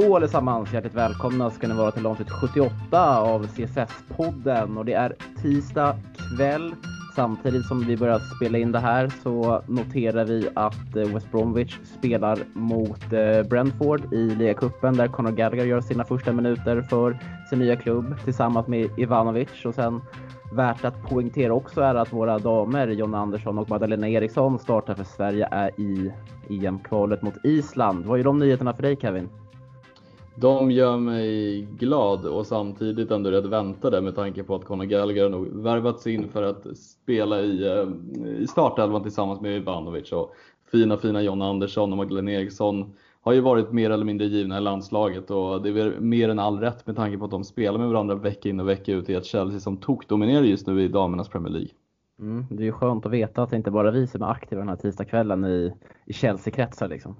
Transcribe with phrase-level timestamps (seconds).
[0.00, 0.72] Hallå allesammans!
[0.72, 5.96] Hjärtligt välkomna ska ni vara till avsnitt 78 av CSS-podden och det är tisdag
[6.36, 6.74] kväll.
[7.16, 11.78] Samtidigt som vi börjar spela in det här så noterar vi att eh, West Bromwich
[11.98, 17.18] spelar mot eh, Brentford i ligacupen där Conor Gallagher gör sina första minuter för
[17.50, 20.00] sin nya klubb tillsammans med Ivanovic och sen
[20.52, 25.04] Värt att poängtera också är att våra damer Jonna Andersson och Magdalena Eriksson startar för
[25.04, 26.12] Sverige är i
[26.48, 28.04] EM-kvalet mot Island.
[28.04, 29.28] Vad är de nyheterna för dig Kevin?
[30.40, 35.28] De gör mig glad och samtidigt ändå rätt väntade med tanke på att Conor Gallagher
[35.28, 37.88] nog värvats in för att spela i, eh,
[38.38, 40.34] i startelvan tillsammans med Ivanovic och
[40.72, 44.60] fina fina Jonna Andersson och Magdalena Eriksson har ju varit mer eller mindre givna i
[44.60, 47.78] landslaget och det är väl mer än all rätt med tanke på att de spelar
[47.78, 50.88] med varandra vecka in och vecka ut i ett Chelsea som tokdominerar just nu i
[50.88, 51.70] damernas Premier League.
[52.20, 54.30] Mm, det är ju skönt att veta att det inte bara är vi som är
[54.30, 55.72] aktiva den här tisdagskvällen i,
[56.06, 57.16] i Chelsea-kretsar liksom.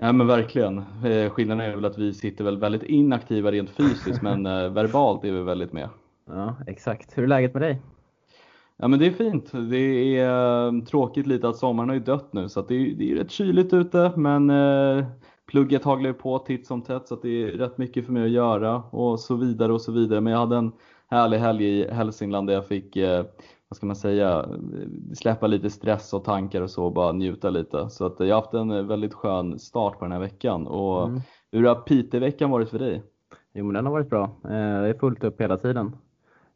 [0.00, 0.78] Ja men verkligen.
[1.04, 5.24] Eh, skillnaden är väl att vi sitter väl väldigt inaktiva rent fysiskt men eh, verbalt
[5.24, 5.88] är vi väldigt med.
[6.26, 7.18] Ja exakt.
[7.18, 7.82] Hur är läget med dig?
[8.76, 9.52] Ja men det är fint.
[9.70, 13.12] Det är eh, tråkigt lite att sommaren har ju dött nu så det, är, det
[13.12, 15.04] är rätt kyligt ute men eh,
[15.46, 18.76] plugget haglar på titt som tätt så det är rätt mycket för mig att göra
[18.76, 20.20] och så vidare och så vidare.
[20.20, 20.72] Men jag hade en
[21.08, 23.24] härlig helg i Hälsingland där jag fick, eh,
[23.72, 24.46] vad ska man säga,
[25.14, 27.90] släppa lite stress och tankar och så och bara njuta lite.
[27.90, 30.66] Så att jag har haft en väldigt skön start på den här veckan.
[30.66, 31.20] Och mm.
[31.52, 33.02] Hur har Piteå-veckan varit för dig?
[33.52, 34.24] Jo men den har varit bra.
[34.44, 35.96] Eh, det är fullt upp hela tiden.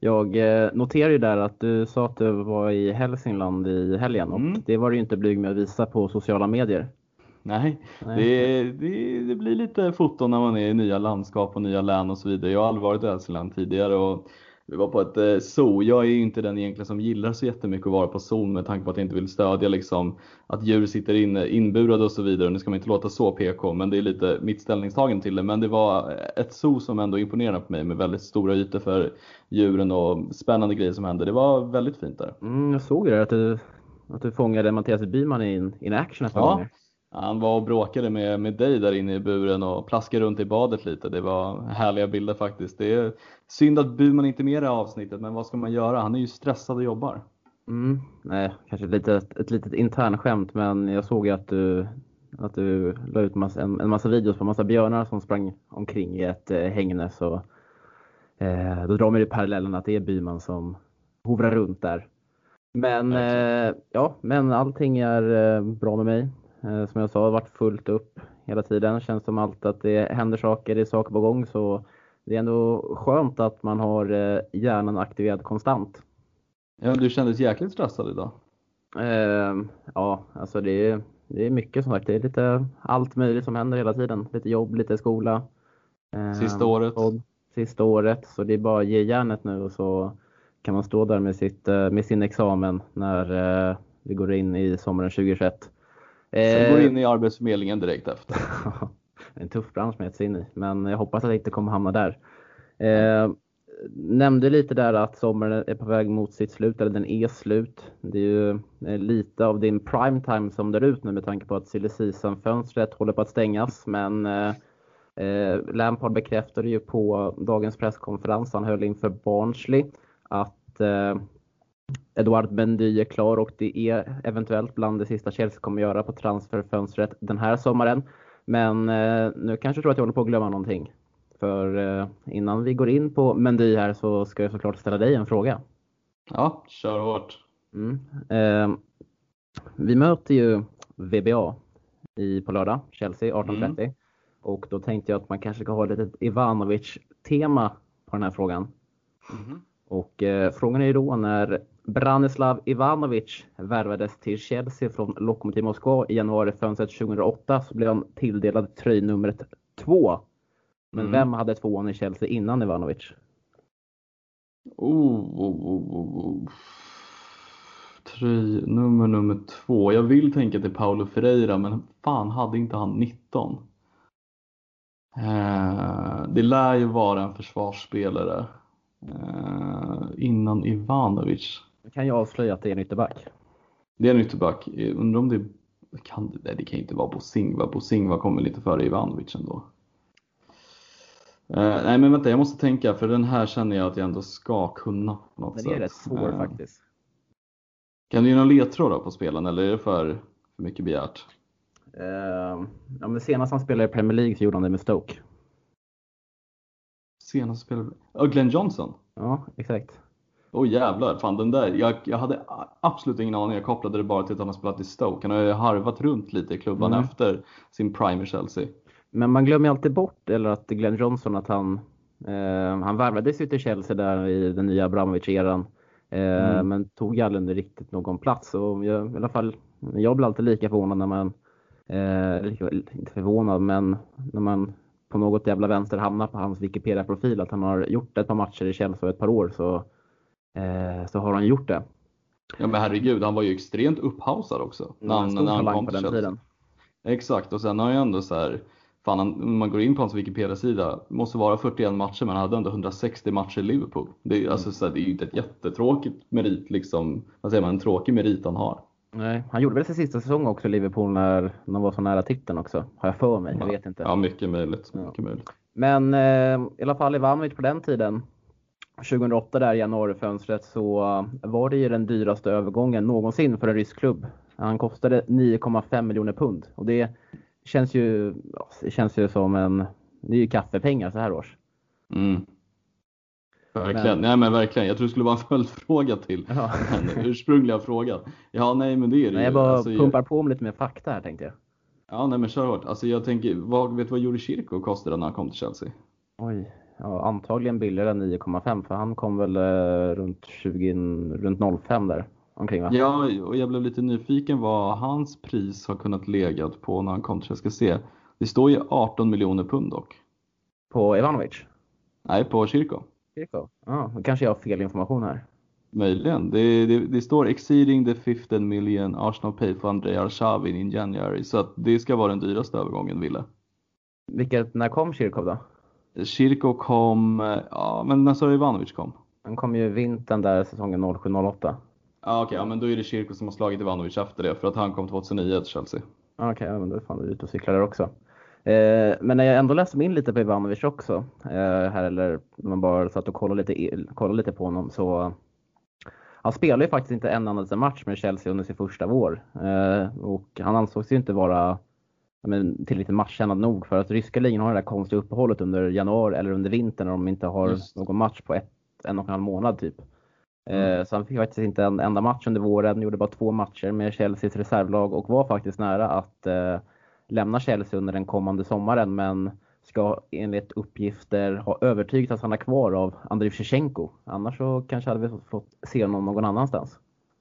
[0.00, 4.32] Jag eh, noterade ju där att du sa att du var i Hälsingland i helgen
[4.32, 4.62] och mm.
[4.66, 6.88] det var du inte blyg med att visa på sociala medier.
[7.42, 8.24] Nej, Nej.
[8.24, 12.10] Det, det, det, blir lite foton när man är i nya landskap och nya län
[12.10, 12.52] och så vidare.
[12.52, 14.26] Jag har aldrig varit i Hälsingland tidigare och
[14.68, 15.82] vi var på ett eh, zoo.
[15.82, 18.66] Jag är ju inte den egentligen som gillar så jättemycket att vara på zoo med
[18.66, 22.22] tanke på att jag inte vill stödja liksom att djur sitter inne, inburade och så
[22.22, 22.50] vidare.
[22.50, 25.42] Nu ska man inte låta så PK, men det är lite mitt ställningstagande till det.
[25.42, 29.12] Men det var ett zoo som ändå imponerade på mig med väldigt stora ytor för
[29.48, 31.24] djuren och spännande grejer som hände.
[31.24, 32.34] Det var väldigt fint där.
[32.42, 33.58] Mm, jag såg det, att du,
[34.08, 36.50] att du fångade Mattias Byman in, in action ett par ja.
[36.50, 36.68] gånger.
[37.18, 40.44] Han var och bråkade med, med dig där inne i buren och plaskade runt i
[40.44, 41.08] badet lite.
[41.08, 42.78] Det var härliga bilder faktiskt.
[42.78, 43.12] Det är
[43.48, 46.00] synd att Burman inte är med i avsnittet, men vad ska man göra?
[46.00, 47.22] Han är ju stressad och jobbar.
[47.68, 51.86] Mm, nej, kanske lite, ett litet internskämt, men jag såg ju att du,
[52.38, 55.52] att du la ut massa, en, en massa videos på en massa björnar som sprang
[55.68, 57.10] omkring i ett eh, hägne.
[57.10, 57.34] Så,
[58.38, 60.76] eh, då drar man ju parallellen att det är Byman som
[61.24, 62.06] hovrar runt där.
[62.74, 66.28] Men, eh, ja, men allting är eh, bra med mig.
[66.66, 69.00] Eh, som jag sa, har varit fullt upp hela tiden.
[69.00, 71.46] Känns som allt att det händer saker, det är saker på gång.
[71.46, 71.84] Så
[72.24, 76.02] det är ändå skönt att man har eh, hjärnan aktiverad konstant.
[76.82, 78.30] Ja, du kändes jäkligt stressad idag.
[78.98, 79.54] Eh,
[79.94, 82.06] ja, alltså det är, det är mycket som sagt.
[82.06, 84.28] Det är lite allt möjligt som händer hela tiden.
[84.32, 85.42] Lite jobb, lite skola.
[86.16, 86.94] Eh, sista året.
[86.94, 87.22] Podd,
[87.54, 88.26] sista året.
[88.26, 90.16] Så det är bara att ge järnet nu och så
[90.62, 93.32] kan man stå där med, sitt, eh, med sin examen när
[93.70, 95.70] eh, vi går in i sommaren 2021.
[96.36, 98.36] Sen går in i Arbetsförmedlingen direkt efter.
[99.34, 101.92] en tuff bransch med att in i, men jag hoppas att jag inte kommer hamna
[101.92, 102.18] där.
[102.78, 103.30] Eh,
[103.94, 107.92] nämnde lite där att sommaren är på väg mot sitt slut, eller den är slut.
[108.00, 108.50] Det är ju
[108.86, 111.88] eh, lite av din primetime som drar ut nu med tanke på att silly
[112.42, 113.86] fönstret håller på att stängas.
[113.86, 114.54] Men eh,
[115.16, 119.84] eh, Lampard bekräftade ju på dagens presskonferens han höll inför Barnsley
[120.22, 121.16] att eh,
[122.14, 126.12] Edouard Mendy är klar och det är eventuellt bland det sista Chelsea kommer göra på
[126.12, 128.02] transferfönstret den här sommaren.
[128.44, 130.92] Men eh, nu kanske jag tror att jag håller på att glömma någonting.
[131.40, 135.14] För eh, innan vi går in på Mendy här så ska jag såklart ställa dig
[135.14, 135.60] en fråga.
[136.30, 137.38] Ja, kör hårt.
[137.74, 138.00] Mm.
[138.28, 138.76] Eh,
[139.76, 140.62] vi möter ju
[140.96, 141.54] VBA
[142.16, 143.80] i, på lördag, Chelsea 18.30.
[143.80, 143.92] Mm.
[144.40, 147.72] Och då tänkte jag att man kanske ska ha ett Ivanovic-tema
[148.06, 148.68] på den här frågan.
[149.46, 149.60] Mm.
[149.88, 156.06] Och eh, frågan är ju då när Branislav Ivanovic värvades till Chelsea från Lokomotiv Moskva
[156.08, 159.42] i januari fönstret 2008 så blev han tilldelad tröjnumret
[159.74, 160.20] 2.
[160.92, 161.12] Men mm.
[161.12, 163.12] vem hade tvåan i Chelsea innan Ivanovic?
[164.76, 166.26] Oh, oh, oh, oh.
[166.26, 166.48] oh.
[168.18, 169.92] Tröjnummer nummer två.
[169.92, 173.58] Jag vill tänka till Paulo Ferreira men fan hade inte han 19?
[175.16, 178.46] Eh, det lär ju vara en försvarsspelare
[180.16, 181.60] innan Ivanovic.
[181.92, 183.26] Kan jag avslöja att det är en ytterback.
[183.96, 184.68] Det är en ytterback.
[184.68, 185.44] Undrar om det
[186.02, 187.66] kan, nej, det kan inte vara Bosingva.
[187.66, 189.64] Bosingva kommer lite före Ivanovic ändå.
[191.50, 194.22] Uh, nej men vänta, jag måste tänka för den här känner jag att jag ändå
[194.22, 195.64] ska kunna på något sätt.
[195.64, 196.82] Den är rätt svår uh, faktiskt.
[198.08, 200.18] Kan du ge någon ledtråd på spelen eller är det för,
[200.56, 201.26] för mycket begärt?
[202.00, 202.66] Uh,
[203.00, 205.14] ja, men senast han spelade i Premier League så gjorde han det med Stoke.
[207.26, 207.86] Senaste spelare?
[208.12, 208.94] Ja, Glenn Johnson.
[209.14, 210.00] Ja, exakt.
[210.52, 211.74] Åh oh, jävlar, fan den där.
[211.74, 212.40] Jag, jag hade
[212.80, 213.54] absolut ingen aning.
[213.54, 215.28] Jag kopplade det bara till att han har spelat i Stoke.
[215.28, 217.04] Han har ju harvat runt lite i klubban mm.
[217.04, 217.40] efter
[217.70, 218.66] sin prime i Chelsea.
[219.10, 221.80] Men man glömmer alltid bort, eller att Glenn Johnson, att han,
[222.26, 225.66] eh, han värvades ju till Chelsea där i den nya Abramovic-eran.
[226.10, 226.68] Eh, mm.
[226.68, 228.54] Men tog aldrig riktigt någon plats.
[228.54, 229.56] Och jag, i alla fall,
[229.94, 231.32] jag blir alltid lika förvånad när man,
[231.86, 233.96] eh, inte förvånad, men
[234.32, 234.72] när man
[235.08, 238.64] på något jävla vänster hamnar på hans Wikipedia-profil att han har gjort ett par matcher
[238.64, 239.74] i Chelsea ett par år så,
[240.54, 241.82] eh, så har han gjort det.
[242.58, 244.94] Ja men herregud, han var ju extremt upphausad också.
[244.98, 246.40] När han, när han kom på den tiden.
[247.04, 248.62] Exakt, och sen har jag ändå så här,
[249.04, 252.56] fan om man går in på hans Wikipedia-sida, måste vara 41 matcher men han hade
[252.56, 254.08] ändå 160 matcher i Liverpool.
[254.22, 257.62] Det är, alltså, så här, det är ju inte ett jättetråkigt merit, liksom, vad säger
[257.62, 258.80] man, en tråkig merit han har.
[259.12, 262.22] Nej, han gjorde väl sin sista säsong också i Liverpool när de var så nära
[262.22, 262.84] titeln också.
[262.96, 264.02] Har jag för mig, jag vet inte.
[264.02, 264.94] Ja, mycket möjligt.
[264.94, 265.24] Mycket ja.
[265.24, 265.50] möjligt.
[265.72, 268.22] Men eh, i alla fall Ivanovic på den tiden,
[268.96, 271.00] 2008 där i januarifönstret, så
[271.42, 274.26] var det ju den dyraste övergången någonsin för en rysk klubb.
[274.56, 277.08] Han kostade 9,5 miljoner pund och det
[277.64, 278.34] känns ju,
[278.80, 279.84] det känns ju som en,
[280.20, 281.56] det är ju kaffepengar så här års.
[282.14, 282.46] Mm.
[283.80, 284.20] Verkligen, men...
[284.20, 284.88] nej men verkligen.
[284.88, 286.70] Jag tror det skulle vara en följdfråga till ja.
[287.14, 288.20] den ursprungliga frågan.
[288.50, 290.26] Ja, nej men det är det nej, Jag bara alltså, pumpar jag...
[290.26, 291.52] på med lite mer fakta här tänkte jag.
[292.10, 292.84] Ja, nej men kör hårt.
[292.84, 295.88] Alltså jag tänker, vad, vet du vad Juri Kirko kostade när han kom till Chelsea?
[296.38, 300.92] Oj, ja, antagligen billigare än 9,5 för han kom väl eh, runt 20,
[301.34, 302.90] runt 05 där omkring va?
[302.92, 307.22] Ja, och jag blev lite nyfiken vad hans pris har kunnat legat på när han
[307.22, 307.70] kom till Chelsea.
[307.70, 307.98] Ska se.
[308.38, 310.14] Det står ju 18 miljoner pund dock.
[310.92, 311.64] På Ivanovic?
[312.22, 313.02] Nej, på Kirko.
[313.38, 313.68] Kirko?
[313.86, 315.44] Ja, då kanske jag har fel information här.
[315.90, 316.50] Möjligen.
[316.50, 321.44] Det, det, det, står exceeding the 15 million Arsenal pay for Andrei Arshavin in January.
[321.44, 323.44] Så att det ska vara den dyraste övergången, Ville.
[324.32, 325.58] Vilket, när kom Kirkov då?
[326.24, 329.12] Kirkov kom, ja men när sa Ivanovic kom?
[329.42, 331.54] Han kom ju vintern där säsongen 07-08.
[331.62, 334.54] Ja okej, okay, ja, men då är det Kirko som har slagit Ivanovic efter det
[334.54, 336.00] för att han kom 2009 till Chelsea.
[336.36, 338.08] Okej, okay, ja, men då är fan ute och cyklar där också.
[338.66, 342.40] Eh, men när jag ändå läste mig in lite på Ivanovic också, eh, här eller
[342.56, 345.32] när man bara satt och kollade lite, kollade lite på honom så
[346.42, 349.42] han spelade ju faktiskt inte en enda match med Chelsea under sin första vår.
[349.54, 351.78] Eh, och han ansågs ju inte vara
[352.42, 356.36] men, tillräckligt matchkännad nog för att ryska ligan har det där konstiga uppehållet under januari
[356.36, 357.96] eller under vintern när de inte har Just.
[357.96, 358.70] någon match på ett,
[359.04, 359.94] en och en halv månad typ.
[360.70, 361.06] Mm.
[361.06, 364.14] Så han fick faktiskt inte en enda match under våren, gjorde bara två matcher med
[364.14, 366.46] Chelseas reservlag och var faktiskt nära att
[367.28, 369.50] lämnar Chelsea under den kommande sommaren men
[369.82, 374.10] ska enligt uppgifter ha övertygat att stanna kvar av Andriy Shevchenko.
[374.24, 376.98] Annars så kanske hade vi fått se honom någon annanstans.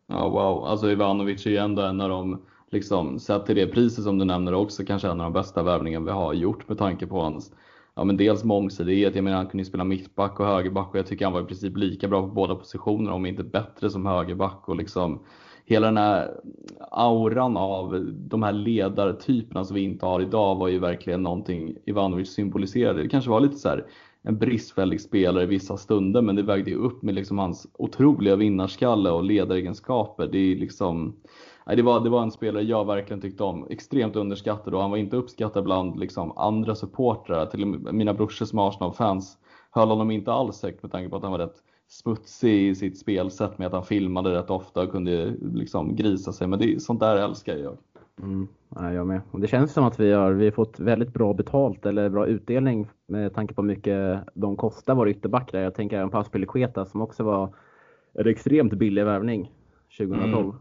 [0.07, 0.65] Ja, wow.
[0.65, 2.41] Alltså Ivanovic är ju ändå en av de,
[2.71, 6.05] liksom, sett till det priset som du nämner också, kanske en av de bästa värvningarna
[6.05, 7.51] vi har gjort med tanke på hans
[7.95, 9.15] ja, men dels mångsidighet.
[9.15, 11.45] Jag menar, han kunde ju spela mittback och högerback och jag tycker han var i
[11.45, 14.69] princip lika bra på båda positionerna, om inte bättre som högerback.
[14.69, 15.19] Och liksom,
[15.65, 16.31] hela den här
[16.91, 22.33] auran av de här ledartyperna som vi inte har idag var ju verkligen någonting Ivanovic
[22.33, 23.03] symboliserade.
[23.03, 23.85] Det kanske var lite så här
[24.21, 28.35] en bristfällig spelare i vissa stunder, men det vägde ju upp med liksom hans otroliga
[28.35, 30.27] vinnarskalle och ledaregenskaper.
[30.27, 31.15] Det är liksom
[31.65, 33.67] det, var, det var en spelare jag verkligen tyckte om.
[33.69, 37.45] Extremt underskattad och han var inte uppskattad bland liksom, andra supportrar.
[37.45, 39.37] Till mina brorsor som Arsenal-fans
[39.71, 42.97] höll honom inte alls högt med tanke på att han var rätt smutsig i sitt
[42.97, 46.47] spelsätt med att han filmade rätt ofta och kunde liksom grisa sig.
[46.47, 47.77] Men det, sånt där älskar jag.
[48.21, 49.21] Mm, ja, jag med.
[49.31, 52.27] Och det känns som att vi har, vi har fått väldigt bra betalt eller bra
[52.27, 55.59] utdelning med tanke på hur mycket de kostar våra ytterbackar.
[55.59, 57.55] Jag tänker även på Aspilicueta som också var
[58.13, 59.51] en extremt billig värvning
[59.97, 60.55] 2012.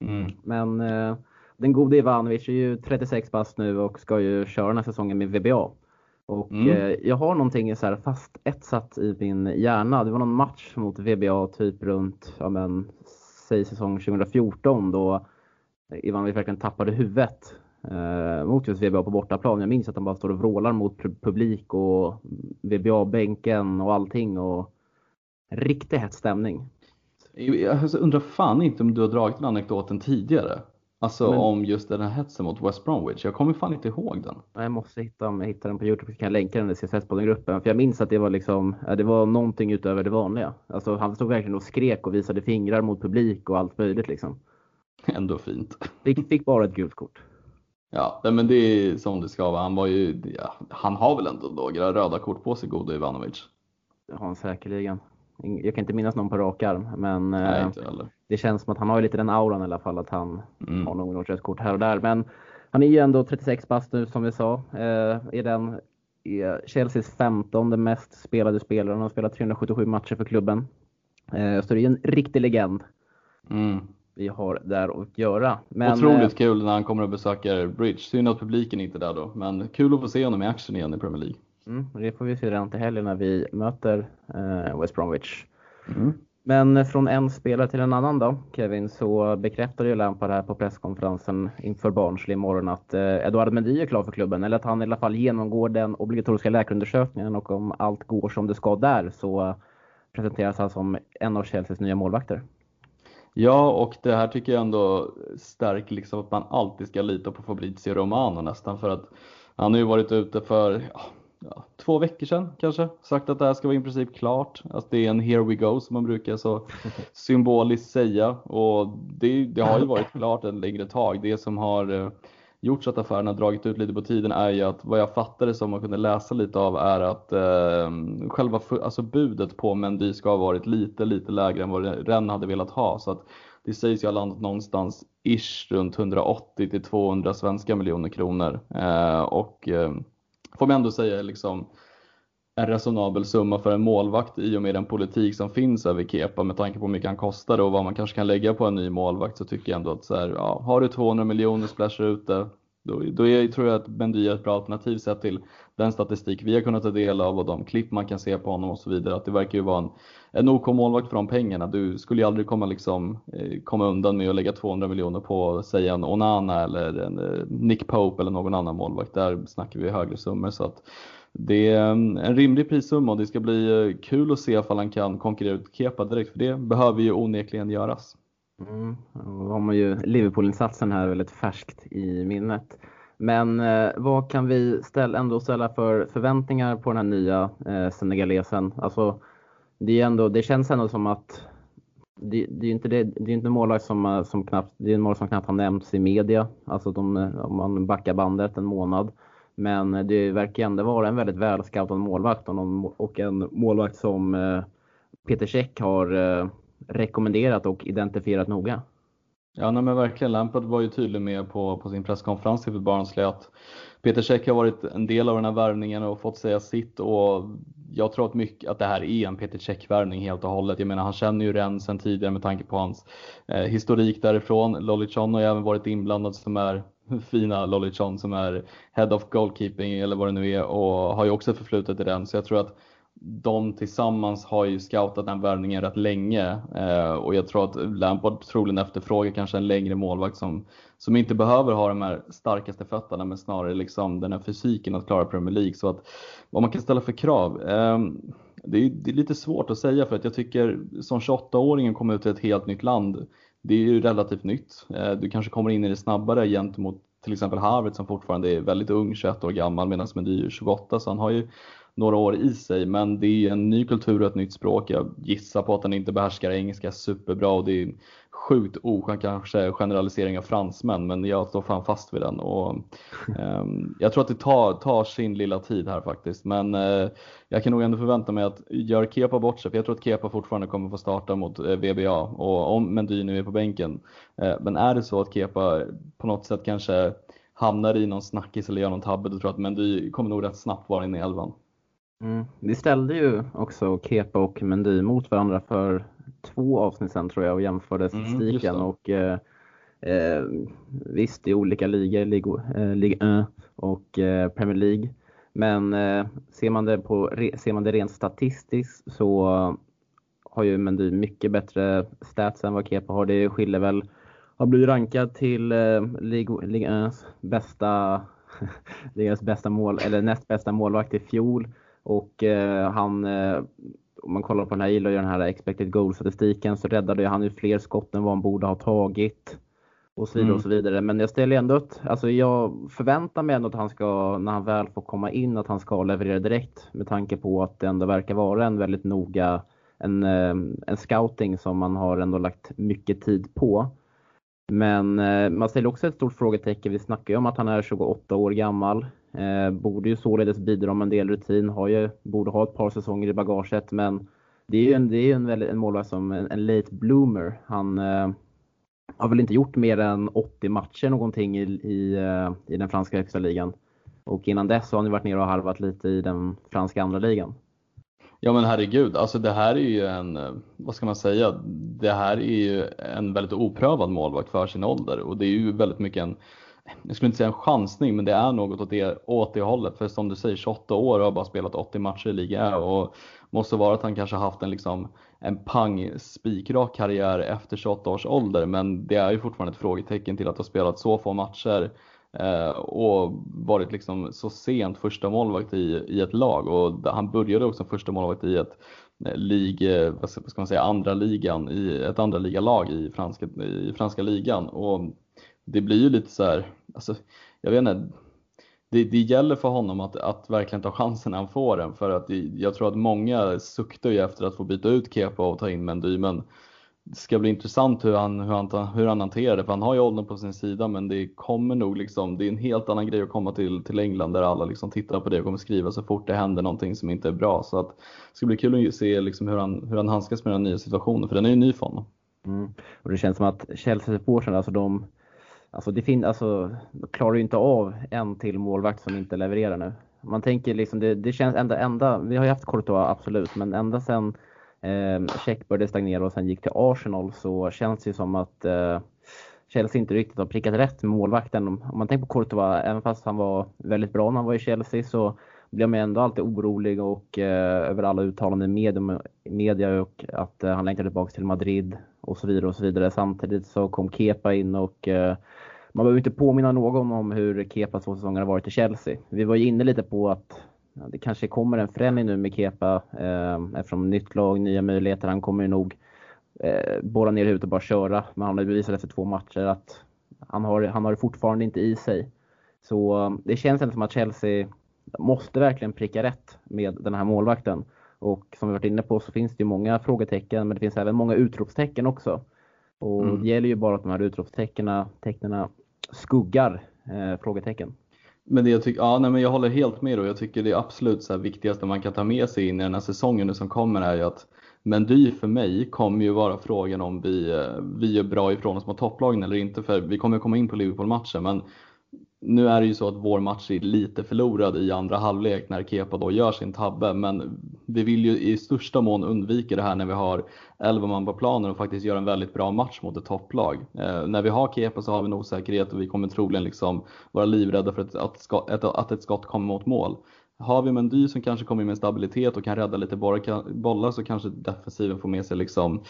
[0.00, 0.20] Mm.
[0.20, 0.32] Mm.
[0.42, 1.16] Men eh,
[1.56, 5.18] den gode Ivanovic är ju 36 bast nu och ska ju köra den här säsongen
[5.18, 5.70] med VBA.
[6.26, 6.68] Och mm.
[6.68, 10.04] eh, jag har någonting så här fast etsat i min hjärna.
[10.04, 12.90] Det var någon match mot VBA typ runt, ja men,
[13.48, 15.26] säg säsong 2014 då
[16.02, 17.54] Ivanovic verkligen tappade huvudet
[17.90, 19.60] eh, mot just VBA på bortaplan.
[19.60, 22.22] Jag minns att de bara står och vrålar mot publik och
[22.62, 24.38] VBA-bänken och allting.
[24.38, 24.74] Och
[25.50, 26.68] riktigt hett stämning.
[27.34, 30.58] Jag undrar fan inte om du har dragit den anekdoten tidigare.
[31.04, 33.24] Alltså men, om just den här hetsen mot West Bromwich.
[33.24, 34.34] Jag kommer fan inte ihåg den.
[34.52, 36.74] Jag måste hitta, om jag hittar den på Youtube så kan jag länka den i
[36.74, 37.60] CSS-podden-gruppen.
[37.60, 40.54] För jag minns att det var liksom, det var någonting utöver det vanliga.
[40.66, 44.38] Alltså han stod verkligen och skrek och visade fingrar mot publik och allt möjligt liksom.
[45.06, 45.76] Ändå fint.
[46.04, 47.22] Fick, fick bara ett gult kort.
[47.90, 49.62] Ja, men det är som det ska vara.
[49.62, 53.44] Han var ju, ja, han har väl ändå några röda kort på sig, gode Ivanovic.
[54.08, 54.98] Det har han säkerligen.
[55.42, 57.92] Jag kan inte minnas någon på rak arm, men Nej, eh,
[58.28, 60.86] det känns som att han har lite den auran i alla fall, att han mm.
[60.86, 62.00] har någon rött kort här och där.
[62.00, 62.24] Men
[62.70, 64.54] han är ju ändå 36 bast nu som vi sa.
[64.72, 65.80] Eh, är den
[66.24, 68.94] är Chelseas 15 mest spelade spelare.
[68.94, 70.68] Han har spelat 377 matcher för klubben.
[71.32, 72.82] Eh, så det är en riktig legend.
[73.50, 73.80] Mm.
[74.14, 75.58] Vi har där att göra.
[75.68, 77.98] Men, Otroligt eh, kul när han kommer och besöker Bridge.
[77.98, 80.76] Synd att publiken inte är där då, men kul att få se honom i action
[80.76, 81.36] igen i Premier League.
[81.66, 85.46] Mm, det får vi se redan till helgen när vi möter eh, West Bromwich.
[85.96, 86.12] Mm.
[86.46, 90.54] Men från en spelare till en annan då, Kevin, så bekräftade ju Lampard här på
[90.54, 94.82] presskonferensen inför Barnsley imorgon att eh, Eduard Mendy är klar för klubben, eller att han
[94.82, 99.10] i alla fall genomgår den obligatoriska läkarundersökningen och om allt går som det ska där
[99.10, 99.54] så
[100.12, 102.42] presenteras han som en av Chelseas nya målvakter.
[103.34, 107.42] Ja, och det här tycker jag ändå stärker liksom att man alltid ska lita på
[107.42, 109.04] Fabrizio Romano nästan för att
[109.56, 111.00] han har ju varit ute för ja,
[111.50, 114.62] ja, två veckor sedan kanske sagt att det här ska vara i princip klart.
[114.70, 116.66] Alltså det är en here we go som man brukar så
[117.12, 121.22] symboliskt säga och det, det har ju varit klart en längre tag.
[121.22, 122.08] Det som har eh,
[122.60, 125.14] gjort så att affären har dragit ut lite på tiden är ju att vad jag
[125.14, 127.90] fattade som man kunde läsa lite av är att eh,
[128.28, 132.46] själva alltså budet på Mendy ska ha varit lite, lite lägre än vad Ren hade
[132.46, 132.98] velat ha.
[132.98, 133.22] Så att
[133.64, 138.60] det sägs ju ha landat någonstans ish runt 180 till 200 svenska miljoner kronor.
[138.74, 139.92] Eh, och eh,
[140.58, 141.66] får man ändå säga liksom
[142.56, 146.42] en resonabel summa för en målvakt i och med den politik som finns över Kepa
[146.42, 148.74] med tanke på hur mycket han kostar och vad man kanske kan lägga på en
[148.74, 152.04] ny målvakt så tycker jag ändå att så här, ja, har du 200 miljoner splashar
[152.04, 152.46] ut det
[152.84, 155.38] då, då är, tror jag att Bendy är ett bra alternativ sett till
[155.76, 158.50] den statistik vi har kunnat ta del av och de klipp man kan se på
[158.50, 159.14] honom och så vidare.
[159.14, 159.90] Att det verkar ju vara en,
[160.32, 161.66] en OK målvakt för de pengarna.
[161.66, 165.62] Du skulle ju aldrig komma, liksom, eh, komma undan med att lägga 200 miljoner på
[165.62, 169.14] säg en Onana eller en eh, Nick Pope eller någon annan målvakt.
[169.14, 170.50] Där snackar vi högre summor.
[170.50, 170.82] Så att
[171.32, 174.78] det är mm, en rimlig prissumma och det ska bli eh, kul att se ifall
[174.78, 178.16] han kan konkurrera ut Kepa direkt för det behöver ju onekligen göras.
[178.60, 182.78] Mm, då har man ju Liverpool-insatsen här väldigt färskt i minnet.
[183.16, 187.90] Men eh, vad kan vi ställa, ändå ställa för förväntningar på den här nya eh,
[187.90, 188.74] senegalesen?
[188.76, 189.20] Alltså,
[189.78, 191.42] det, är ändå, det känns ändå som att
[192.16, 194.94] det, det är inte det, det är inte målvakt som, eh, som knappt, det är
[194.94, 198.56] en målvakt som knappt har nämnts i media, alltså de, eh, om man backar bandet
[198.56, 199.12] en månad.
[199.54, 202.48] Men eh, det verkar ändå vara en väldigt välscoutad målvakt
[202.96, 204.36] och, en målvakt som
[205.26, 206.50] Peter Käck har
[206.88, 208.82] rekommenderat och identifierat noga.
[209.56, 210.32] Ja, nej, men verkligen.
[210.32, 213.50] Lampard var ju tydlig med på, på sin presskonferens inför Barnsley att
[214.02, 217.44] Peter Cech har varit en del av den här värvningen och fått säga sitt och
[217.96, 220.78] jag tror att, mycket, att det här är en Peter Cech-värvning helt och hållet.
[220.78, 223.04] Jag menar, han känner ju Ren sen tidigare med tanke på hans
[223.48, 224.72] eh, historik därifrån.
[224.72, 226.82] Lolichon har ju även varit inblandad som är
[227.30, 231.30] fina Lolichon som är Head of Goalkeeping eller vad det nu är och har ju
[231.30, 232.26] också förflutet i den.
[232.26, 232.76] Så jag tror att
[233.26, 238.40] de tillsammans har ju scoutat den värvningen rätt länge eh, och jag tror att Lampard
[238.40, 240.66] troligen efterfrågar kanske en längre målvakt som,
[240.98, 245.06] som inte behöver ha de här starkaste fötterna men snarare liksom den här fysiken att
[245.06, 245.74] klara Premier League.
[245.74, 246.06] Så att
[246.50, 247.62] vad man kan ställa för krav.
[247.62, 247.98] Eh,
[248.64, 252.14] det, är, det är lite svårt att säga för att jag tycker som 28-åringen kommer
[252.14, 253.26] ut till ett helt nytt land.
[253.62, 254.86] Det är ju relativt nytt.
[254.94, 258.60] Eh, du kanske kommer in i det snabbare gentemot till exempel Harvard som fortfarande är
[258.60, 261.48] väldigt ung, 21 år gammal medan Mendy är 28 så han har ju
[261.96, 264.90] några år i sig men det är en ny kultur och ett nytt språk.
[264.90, 267.94] Jag gissar på att han inte behärskar engelska superbra och det är
[268.48, 272.76] sjukt oskön kanske generalisering av fransmän men jag står fan fast vid den och
[273.38, 277.08] um, jag tror att det tar, tar, sin lilla tid här faktiskt men uh,
[277.48, 280.04] jag kan nog ändå förvänta mig att gör Kepa bort sig, för jag tror att
[280.04, 284.00] Kepa fortfarande kommer få starta mot eh, VBA och om Mendy nu är på bänken
[284.42, 285.82] uh, men är det så att Kepa
[286.18, 287.12] på något sätt kanske
[287.54, 290.44] hamnar i någon snackis eller gör någon tabbe då tror jag att Mendy kommer nog
[290.44, 291.52] rätt snabbt vara inne i elvan.
[292.24, 292.44] Mm.
[292.60, 296.04] Vi ställde ju också Kepa och Mendy mot varandra för
[296.42, 298.74] två avsnitt sedan tror jag och jämförde mm, statistiken.
[298.74, 299.38] Mm, och eh,
[300.00, 300.44] eh,
[300.88, 305.08] Visst, i olika ligor, Ligue eh, Ligue 1 och eh, Premier League.
[305.52, 309.46] Men eh, ser, man det på, ser man det rent statistiskt så
[310.50, 313.26] har ju Mendy mycket bättre stats än vad Kepa har.
[313.26, 314.02] Det skiljer väl,
[314.56, 318.20] har blivit rankad till eh, Ligue, Ligue 1 bästa
[319.14, 321.68] ligans bästa mål, eller näst bästa målvakt i fjol.
[322.04, 323.62] Och eh, han, eh,
[324.22, 327.42] om man kollar på den här, gillar ju den här expected goal-statistiken, så räddade han
[327.42, 329.58] ju fler skott än vad han borde ha tagit.
[330.16, 330.56] Och så vidare mm.
[330.56, 331.00] och så vidare.
[331.00, 334.64] Men jag ställer ändå ett, alltså jag förväntar mig ändå att han ska, när han
[334.64, 336.88] väl får komma in, att han ska leverera direkt.
[336.92, 339.62] Med tanke på att det ändå verkar vara en väldigt noga,
[339.98, 340.54] en, eh,
[340.86, 343.90] en scouting som man har ändå lagt mycket tid på.
[344.72, 346.92] Men eh, man ställer också ett stort frågetecken.
[346.92, 349.06] Vi snackar ju om att han är 28 år gammal.
[349.34, 352.90] Eh, borde ju således bidra med en del rutin, har ju, borde ha ett par
[352.90, 354.26] säsonger i bagaget men
[354.66, 357.60] det är ju en, det är en, väldigt, en målvakt som en, en late bloomer.
[357.66, 358.30] Han eh,
[359.16, 363.16] har väl inte gjort mer än 80 matcher någonting i, i, eh, i den franska
[363.16, 363.72] högsta ligan.
[364.24, 367.18] Och innan dess har han ju varit nere och harvat lite i den franska andra
[367.18, 367.54] ligan.
[368.40, 371.54] Ja men herregud, alltså det här är ju en, eh, vad ska man säga,
[372.00, 372.84] det här är ju
[373.16, 376.36] en väldigt oprövad målvakt för sin ålder och det är ju väldigt mycket en,
[377.02, 379.98] jag skulle inte säga en chansning, men det är något åt det, åt det hållet.
[379.98, 383.14] För som du säger, 28 år och har bara spelat 80 matcher i Liga och
[383.50, 388.26] måste vara att han kanske haft en, liksom, en pang spikrak karriär efter 28 års
[388.26, 391.90] ålder, men det är ju fortfarande ett frågetecken till att ha spelat så få matcher
[392.32, 396.68] eh, och varit liksom så sent första målvakt i, i ett lag.
[396.68, 398.78] Och han började också första målvakt i ett
[399.26, 399.88] eh, lig,
[400.20, 404.68] vad ska man säga, andra ligan, i ett andra ligalag i franska, i franska ligan.
[404.68, 405.00] Och
[405.64, 407.14] det blir ju lite så här, alltså,
[407.60, 408.08] jag vet inte,
[408.90, 412.10] det, det gäller för honom att, att verkligen ta chansen när han får den för
[412.10, 415.70] att jag tror att många suktar ju efter att få byta ut Kepa och ta
[415.70, 416.42] in Mendy men
[417.04, 419.94] det ska bli intressant hur han, hur, han, hur han hanterar det för han har
[419.94, 423.06] ju åldern på sin sida men det kommer nog liksom, det är en helt annan
[423.06, 425.92] grej att komma till, till England där alla liksom tittar på det och kommer skriva
[425.92, 428.88] så fort det händer någonting som inte är bra så att det ska bli kul
[428.88, 431.50] att se liksom hur, han, hur han handskas med den nya situationen för den är
[431.50, 432.04] ju ny för honom.
[432.46, 432.74] Mm.
[433.02, 435.06] Och det känns som att Chelsea-supportrarna, alltså de
[435.74, 436.76] Alltså det fin- alltså,
[437.10, 439.92] klarar ju inte av en till målvakt som inte levererar nu.
[440.20, 443.74] Man tänker liksom, det, det känns ända, ända, vi har ju haft Courtois absolut, men
[443.74, 444.34] ända sen
[444.80, 448.64] eh, Check började stagnera och sen gick till Arsenal så känns det ju som att
[448.64, 449.00] eh,
[449.68, 451.68] Chelsea inte riktigt har prickat rätt med målvakten.
[451.68, 454.58] Om man tänker på Courtois, även fast han var väldigt bra när han var i
[454.58, 455.38] Chelsea så
[455.70, 458.92] blir man ändå alltid orolig och eh, över alla uttalanden i
[459.44, 463.10] media, och att eh, han längtar tillbaka till Madrid och så vidare och så vidare.
[463.10, 465.36] Samtidigt så kom Kepa in och eh,
[465.96, 469.16] man behöver inte påminna någon om hur Kepas två säsonger har varit i Chelsea.
[469.28, 470.60] Vi var ju inne lite på att
[470.92, 475.28] ja, det kanske kommer en förändring nu med Kepa eh, eftersom nytt lag, nya möjligheter.
[475.28, 475.96] Han kommer ju nog
[476.60, 478.24] eh, borra ner huvudet och bara köra.
[478.34, 480.00] Men han har ju bevisat efter två matcher att
[480.48, 482.30] han har, han har det fortfarande inte i sig.
[482.82, 484.68] Så det känns ändå som att Chelsea
[485.18, 487.84] måste verkligen pricka rätt med den här målvakten.
[488.18, 490.96] Och som vi varit inne på så finns det ju många frågetecken men det finns
[490.96, 492.40] även många utropstecken också.
[492.98, 493.42] Och mm.
[493.42, 495.04] det gäller ju bara att de här utropstecknen
[496.12, 497.94] skuggar eh, frågetecken.
[498.44, 501.22] Men det jag ja nej, men jag håller helt med och jag tycker det absolut
[501.22, 504.16] så viktigaste man kan ta med sig in i den här säsongen som kommer är
[504.16, 504.46] ju att
[504.82, 508.86] Mendy för mig kommer ju vara frågan om vi, eh, vi gör bra ifrån oss
[508.86, 511.62] mot topplagen eller inte för vi kommer komma in på Liverpool-matchen men
[512.46, 515.82] nu är det ju så att vår match är lite förlorad i andra halvlek när
[515.82, 519.94] Kepa då gör sin tabbe, men vi vill ju i största mån undvika det här
[519.94, 520.44] när vi har
[520.78, 523.74] 11 man på planen och faktiskt gör en väldigt bra match mot ett topplag.
[523.74, 527.04] Eh, när vi har Kepa så har vi en osäkerhet och vi kommer troligen liksom
[527.32, 530.16] vara livrädda för att, att, att, att ett skott kommer mot mål.
[530.58, 534.48] Har vi Mendy som kanske kommer med stabilitet och kan rädda lite bollar så kanske
[534.48, 536.02] defensiven får med sig liksom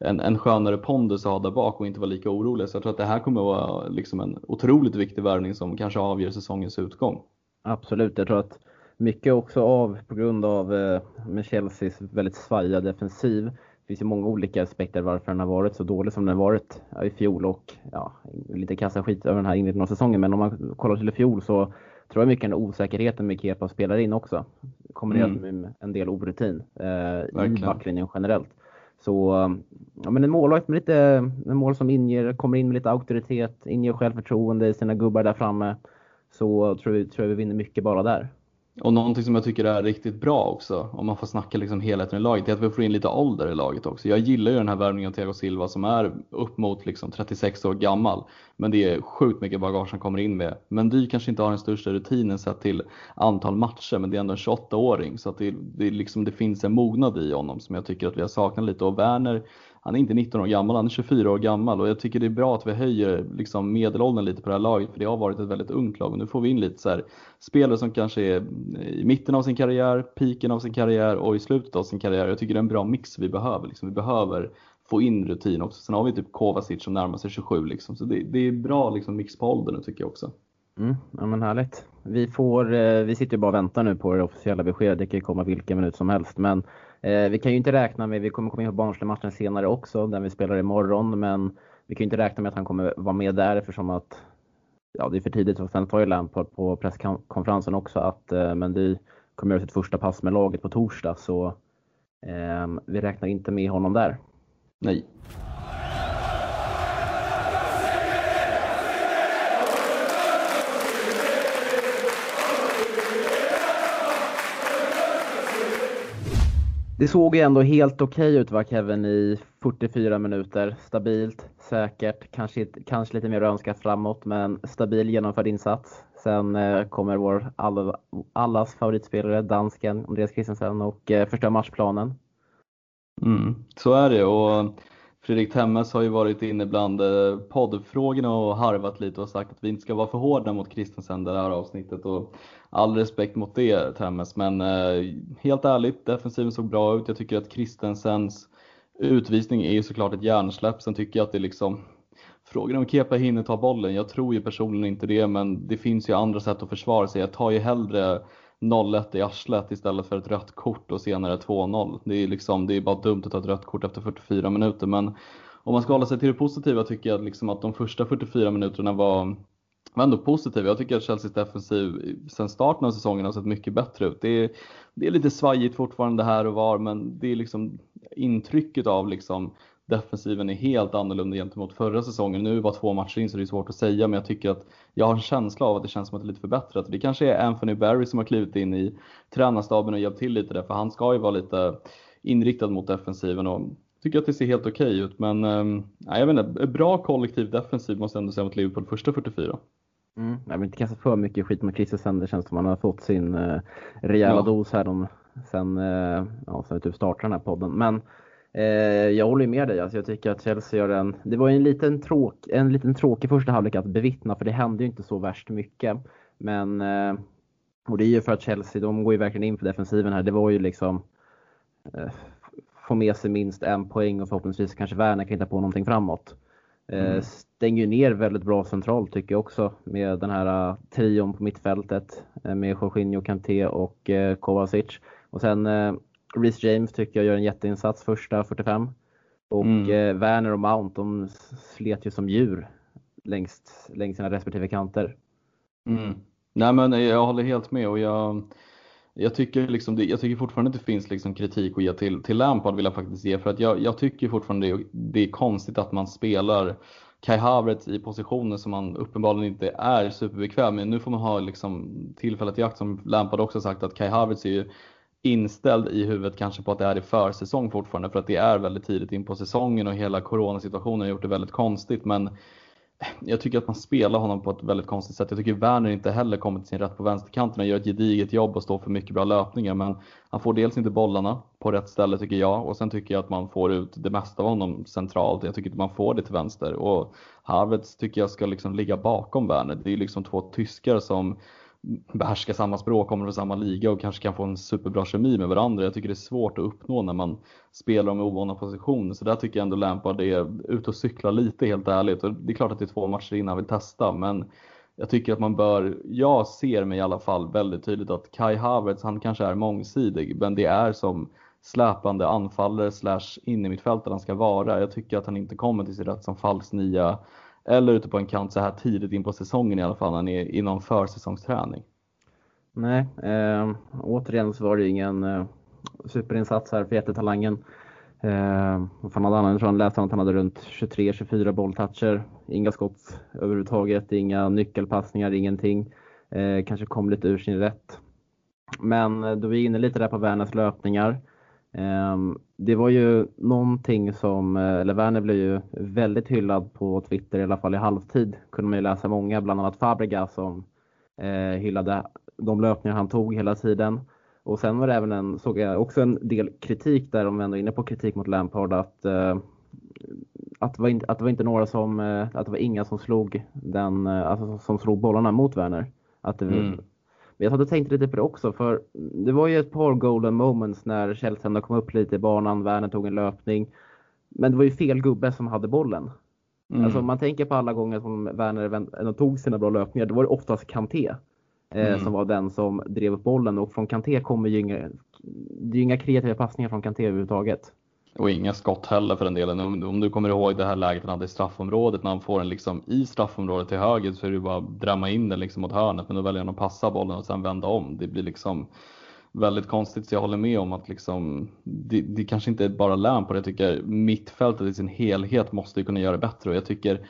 [0.00, 2.68] en, en skönare pondus att ha där bak och inte vara lika orolig.
[2.68, 5.76] Så jag tror att det här kommer att vara liksom en otroligt viktig värvning som
[5.76, 7.22] kanske avgör säsongens utgång.
[7.64, 8.58] Absolut, jag tror att
[8.96, 13.44] mycket också av på grund av eh, med Chelseas väldigt svajiga defensiv.
[13.44, 16.44] Det finns ju många olika aspekter varför den har varit så dålig som den har
[16.44, 18.12] varit i fjol och ja,
[18.48, 20.20] lite kassa skit över den här inledningen av säsongen.
[20.20, 21.72] Men om man kollar till i fjol så
[22.12, 24.44] tror jag mycket den osäkerheten med Kepa spelar in också.
[24.92, 25.60] Kombinerat mm.
[25.60, 28.48] med en del orutin eh, i backlinjen generellt.
[29.00, 29.34] Så
[30.04, 30.94] ja, men en målvakt med lite,
[31.46, 35.32] en mål som inger, kommer in med lite auktoritet, inger självförtroende i sina gubbar där
[35.32, 35.76] framme.
[36.30, 38.28] Så tror jag, tror jag vi vinner mycket bara där.
[38.80, 42.18] Och någonting som jag tycker är riktigt bra också, om man får snacka liksom helheten
[42.18, 44.08] i laget, är att vi får in lite ålder i laget också.
[44.08, 47.64] Jag gillar ju den här värvningen av Thiago Silva som är upp mot liksom 36
[47.64, 48.24] år gammal.
[48.56, 50.54] Men det är sjukt mycket bagage han kommer in med.
[50.68, 52.82] Men Dy kanske inte har den största rutinen sett till
[53.14, 55.18] antal matcher, men det är ändå en 28-åring.
[55.18, 58.16] Så att det, det, liksom, det finns en mognad i honom som jag tycker att
[58.16, 58.84] vi har saknat lite.
[58.84, 59.42] Och Werner
[59.88, 62.26] han är inte 19 år gammal, han är 24 år gammal och jag tycker det
[62.26, 65.16] är bra att vi höjer liksom medelåldern lite på det här laget för det har
[65.16, 67.04] varit ett väldigt ungt lag och nu får vi in lite så här,
[67.38, 68.42] spelare som kanske är
[68.88, 72.28] i mitten av sin karriär, piken av sin karriär och i slutet av sin karriär.
[72.28, 73.68] Jag tycker det är en bra mix vi behöver.
[73.68, 73.88] Liksom.
[73.88, 74.50] Vi behöver
[74.90, 75.82] få in rutin också.
[75.82, 77.96] Sen har vi typ Kovacic som närmar sig 27 liksom.
[77.96, 80.30] så det, det är bra liksom, mix på åldern tycker jag också.
[80.78, 81.84] Mm, ja men härligt.
[82.02, 84.98] Vi, får, eh, vi sitter ju bara och väntar nu på det officiella beskedet.
[84.98, 86.38] Det kan ju komma vilken minut som helst.
[86.38, 86.62] Men
[87.00, 90.06] Eh, vi kan ju inte räkna med, vi kommer komma in på Barnsley-matchen senare också,
[90.06, 91.56] den vi spelar imorgon, men
[91.86, 94.22] vi kan ju inte räkna med att han kommer vara med där eftersom att
[94.92, 95.60] ja, det är för tidigt.
[95.60, 98.96] Och sen tar ju Lampard på presskonferensen också att eh, Mendy
[99.34, 101.46] kommer göra sitt första pass med laget på torsdag, så
[102.26, 104.16] eh, vi räknar inte med honom där.
[104.80, 105.04] Nej.
[116.98, 120.76] Det såg ju ändå helt okej okay ut va Kevin i 44 minuter.
[120.86, 126.04] Stabilt, säkert, kanske, kanske lite mer önskat framåt men stabil genomförd insats.
[126.24, 127.98] Sen eh, kommer vår alla,
[128.32, 132.14] allas favoritspelare, dansken Andreas Christensen och eh, förstör matchplanen.
[133.22, 134.74] Mm, så är det och
[135.28, 139.64] Fredrik Temmes har ju varit inne bland eh, poddfrågorna och harvat lite och sagt att
[139.64, 142.34] vi inte ska vara för hårda mot Christensen det här avsnittet och
[142.70, 147.08] all respekt mot det Temmes men eh, helt ärligt, defensiven såg bra ut.
[147.08, 148.48] Jag tycker att Christensens
[148.98, 150.82] utvisning är ju såklart ett hjärnsläpp.
[150.82, 151.80] Sen tycker jag att det liksom
[152.44, 156.08] Frågan om Kepa hinner ta bollen, jag tror ju personligen inte det men det finns
[156.08, 157.20] ju andra sätt att försvara sig.
[157.20, 158.20] Jag tar ju hellre
[158.60, 162.00] 0-1 i arslet istället för ett rött kort och senare 2-0.
[162.04, 164.86] Det är liksom, det är bara dumt att ta ett rött kort efter 44 minuter
[164.86, 165.14] men
[165.62, 168.50] om man ska hålla sig till det positiva tycker jag liksom att de första 44
[168.50, 169.36] minuterna var,
[169.94, 170.68] var ändå positiva.
[170.68, 174.20] Jag tycker att Chelseas defensiv sen starten av säsongen har sett mycket bättre ut.
[174.20, 174.50] Det är,
[174.94, 177.78] det är lite svajigt fortfarande här och var men det är liksom
[178.16, 179.54] intrycket av liksom
[179.88, 182.42] defensiven är helt annorlunda gentemot förra säsongen.
[182.42, 184.26] Nu är det bara två matcher in så det är svårt att säga, men jag
[184.26, 184.66] tycker att
[184.98, 186.86] jag har en känsla av att det känns som att det är lite förbättrat.
[186.88, 188.94] Det kanske är Anthony Barry som har klivit in i
[189.30, 191.74] tränarstaben och hjälpt till lite där, för han ska ju vara lite
[192.22, 193.60] inriktad mot defensiven och
[194.02, 195.18] tycker att det ser helt okej okay ut.
[195.18, 199.12] Men äh, jag vet inte, bra kollektiv defensiv måste jag ändå säga mot Liverpool första
[199.12, 199.58] 44.
[200.16, 202.18] Mm, jag vill inte kasta för mycket skit mot Christensen.
[202.18, 203.60] Det känns som att han har fått sin uh,
[204.02, 204.42] rejäla ja.
[204.42, 205.06] dos här de,
[205.50, 207.70] sen, uh, ja, sen typ startade den här podden.
[207.70, 208.00] Men Eh,
[209.16, 209.80] jag håller med dig.
[209.80, 211.16] Alltså jag tycker att Chelsea gör en...
[211.22, 214.84] Det var en liten, tråk, en liten tråkig första halvlek att bevittna för det hände
[214.84, 215.96] ju inte så värst mycket.
[216.38, 216.80] Men...
[216.80, 217.14] Eh,
[217.88, 220.22] och det är ju för att Chelsea, de går ju verkligen in för defensiven här.
[220.22, 221.02] Det var ju liksom...
[221.94, 222.10] Eh,
[222.88, 226.34] få med sig minst en poäng och förhoppningsvis kanske Werner kan hitta på någonting framåt.
[226.92, 227.22] Mm.
[227.22, 232.22] Stänger ju ner väldigt bra centralt tycker jag också med den här trion på mittfältet
[232.42, 235.00] med Jorginho, Kanté och Kovacic.
[235.30, 235.66] Och sen
[236.36, 238.88] Reece James tycker jag gör en jätteinsats första 45.
[239.48, 239.90] Och mm.
[239.90, 241.28] eh, Werner och Mount de
[241.76, 242.68] slet ju som djur
[243.24, 245.16] längs, längs sina respektive kanter.
[245.86, 246.14] Mm.
[246.52, 248.52] Nej men jag håller helt med och jag,
[249.14, 252.36] jag, tycker, liksom jag tycker fortfarande att det finns liksom kritik att ge till, till
[252.36, 255.78] Lampard vill jag faktiskt ge för att jag, jag tycker fortfarande det, det är konstigt
[255.78, 256.76] att man spelar
[257.20, 260.88] Kai Havertz i positioner som man uppenbarligen inte är superbekväm med.
[260.88, 264.44] Nu får man ha liksom tillfället i akt som Lampard också sagt att Kai Havertz
[264.44, 264.70] är ju
[265.22, 268.58] inställd i huvudet kanske på att det är i försäsong fortfarande för att det är
[268.58, 272.04] väldigt tidigt in på säsongen och hela coronasituationen har gjort det väldigt konstigt.
[272.04, 272.30] Men
[273.20, 275.30] jag tycker att man spelar honom på ett väldigt konstigt sätt.
[275.30, 278.32] Jag tycker Werner inte heller kommer till sin rätt på vänsterkanten och gör ett gediget
[278.32, 279.74] jobb och står för mycket bra löpningar.
[279.74, 279.96] Men
[280.30, 283.30] han får dels inte bollarna på rätt ställe tycker jag och sen tycker jag att
[283.30, 285.42] man får ut det mesta av honom centralt.
[285.42, 288.96] Jag tycker inte man får det till vänster och Harvards tycker jag ska liksom ligga
[288.96, 289.74] bakom Werner.
[289.74, 291.38] Det är liksom två tyskar som
[292.12, 295.48] behärskar samma språk, kommer från samma liga och kanske kan få en superbra kemi med
[295.48, 295.84] varandra.
[295.84, 297.38] Jag tycker det är svårt att uppnå när man
[297.72, 299.14] spelar med ovana positioner.
[299.14, 302.24] Så där tycker jag ändå Lampard är ute och cyklar lite helt ärligt.
[302.24, 304.44] Och det är klart att det är två matcher innan han vill testa men
[304.96, 308.56] jag tycker att man bör, jag ser mig i alla fall väldigt tydligt att Kai
[308.56, 311.28] Havertz, han kanske är mångsidig men det är som
[311.62, 314.80] släpande anfallare slash innermittfältare han ska vara.
[314.80, 317.18] Jag tycker att han inte kommer till sin rätt som falsk nia
[317.68, 320.22] eller ute på en kant så här tidigt in på säsongen i alla fall när
[320.22, 321.82] ni är inom försäsongsträning.
[322.72, 323.70] Nej, eh,
[324.02, 325.44] återigen så var det ingen eh,
[326.04, 327.64] superinsats här för jättetalangen.
[328.22, 332.22] Eh, fan hade han, jag tror han läste att han hade runt 23-24 bolltoucher.
[332.46, 335.92] Inga skott överhuvudtaget, inga nyckelpassningar, ingenting.
[336.30, 337.98] Eh, kanske kom lite ur sin rätt.
[338.80, 341.20] Men eh, då vi är inne lite där på Werners löpningar.
[341.72, 347.38] Ehm, det var ju någonting som, eh, eller Werner blev ju väldigt hyllad på Twitter,
[347.38, 348.36] i alla fall i halvtid.
[348.50, 350.64] kunde man ju läsa många, bland annat Fabregas som
[351.16, 352.02] eh, hyllade
[352.36, 354.00] de löpningar han tog hela tiden.
[354.42, 357.44] Och sen var det även en, såg jag också en del kritik där, om vi
[357.44, 359.36] ändå är inne på kritik mot Lampard, att, eh,
[360.58, 362.00] att, det var inte, att det var inte några som,
[362.34, 365.86] att det var inga som slog den, alltså som slog bollarna mot Werner.
[366.20, 366.80] Att det, mm.
[367.38, 370.34] Men jag hade tänkt lite på det också, för det var ju ett par golden
[370.34, 373.70] moments när Chelsea kom upp lite i banan, Werner tog en löpning.
[374.28, 376.10] Men det var ju fel gubbe som hade bollen.
[376.70, 376.84] Mm.
[376.84, 380.22] Alltså om man tänker på alla gånger som Werner tog sina bra löpningar, då var
[380.22, 381.14] det oftast Kanté.
[381.74, 382.00] Eh, mm.
[382.00, 384.88] Som var den som drev upp bollen och från Kanté kommer ju inga,
[385.60, 387.72] det är inga kreativa passningar från Kanté överhuvudtaget.
[388.14, 389.60] Och inga skott heller för den delen.
[389.60, 392.38] Om, om, du kommer ihåg det här läget han hade i straffområdet när han får
[392.38, 395.62] den liksom i straffområdet till höger så är det bara att drämma in den liksom
[395.62, 397.98] mot hörnet men då väljer han att passa bollen och sen vända om.
[397.98, 398.66] Det blir liksom
[399.32, 402.96] väldigt konstigt så jag håller med om att liksom, det, det kanske inte är bara
[402.96, 403.34] det.
[403.34, 407.06] Jag tycker mittfältet i sin helhet måste kunna göra det bättre och jag tycker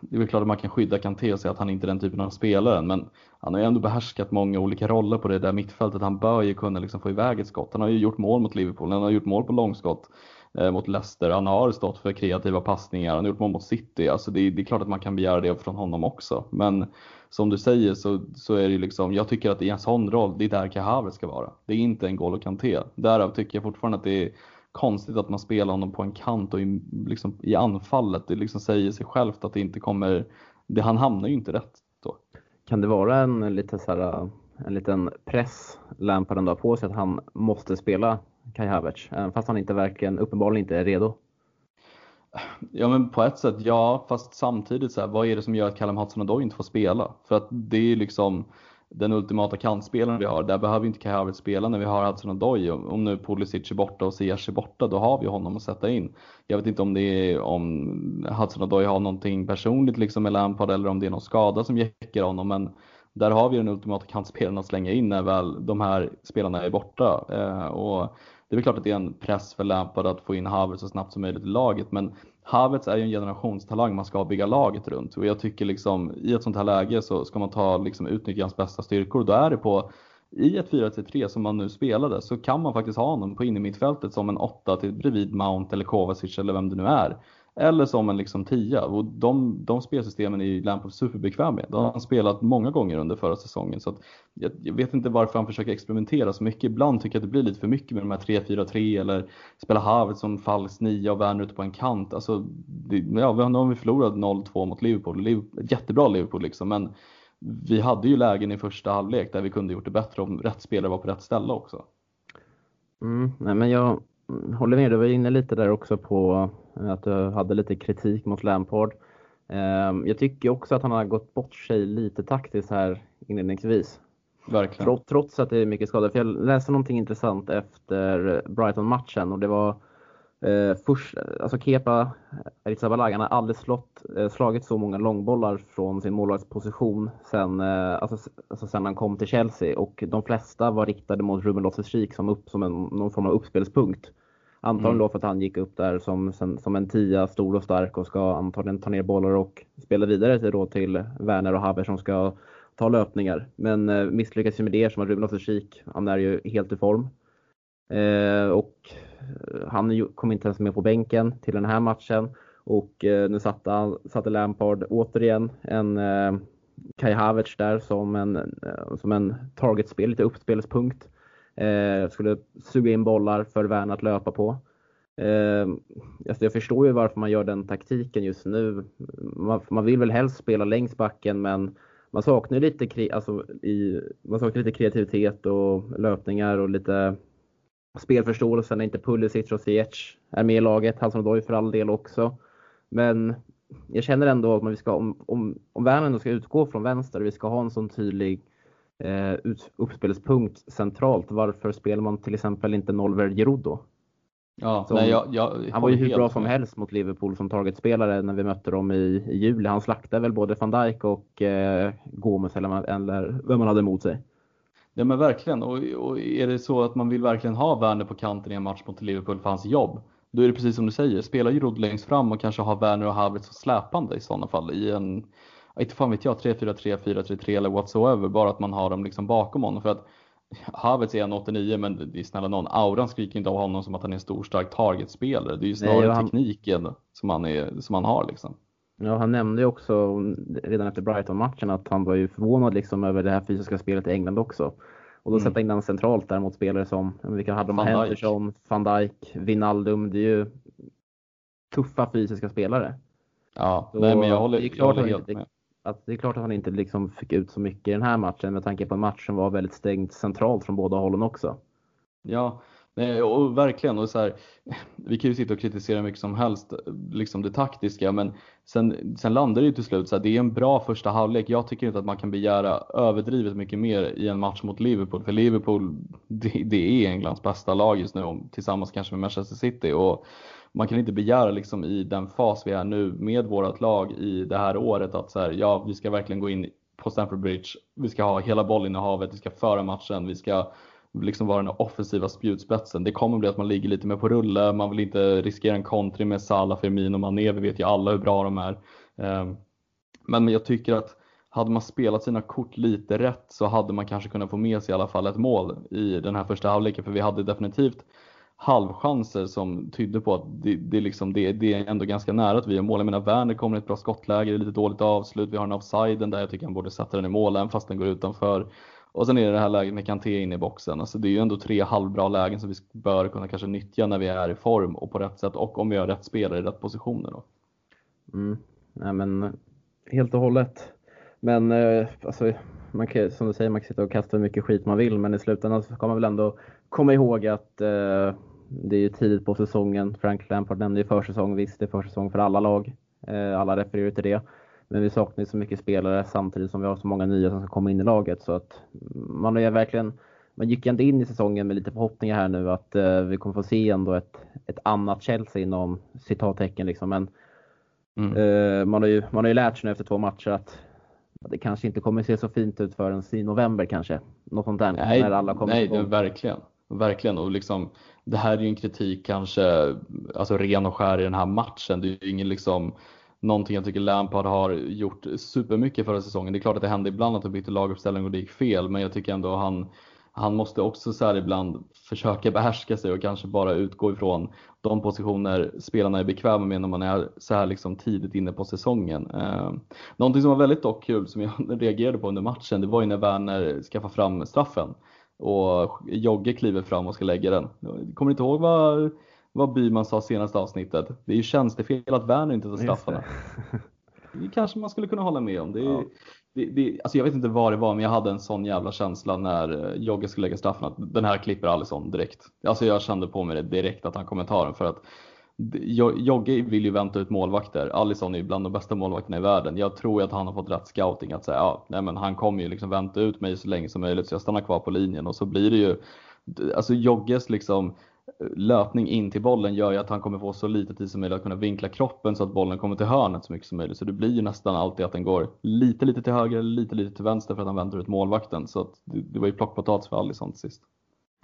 [0.00, 1.88] det är väl klart att man kan skydda Kanté och säga att han inte är
[1.88, 5.38] den typen av spelare men han har ju ändå behärskat många olika roller på det
[5.38, 6.02] där mittfältet.
[6.02, 7.68] Han bör ju kunna liksom få iväg ett skott.
[7.72, 10.10] Han har ju gjort mål mot Liverpool, han har gjort mål på långskott.
[10.58, 11.30] eh, mot Leicester.
[11.30, 14.08] Han har stått för kreativa passningar, han har gjort mål mot City.
[14.08, 16.44] Alltså det, det, är klart att man kan begära det från honom också.
[16.50, 16.86] Men
[17.30, 20.34] som du säger så, så är det liksom, jag tycker att i en sån roll,
[20.38, 21.50] det är där Kahaver ska vara.
[21.66, 22.78] Det är inte en Golo Kanté.
[22.94, 24.30] Därav tycker jag fortfarande att det är
[24.72, 28.28] konstigt att man spelar honom på en kant och i, liksom, i anfallet.
[28.28, 30.26] Det liksom säger sig självt att det inte kommer,
[30.66, 32.16] det, han hamnar ju inte rätt då.
[32.68, 34.30] Kan det vara en, lite så här,
[34.66, 38.18] en liten press Lampard ändå på sig att han måste spela
[38.54, 41.14] Kai Havertz, fast han inte verkligen, uppenbarligen inte är redo?
[42.70, 45.68] Ja men på ett sätt ja, fast samtidigt så här, vad är det som gör
[45.68, 47.14] att Callum Hudson-Odoi inte får spela?
[47.28, 48.44] För att det är liksom
[48.94, 50.42] den ultimata kantspelaren vi har.
[50.42, 52.70] Där behöver inte Kai Havertz spela när vi har Hudson-Odoi.
[52.70, 55.90] Om nu Pulisic är borta och Ziyech är borta, då har vi honom att sätta
[55.90, 56.14] in.
[56.46, 60.88] Jag vet inte om det är om Hudson-Odoi har någonting personligt liksom med Lampard eller
[60.88, 62.48] om det är någon skada som jäckar honom.
[62.48, 62.70] Men
[63.12, 66.70] där har vi den ultimata kantspelaren att slänga in när väl de här spelarna är
[66.70, 67.24] borta.
[67.28, 68.16] Eh, och
[68.48, 70.80] det är väl klart att det är en press för Lampard att få in Havertz
[70.80, 71.92] så snabbt som möjligt i laget.
[71.92, 72.12] Men
[72.50, 76.32] Havertz är ju en generationstalang man ska bygga laget runt och jag tycker liksom i
[76.32, 79.24] ett sånt här läge så ska man ta liksom utnyttja hans bästa styrkor.
[79.24, 79.90] Då är det på
[80.30, 84.12] i ett 4-3 som man nu spelade så kan man faktiskt ha honom på innermittfältet
[84.12, 87.16] som en 8 till bredvid Mount eller Kovacic eller vem det nu är.
[87.56, 91.66] Eller som en liksom tia och de, de spelsystemen är ju Lampard superbekväm med.
[91.68, 93.96] De har han spelat många gånger under förra säsongen så
[94.34, 96.64] jag, jag, vet inte varför han försöker experimentera så mycket.
[96.64, 99.30] Ibland tycker jag att det blir lite för mycket med de här 3-4-3 eller
[99.62, 102.14] spela Havertz som falsk 9 och Werner ute på en kant.
[102.14, 105.20] Alltså, det, ja, nu har vi förlorat 0-2 mot Liverpool.
[105.20, 106.92] Liverpool jättebra Liverpool liksom men
[107.40, 110.62] vi hade ju lägen i första halvlek där vi kunde gjort det bättre om rätt
[110.62, 111.84] spelare var på rätt ställe också.
[113.02, 114.02] Mm, nej men jag
[114.58, 116.50] håller med, du var inne lite där också på
[116.88, 118.94] att du hade lite kritik mot Lampard.
[119.48, 124.00] Ehm, jag tycker också att han har gått bort sig lite taktiskt här inledningsvis.
[124.48, 125.00] Verkligen.
[125.08, 126.08] Trots att det är mycket skador.
[126.08, 129.68] För jag läste någonting intressant efter Brighton-matchen och det var
[130.40, 132.10] eh, först, alltså Kepa
[132.62, 138.02] Arrizabalaga, han har aldrig slått, eh, slagit så många långbollar från sin målvaktsposition sen, eh,
[138.02, 142.14] alltså, alltså sen han kom till Chelsea och de flesta var riktade mot Ruben Loftus-Cheek
[142.14, 144.10] som, upp, som en, någon form av uppspelspunkt.
[144.62, 144.98] Antagligen mm.
[144.98, 148.06] då för att han gick upp där som, som en tia, stor och stark och
[148.06, 151.98] ska antagligen ta ner bollar och spela vidare till, då till Werner och Haver som
[151.98, 152.32] ska
[152.74, 153.48] ta löpningar.
[153.56, 156.76] Men eh, misslyckas ju med det som att Ruben Loftus-Cheek, han är ju helt i
[156.76, 157.08] form.
[157.90, 158.74] Eh, och
[159.68, 162.28] han kom inte ens med på bänken till den här matchen.
[162.64, 166.32] Och eh, nu satte, satte Lampard återigen en eh,
[166.96, 171.08] Kai Havertz där som en, eh, som en targetspel, lite uppspelspunkt.
[171.60, 174.56] Eh, skulle suga in bollar för Werner att löpa på.
[175.16, 175.68] Eh,
[176.28, 178.84] alltså jag förstår ju varför man gör den taktiken just nu.
[179.36, 181.74] Man, man vill väl helst spela längs backen men
[182.10, 187.16] man saknar lite, alltså i, man saknar lite kreativitet och löpningar och lite
[187.98, 191.00] spelförståelse när inte Pulisic och Ziyech är med i laget.
[191.00, 192.36] Hudson Odoi för all del också.
[192.88, 193.34] Men
[193.86, 197.26] jag känner ändå att vi ska, om, om, om Werner ska utgå från vänster och
[197.26, 198.40] vi ska ha en sån tydlig
[199.00, 199.34] eh,
[199.76, 201.26] uppspelspunkt centralt.
[201.30, 203.80] Varför spelar man till exempel inte Nolver Giroud då?
[204.62, 208.22] Ja, nej, jag, jag, han var ju hur bra som helst mot Liverpool som targetspelare
[208.22, 209.68] när vi mötte dem i, i juli.
[209.68, 214.02] Han slaktade väl både van Dijk och eh, Gomes eller, eller vem man hade emot
[214.02, 214.18] sig.
[214.94, 218.14] Ja men verkligen och, och, är det så att man vill verkligen ha Werner på
[218.14, 220.92] kanten i en match mot Liverpool för hans jobb då är det precis som du
[220.92, 224.74] säger, spela Giroud längst fram och kanske ha Werner och Havertz släpande i sådana fall
[224.74, 225.26] i en
[225.78, 229.62] inte fan vet jag, 3-4-3, 4-3-3 eller whatsoever, bara att man har dem liksom bakom
[229.62, 229.82] honom.
[229.82, 230.06] För att
[230.72, 234.02] Havertz är 1,89 men det är snälla någon, auran skriker inte av honom som att
[234.02, 235.56] han är en stor stark targetspelare.
[235.56, 236.24] Det är ju snarare Nej, han...
[236.24, 238.54] tekniken som han, är, som han har liksom.
[238.96, 240.20] Ja, han nämnde ju också
[240.62, 244.10] redan efter Brighton-matchen att han var ju förvånad liksom över det här fysiska spelet i
[244.10, 244.72] England också.
[245.22, 245.40] Och då mm.
[245.40, 247.78] sätta in den centralt där mot spelare som, vilka hade de?
[247.78, 250.10] Henderson, van Dijk, Wijnaldum.
[250.10, 250.46] Det är ju
[251.74, 252.94] tuffa fysiska spelare.
[253.54, 255.46] Ja, nej, men jag håller, jag håller helt med
[255.82, 258.16] att det är klart att han inte liksom fick ut så mycket i den här
[258.16, 261.56] matchen med tanke på en match som var väldigt stängt centralt från båda hållen också.
[262.22, 262.62] Ja,
[262.94, 263.98] nej, och verkligen.
[263.98, 264.34] Och så här,
[264.96, 266.72] vi kan ju sitta och kritisera mycket som helst,
[267.12, 268.32] liksom det taktiska, men
[268.64, 271.48] sen, sen landar det ju till slut så här, det är en bra första halvlek.
[271.48, 275.24] Jag tycker inte att man kan begära överdrivet mycket mer i en match mot Liverpool,
[275.24, 275.96] för Liverpool,
[276.28, 279.92] det, det är Englands bästa lag just nu, tillsammans kanske med Manchester City.
[279.92, 280.26] Och
[280.72, 284.44] man kan inte begära liksom i den fas vi är nu med vårt lag i
[284.44, 287.68] det här året att så här, ja, vi ska verkligen gå in på Stamford Bridge.
[287.94, 290.72] Vi ska ha hela bollinnehavet, vi ska föra matchen, vi ska
[291.12, 293.04] liksom vara den offensiva spjutspetsen.
[293.04, 295.82] Det kommer bli att man ligger lite mer på rulle, man vill inte riskera en
[295.82, 297.52] kontring med Salah, Firmino och Mané.
[297.52, 298.78] Vi vet ju alla hur bra de är.
[299.16, 299.56] Ehm,
[300.28, 301.16] men jag tycker att
[301.48, 304.92] hade man spelat sina kort lite rätt så hade man kanske kunnat få med sig
[304.92, 308.04] i alla fall ett mål i den här första halvleken för vi hade definitivt
[308.62, 312.66] halvchanser som tydde på att det, det, liksom, det, det är ändå ganska nära att
[312.66, 313.00] vi gör mål.
[313.00, 315.64] Jag menar Werner kommer i ett bra skottläge, det är lite dåligt avslut, vi har
[315.64, 318.66] en offsiden där jag tycker han borde sätta den i målen fast den går utanför.
[319.12, 321.00] Och sen är det det här läget med Kanté in i boxen.
[321.00, 324.18] Alltså det är ju ändå tre halvbra lägen som vi bör kunna kanske nyttja när
[324.18, 326.62] vi är i form och på rätt sätt och om vi har rätt spelare i
[326.62, 327.30] rätt positioner.
[327.30, 327.44] Då.
[328.34, 328.58] Mm.
[328.92, 329.58] Nej, men
[330.12, 330.92] helt och hållet.
[331.40, 332.52] Men eh, alltså,
[332.92, 335.18] man kan, som du säger, man kan sitta och kasta hur mycket skit man vill,
[335.18, 338.34] men i slutändan så ska man väl ändå komma ihåg att eh,
[338.70, 340.14] det är ju tidigt på säsongen.
[340.20, 341.56] Frank Lampard nämnde ju försäsong.
[341.56, 342.92] Visst, det är försäsong för alla lag.
[343.26, 344.42] Eh, alla refererar till det.
[344.88, 347.60] Men vi saknar ju så mycket spelare samtidigt som vi har så många nya som
[347.60, 348.42] ska komma in i laget.
[348.42, 348.80] Så att
[349.14, 350.12] man är verkligen
[350.54, 353.54] man gick ändå in i säsongen med lite förhoppningar här nu att eh, vi kommer
[353.54, 357.08] få se ändå ett, ett annat Chelsea inom citattecken liksom.
[357.08, 357.28] Men
[358.16, 358.36] mm.
[358.36, 360.78] eh, man, har ju, man har ju lärt sig nu efter två matcher att
[361.40, 364.20] det kanske inte kommer se så fint ut förrän i november kanske.
[364.44, 364.92] Något sånt där.
[364.92, 366.60] Nej, när alla kommer nej det, verkligen.
[366.88, 367.38] Verkligen.
[367.38, 367.90] Och liksom,
[368.24, 369.96] det här är ju en kritik kanske
[370.34, 372.00] alltså ren och skär i den här matchen.
[372.00, 372.94] Det är ju ingen liksom
[373.40, 376.52] någonting jag tycker Lampard har gjort supermycket förra säsongen.
[376.52, 378.88] Det är klart att det hände ibland att han bytte laguppställning och det gick fel,
[378.88, 379.90] men jag tycker ändå han
[380.32, 385.02] han måste också så här ibland försöka behärska sig och kanske bara utgå ifrån de
[385.02, 389.30] positioner spelarna är bekväma med när man är så här liksom tidigt inne på säsongen.
[389.30, 389.72] Eh,
[390.16, 391.52] någonting som var väldigt dock kul som jag
[391.82, 394.94] reagerade på under matchen, det var ju när Werner skaffade fram straffen
[395.40, 397.68] och Jogge kliver fram och ska lägga den.
[398.14, 399.10] Kommer inte ihåg vad,
[399.52, 401.08] vad Byman sa senaste avsnittet.
[401.24, 403.24] Det är ju tjänstefel att Werner inte tar straffarna.
[404.32, 404.48] Det.
[404.54, 405.72] kanske man skulle kunna hålla med om.
[405.72, 406.02] Det ja.
[406.54, 408.92] det, det, alltså jag vet inte vad det var, men jag hade en sån jävla
[408.92, 412.46] känsla när eh, Jogge skulle lägga straffen att den här klipper Alisson direkt.
[412.66, 415.02] Alltså jag kände på mig det direkt att han kommentaren för att
[416.16, 417.88] Jogge vill ju vänta ut målvakter.
[417.88, 419.76] Alisson är ju bland de bästa målvakterna i världen.
[419.76, 422.62] Jag tror att han har fått rätt scouting att säga ja, nej men han kommer
[422.62, 425.26] ju liksom vänta ut mig så länge som möjligt så jag stannar kvar på linjen
[425.26, 425.96] och så blir det ju
[426.76, 427.94] Alltså Jogges liksom
[428.40, 431.20] eh, löpning in till bollen gör ju att han kommer få så lite tid som
[431.20, 433.98] möjligt att kunna vinkla kroppen så att bollen kommer till hörnet så mycket som möjligt.
[433.98, 437.16] Så det blir ju nästan alltid att den går lite, lite till höger, lite, lite
[437.16, 438.68] till vänster för att han väntar ut målvakten.
[438.68, 440.82] Så att det, det var ju plockpotatis för Alisson till sist.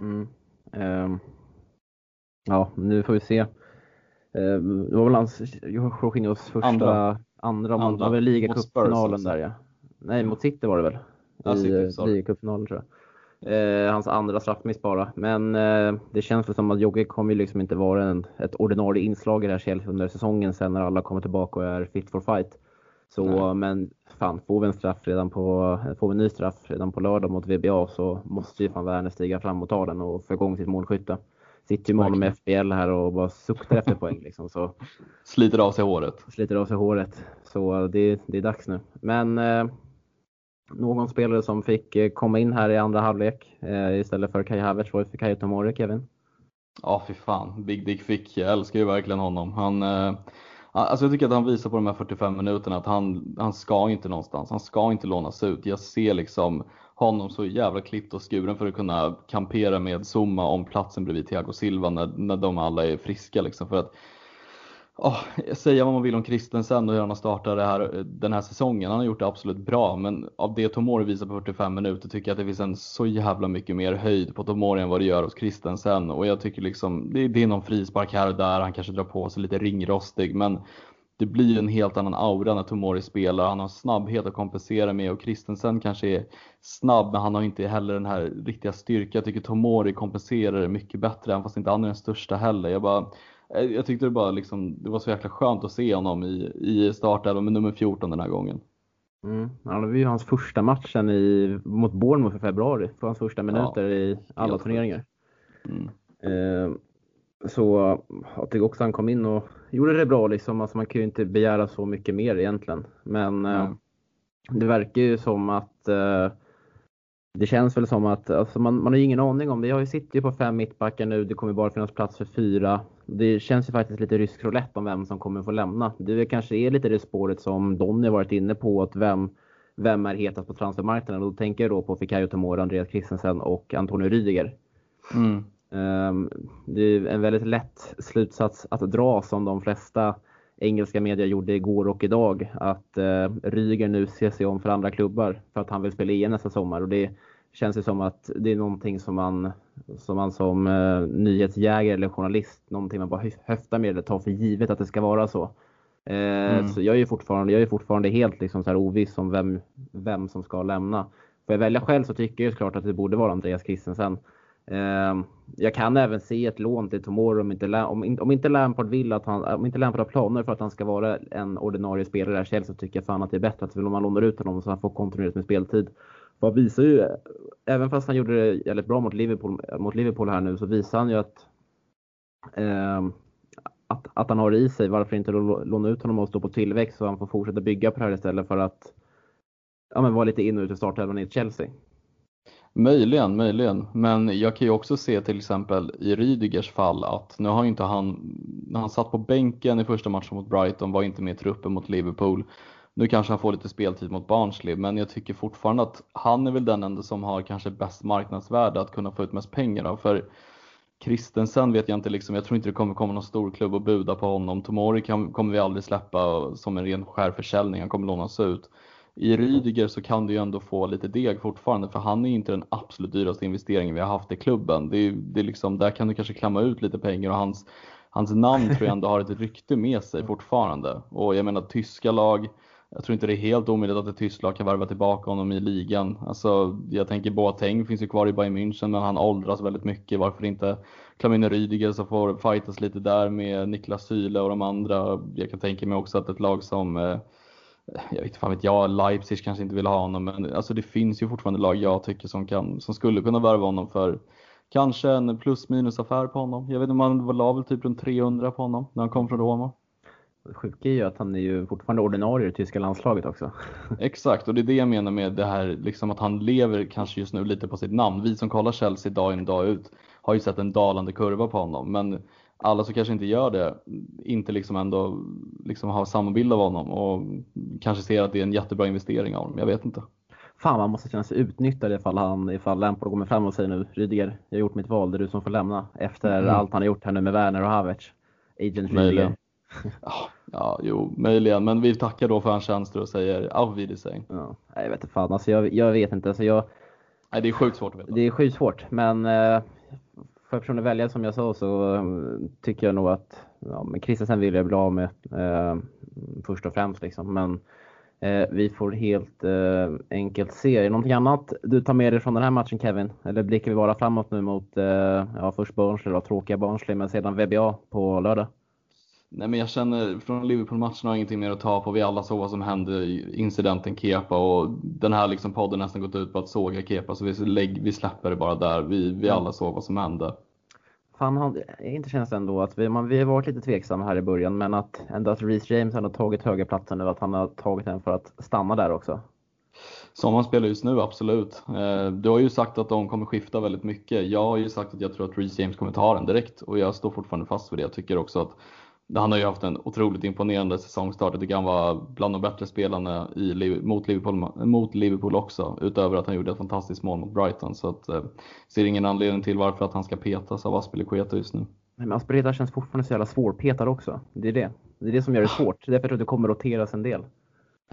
[0.01, 0.27] Mm.
[0.73, 1.19] Um.
[2.45, 3.45] Ja, nu får vi se
[4.31, 8.05] det var väl hans, Jorginhos första, andra, andra, andra.
[8.05, 9.51] var väl ligacupfinalen där ja.
[9.99, 10.93] Nej, mot City var det väl?
[10.93, 12.85] I ja, ligacupfinalen tror jag.
[13.41, 15.11] Eh, hans andra straffmiss bara.
[15.15, 18.55] Men eh, det känns väl som att Jogge kommer ju liksom inte vara en, ett
[18.55, 21.85] ordinarie inslag i det här Chelsea under säsongen sen när alla kommer tillbaka och är
[21.85, 22.57] fit for fight.
[23.09, 23.53] Så, Nej.
[23.53, 26.99] men fan, får vi en straff redan på, får vi en ny straff redan på
[26.99, 30.33] lördag mot VBA så måste ju fan Werner stiga fram och ta den och få
[30.33, 31.17] igång sitt målskytte
[31.67, 34.19] sitter ju med honom i FBL här och bara suktar efter poäng.
[34.23, 34.71] Liksom, så.
[35.23, 36.25] Sliter av sig håret.
[36.27, 37.25] Sliter av sig håret.
[37.43, 38.79] Så det, det är dags nu.
[39.01, 39.65] Men eh,
[40.73, 44.59] någon spelare som fick eh, komma in här i andra halvlek eh, istället för Kai
[44.59, 46.07] Havertz var för Kayo Tomori, Kevin.
[46.81, 47.65] Ja, fy fan.
[47.65, 48.37] Big Dick Fick.
[48.37, 49.53] Jag älskar ju verkligen honom.
[49.53, 50.13] Han, eh,
[50.71, 53.89] alltså jag tycker att han visar på de här 45 minuterna att han, han ska
[53.89, 54.49] inte någonstans.
[54.49, 55.65] Han ska inte lånas ut.
[55.65, 56.63] Jag ser liksom
[56.97, 61.27] honom så jävla klippt och skuren för att kunna kampera med Zuma om platsen bredvid
[61.27, 63.41] Thiago Silva när, när de alla är friska.
[63.41, 63.67] Liksom.
[63.69, 63.93] För att,
[64.95, 65.17] oh,
[65.53, 68.91] säga vad man vill om Christensen och hur han har startat här, den här säsongen.
[68.91, 72.31] Han har gjort det absolut bra, men av det Tomori visar på 45 minuter tycker
[72.31, 75.05] jag att det finns en så jävla mycket mer höjd på Tomori än vad det
[75.05, 76.11] gör hos Christensen.
[76.11, 79.03] Och jag tycker liksom, det, det är någon frispark här och där, han kanske drar
[79.03, 80.59] på sig lite ringrostig, men
[81.17, 83.49] det blir en helt annan aura när Tomori spelar.
[83.49, 86.25] Han har snabbhet att kompensera med och Christensen kanske är
[86.61, 89.11] snabb men han har inte heller den här riktiga styrkan.
[89.13, 92.69] Jag tycker Tomori kompenserar det mycket bättre även fast inte han är den största heller.
[92.69, 93.05] Jag, bara,
[93.55, 96.51] eh, jag tyckte det, bara liksom, det var så jäkla skönt att se honom i,
[96.55, 98.59] i startelvan med nummer 14 den här gången.
[99.23, 99.49] Mm.
[99.63, 102.89] Ja, det var ju hans första matchen i, mot Bournemouth i februari.
[102.99, 105.05] För hans första minuter ja, i alla turneringar.
[105.65, 105.89] Mm.
[106.23, 106.77] Eh,
[107.45, 107.99] så
[108.35, 110.61] jag tycker också han kom in och gjorde det bra liksom.
[110.61, 112.85] Alltså man kan ju inte begära så mycket mer egentligen.
[113.03, 113.77] Men mm.
[114.49, 116.31] det verkar ju som att eh,
[117.33, 119.67] det känns väl som att alltså man, man har ju ingen aning om det.
[119.67, 121.23] Jag sitter ju på fem mittbackar nu.
[121.23, 122.81] Det kommer bara finnas plats för fyra.
[123.05, 125.93] Det känns ju faktiskt lite rysk roulette om vem som kommer få lämna.
[125.97, 128.81] Det kanske är lite det spåret som Donny varit inne på.
[128.81, 129.29] Att vem,
[129.75, 131.23] vem är hetast på transfermarknaden?
[131.23, 134.55] Och då tänker jag då på Fikayo Tomori, Andreas Christensen och Antonio Rydiger.
[135.13, 135.43] Mm.
[135.71, 136.29] Ehm,
[136.65, 140.15] det är en väldigt lätt slutsats att dra som de flesta
[140.57, 144.91] engelska medier gjorde igår och idag att eh, Ryger nu ser sig om för andra
[144.91, 147.09] klubbar för att han vill spela EM nästa sommar och det
[147.53, 149.51] känns ju som att det är någonting som man
[149.97, 154.31] som, man som eh, nyhetsjägare eller journalist, någonting man bara höftar med eller tar för
[154.31, 155.43] givet att det ska vara så.
[156.05, 156.67] Eh, mm.
[156.67, 159.59] Så jag är fortfarande, jag är fortfarande helt liksom så här oviss om vem,
[159.91, 161.03] vem som ska lämna.
[161.45, 164.17] Får jag välja själv så tycker jag såklart att det borde vara Andreas Christensen.
[164.71, 165.23] Ehm,
[165.55, 169.13] jag kan även se ett lån till Tomorrow om inte, om, om inte Lampard vill
[169.13, 172.41] att han, om inte Lampard har planer för att han ska vara en ordinarie spelare
[172.41, 174.61] i Chelsea så tycker jag fan att det är bättre att man lånar ut honom
[174.61, 175.89] så han får kontinuerligt med speltid.
[176.39, 177.07] Vad visar ju,
[177.65, 180.99] även fast han gjorde det jävligt bra mot Liverpool, mot Liverpool här nu så visar
[180.99, 181.47] han ju att,
[182.53, 183.05] eh,
[183.87, 184.87] att, att han har det i sig.
[184.87, 187.99] Varför inte låna ut honom och stå på tillväxt så han får fortsätta bygga på
[187.99, 188.93] det här istället för att
[189.95, 191.67] ja, men vara lite in och ut i startelvan i Chelsea.
[192.79, 193.87] Möjligen, möjligen.
[193.93, 197.83] Men jag kan ju också se till exempel i Rydigers fall att nu har inte
[197.83, 198.35] han,
[198.67, 201.71] när han satt på bänken i första matchen mot Brighton, var inte med i truppen
[201.71, 202.43] mot Liverpool.
[202.93, 206.51] Nu kanske han får lite speltid mot Barnsley, men jag tycker fortfarande att han är
[206.51, 209.97] väl den enda som har kanske bäst marknadsvärde att kunna få ut mest pengar av.
[209.97, 210.25] För
[210.99, 213.81] Kristensen vet jag inte, liksom, jag tror inte det kommer komma någon stor klubb och
[213.81, 214.61] buda på honom.
[214.61, 218.69] Tomori kan, kommer vi aldrig släppa som en ren skärförsäljning, han kommer lånas ut.
[219.19, 222.51] I Rydiger så kan du ju ändå få lite deg fortfarande för han är inte
[222.51, 224.89] den absolut dyraste investeringen vi har haft i klubben.
[224.89, 227.65] Det är, det är liksom, där kan du kanske klämma ut lite pengar och hans,
[228.09, 231.01] hans namn tror jag ändå har ett rykte med sig fortfarande.
[231.09, 232.47] Och jag menar tyska lag,
[232.89, 235.51] jag tror inte det är helt omöjligt att ett tyskt lag kan värva tillbaka honom
[235.51, 236.17] i ligan.
[236.27, 240.19] Alltså, jag tänker Boateng finns ju kvar i Bayern München men han åldras väldigt mycket.
[240.19, 240.77] Varför inte
[241.17, 245.19] klämma in Rydiger som får fightas lite där med Niklas Syle och de andra.
[245.35, 247.17] Jag kan tänka mig också att ett lag som eh,
[247.93, 250.81] jag vet inte fan vet jag, Leipzig kanske inte vill ha honom men alltså det
[250.81, 254.19] finns ju fortfarande lag jag tycker som, kan, som skulle kunna värva honom för
[254.69, 256.69] kanske en plus minus affär på honom.
[256.69, 259.39] Jag vet inte, man la väl typ runt 300 på honom när han kom från
[259.39, 259.71] Roma.
[260.43, 263.51] Det sjuka är ju att han är ju fortfarande ordinarie i tyska landslaget också.
[263.99, 267.19] Exakt, och det är det jag menar med det här liksom att han lever kanske
[267.19, 268.23] just nu lite på sitt namn.
[268.23, 271.57] Vi som kollar Chelsea dag in dag ut har ju sett en dalande kurva på
[271.57, 271.91] honom.
[271.91, 272.21] Men
[272.57, 273.75] alla som kanske inte gör det
[274.23, 275.23] inte liksom ändå
[275.65, 277.21] liksom har samma bild av honom och
[277.81, 279.59] kanske ser att det är en jättebra investering av honom.
[279.59, 280.03] Jag vet inte.
[280.57, 283.85] Fan, man måste känna sig utnyttjad ifall, han, ifall Lampard kommer fram och säger nu
[283.93, 285.87] Rydiger, jag har gjort mitt val, det är du som får lämna.
[285.93, 286.55] Efter mm.
[286.55, 288.11] allt han har gjort här nu med Werner och Havertz.
[288.59, 289.35] Agent Rydiger.
[290.51, 291.63] ja, jo, möjligen.
[291.63, 294.23] Men vi tackar då för hans tjänster och säger auf Wiedersehen.
[294.29, 296.29] Ja, jag vet inte fan, alltså jag, jag vet inte.
[296.29, 296.63] Alltså jag,
[297.31, 298.11] Nej, det är sjukt svårt att veta.
[298.11, 299.61] Det är sjukt svårt, men eh,
[300.49, 302.03] får jag personligen välja som jag sa så eh,
[302.61, 305.77] tycker jag nog att ja, men Christensen vill jag bli av med eh,
[306.45, 307.01] först och främst.
[307.01, 307.33] Liksom.
[307.33, 307.59] Men
[308.19, 310.77] eh, vi får helt eh, enkelt se.
[310.77, 313.11] Är det någonting annat du tar med dig från den här matchen Kevin?
[313.23, 314.83] Eller blickar vi bara framåt nu mot eh,
[315.35, 318.47] ja, först Barnsley, då, tråkiga Barnsley, men sedan VBA på lördag?
[319.29, 321.91] Nej men jag känner från Liverpool-matchen har jag ingenting mer att ta på.
[321.91, 326.01] Vi alla såg vad som hände i incidenten Kepa och den här liksom podden nästan
[326.01, 328.81] gått ut på att såga Kepa så vi, lägg, vi släpper det bara där.
[328.81, 330.35] Vi, vi alla såg vad som hände.
[331.17, 334.57] Fan, inte känns ändå att vi, man, vi har varit lite tveksamma här i början
[334.57, 337.85] men att ändå att Reece James har tagit höga platsen nu, att han har tagit
[337.85, 339.19] den för att stanna där också.
[340.13, 341.63] Som han spelar just nu, absolut.
[341.67, 344.27] Eh, du har ju sagt att de kommer skifta väldigt mycket.
[344.27, 346.79] Jag har ju sagt att jag tror att Reece James kommer ta den direkt och
[346.79, 347.83] jag står fortfarande fast vid det.
[347.83, 348.51] Jag tycker också att
[349.15, 351.33] han har ju haft en otroligt imponerande säsongstart.
[351.33, 355.77] Jag tycker han var bland de bättre spelarna i, mot, Liverpool, mot Liverpool också.
[355.81, 357.75] Utöver att han gjorde ett fantastiskt mål mot Brighton.
[357.75, 358.23] Så att, eh,
[358.67, 361.65] ser ingen anledning till varför att han ska petas av Aspelekueta just nu.
[361.95, 364.19] Men Aspelekueta känns fortfarande så jävla svårpetad också.
[364.33, 364.71] Det är det.
[364.99, 365.85] Det är det som gör det svårt.
[365.85, 367.25] Det är därför att det kommer roteras en del.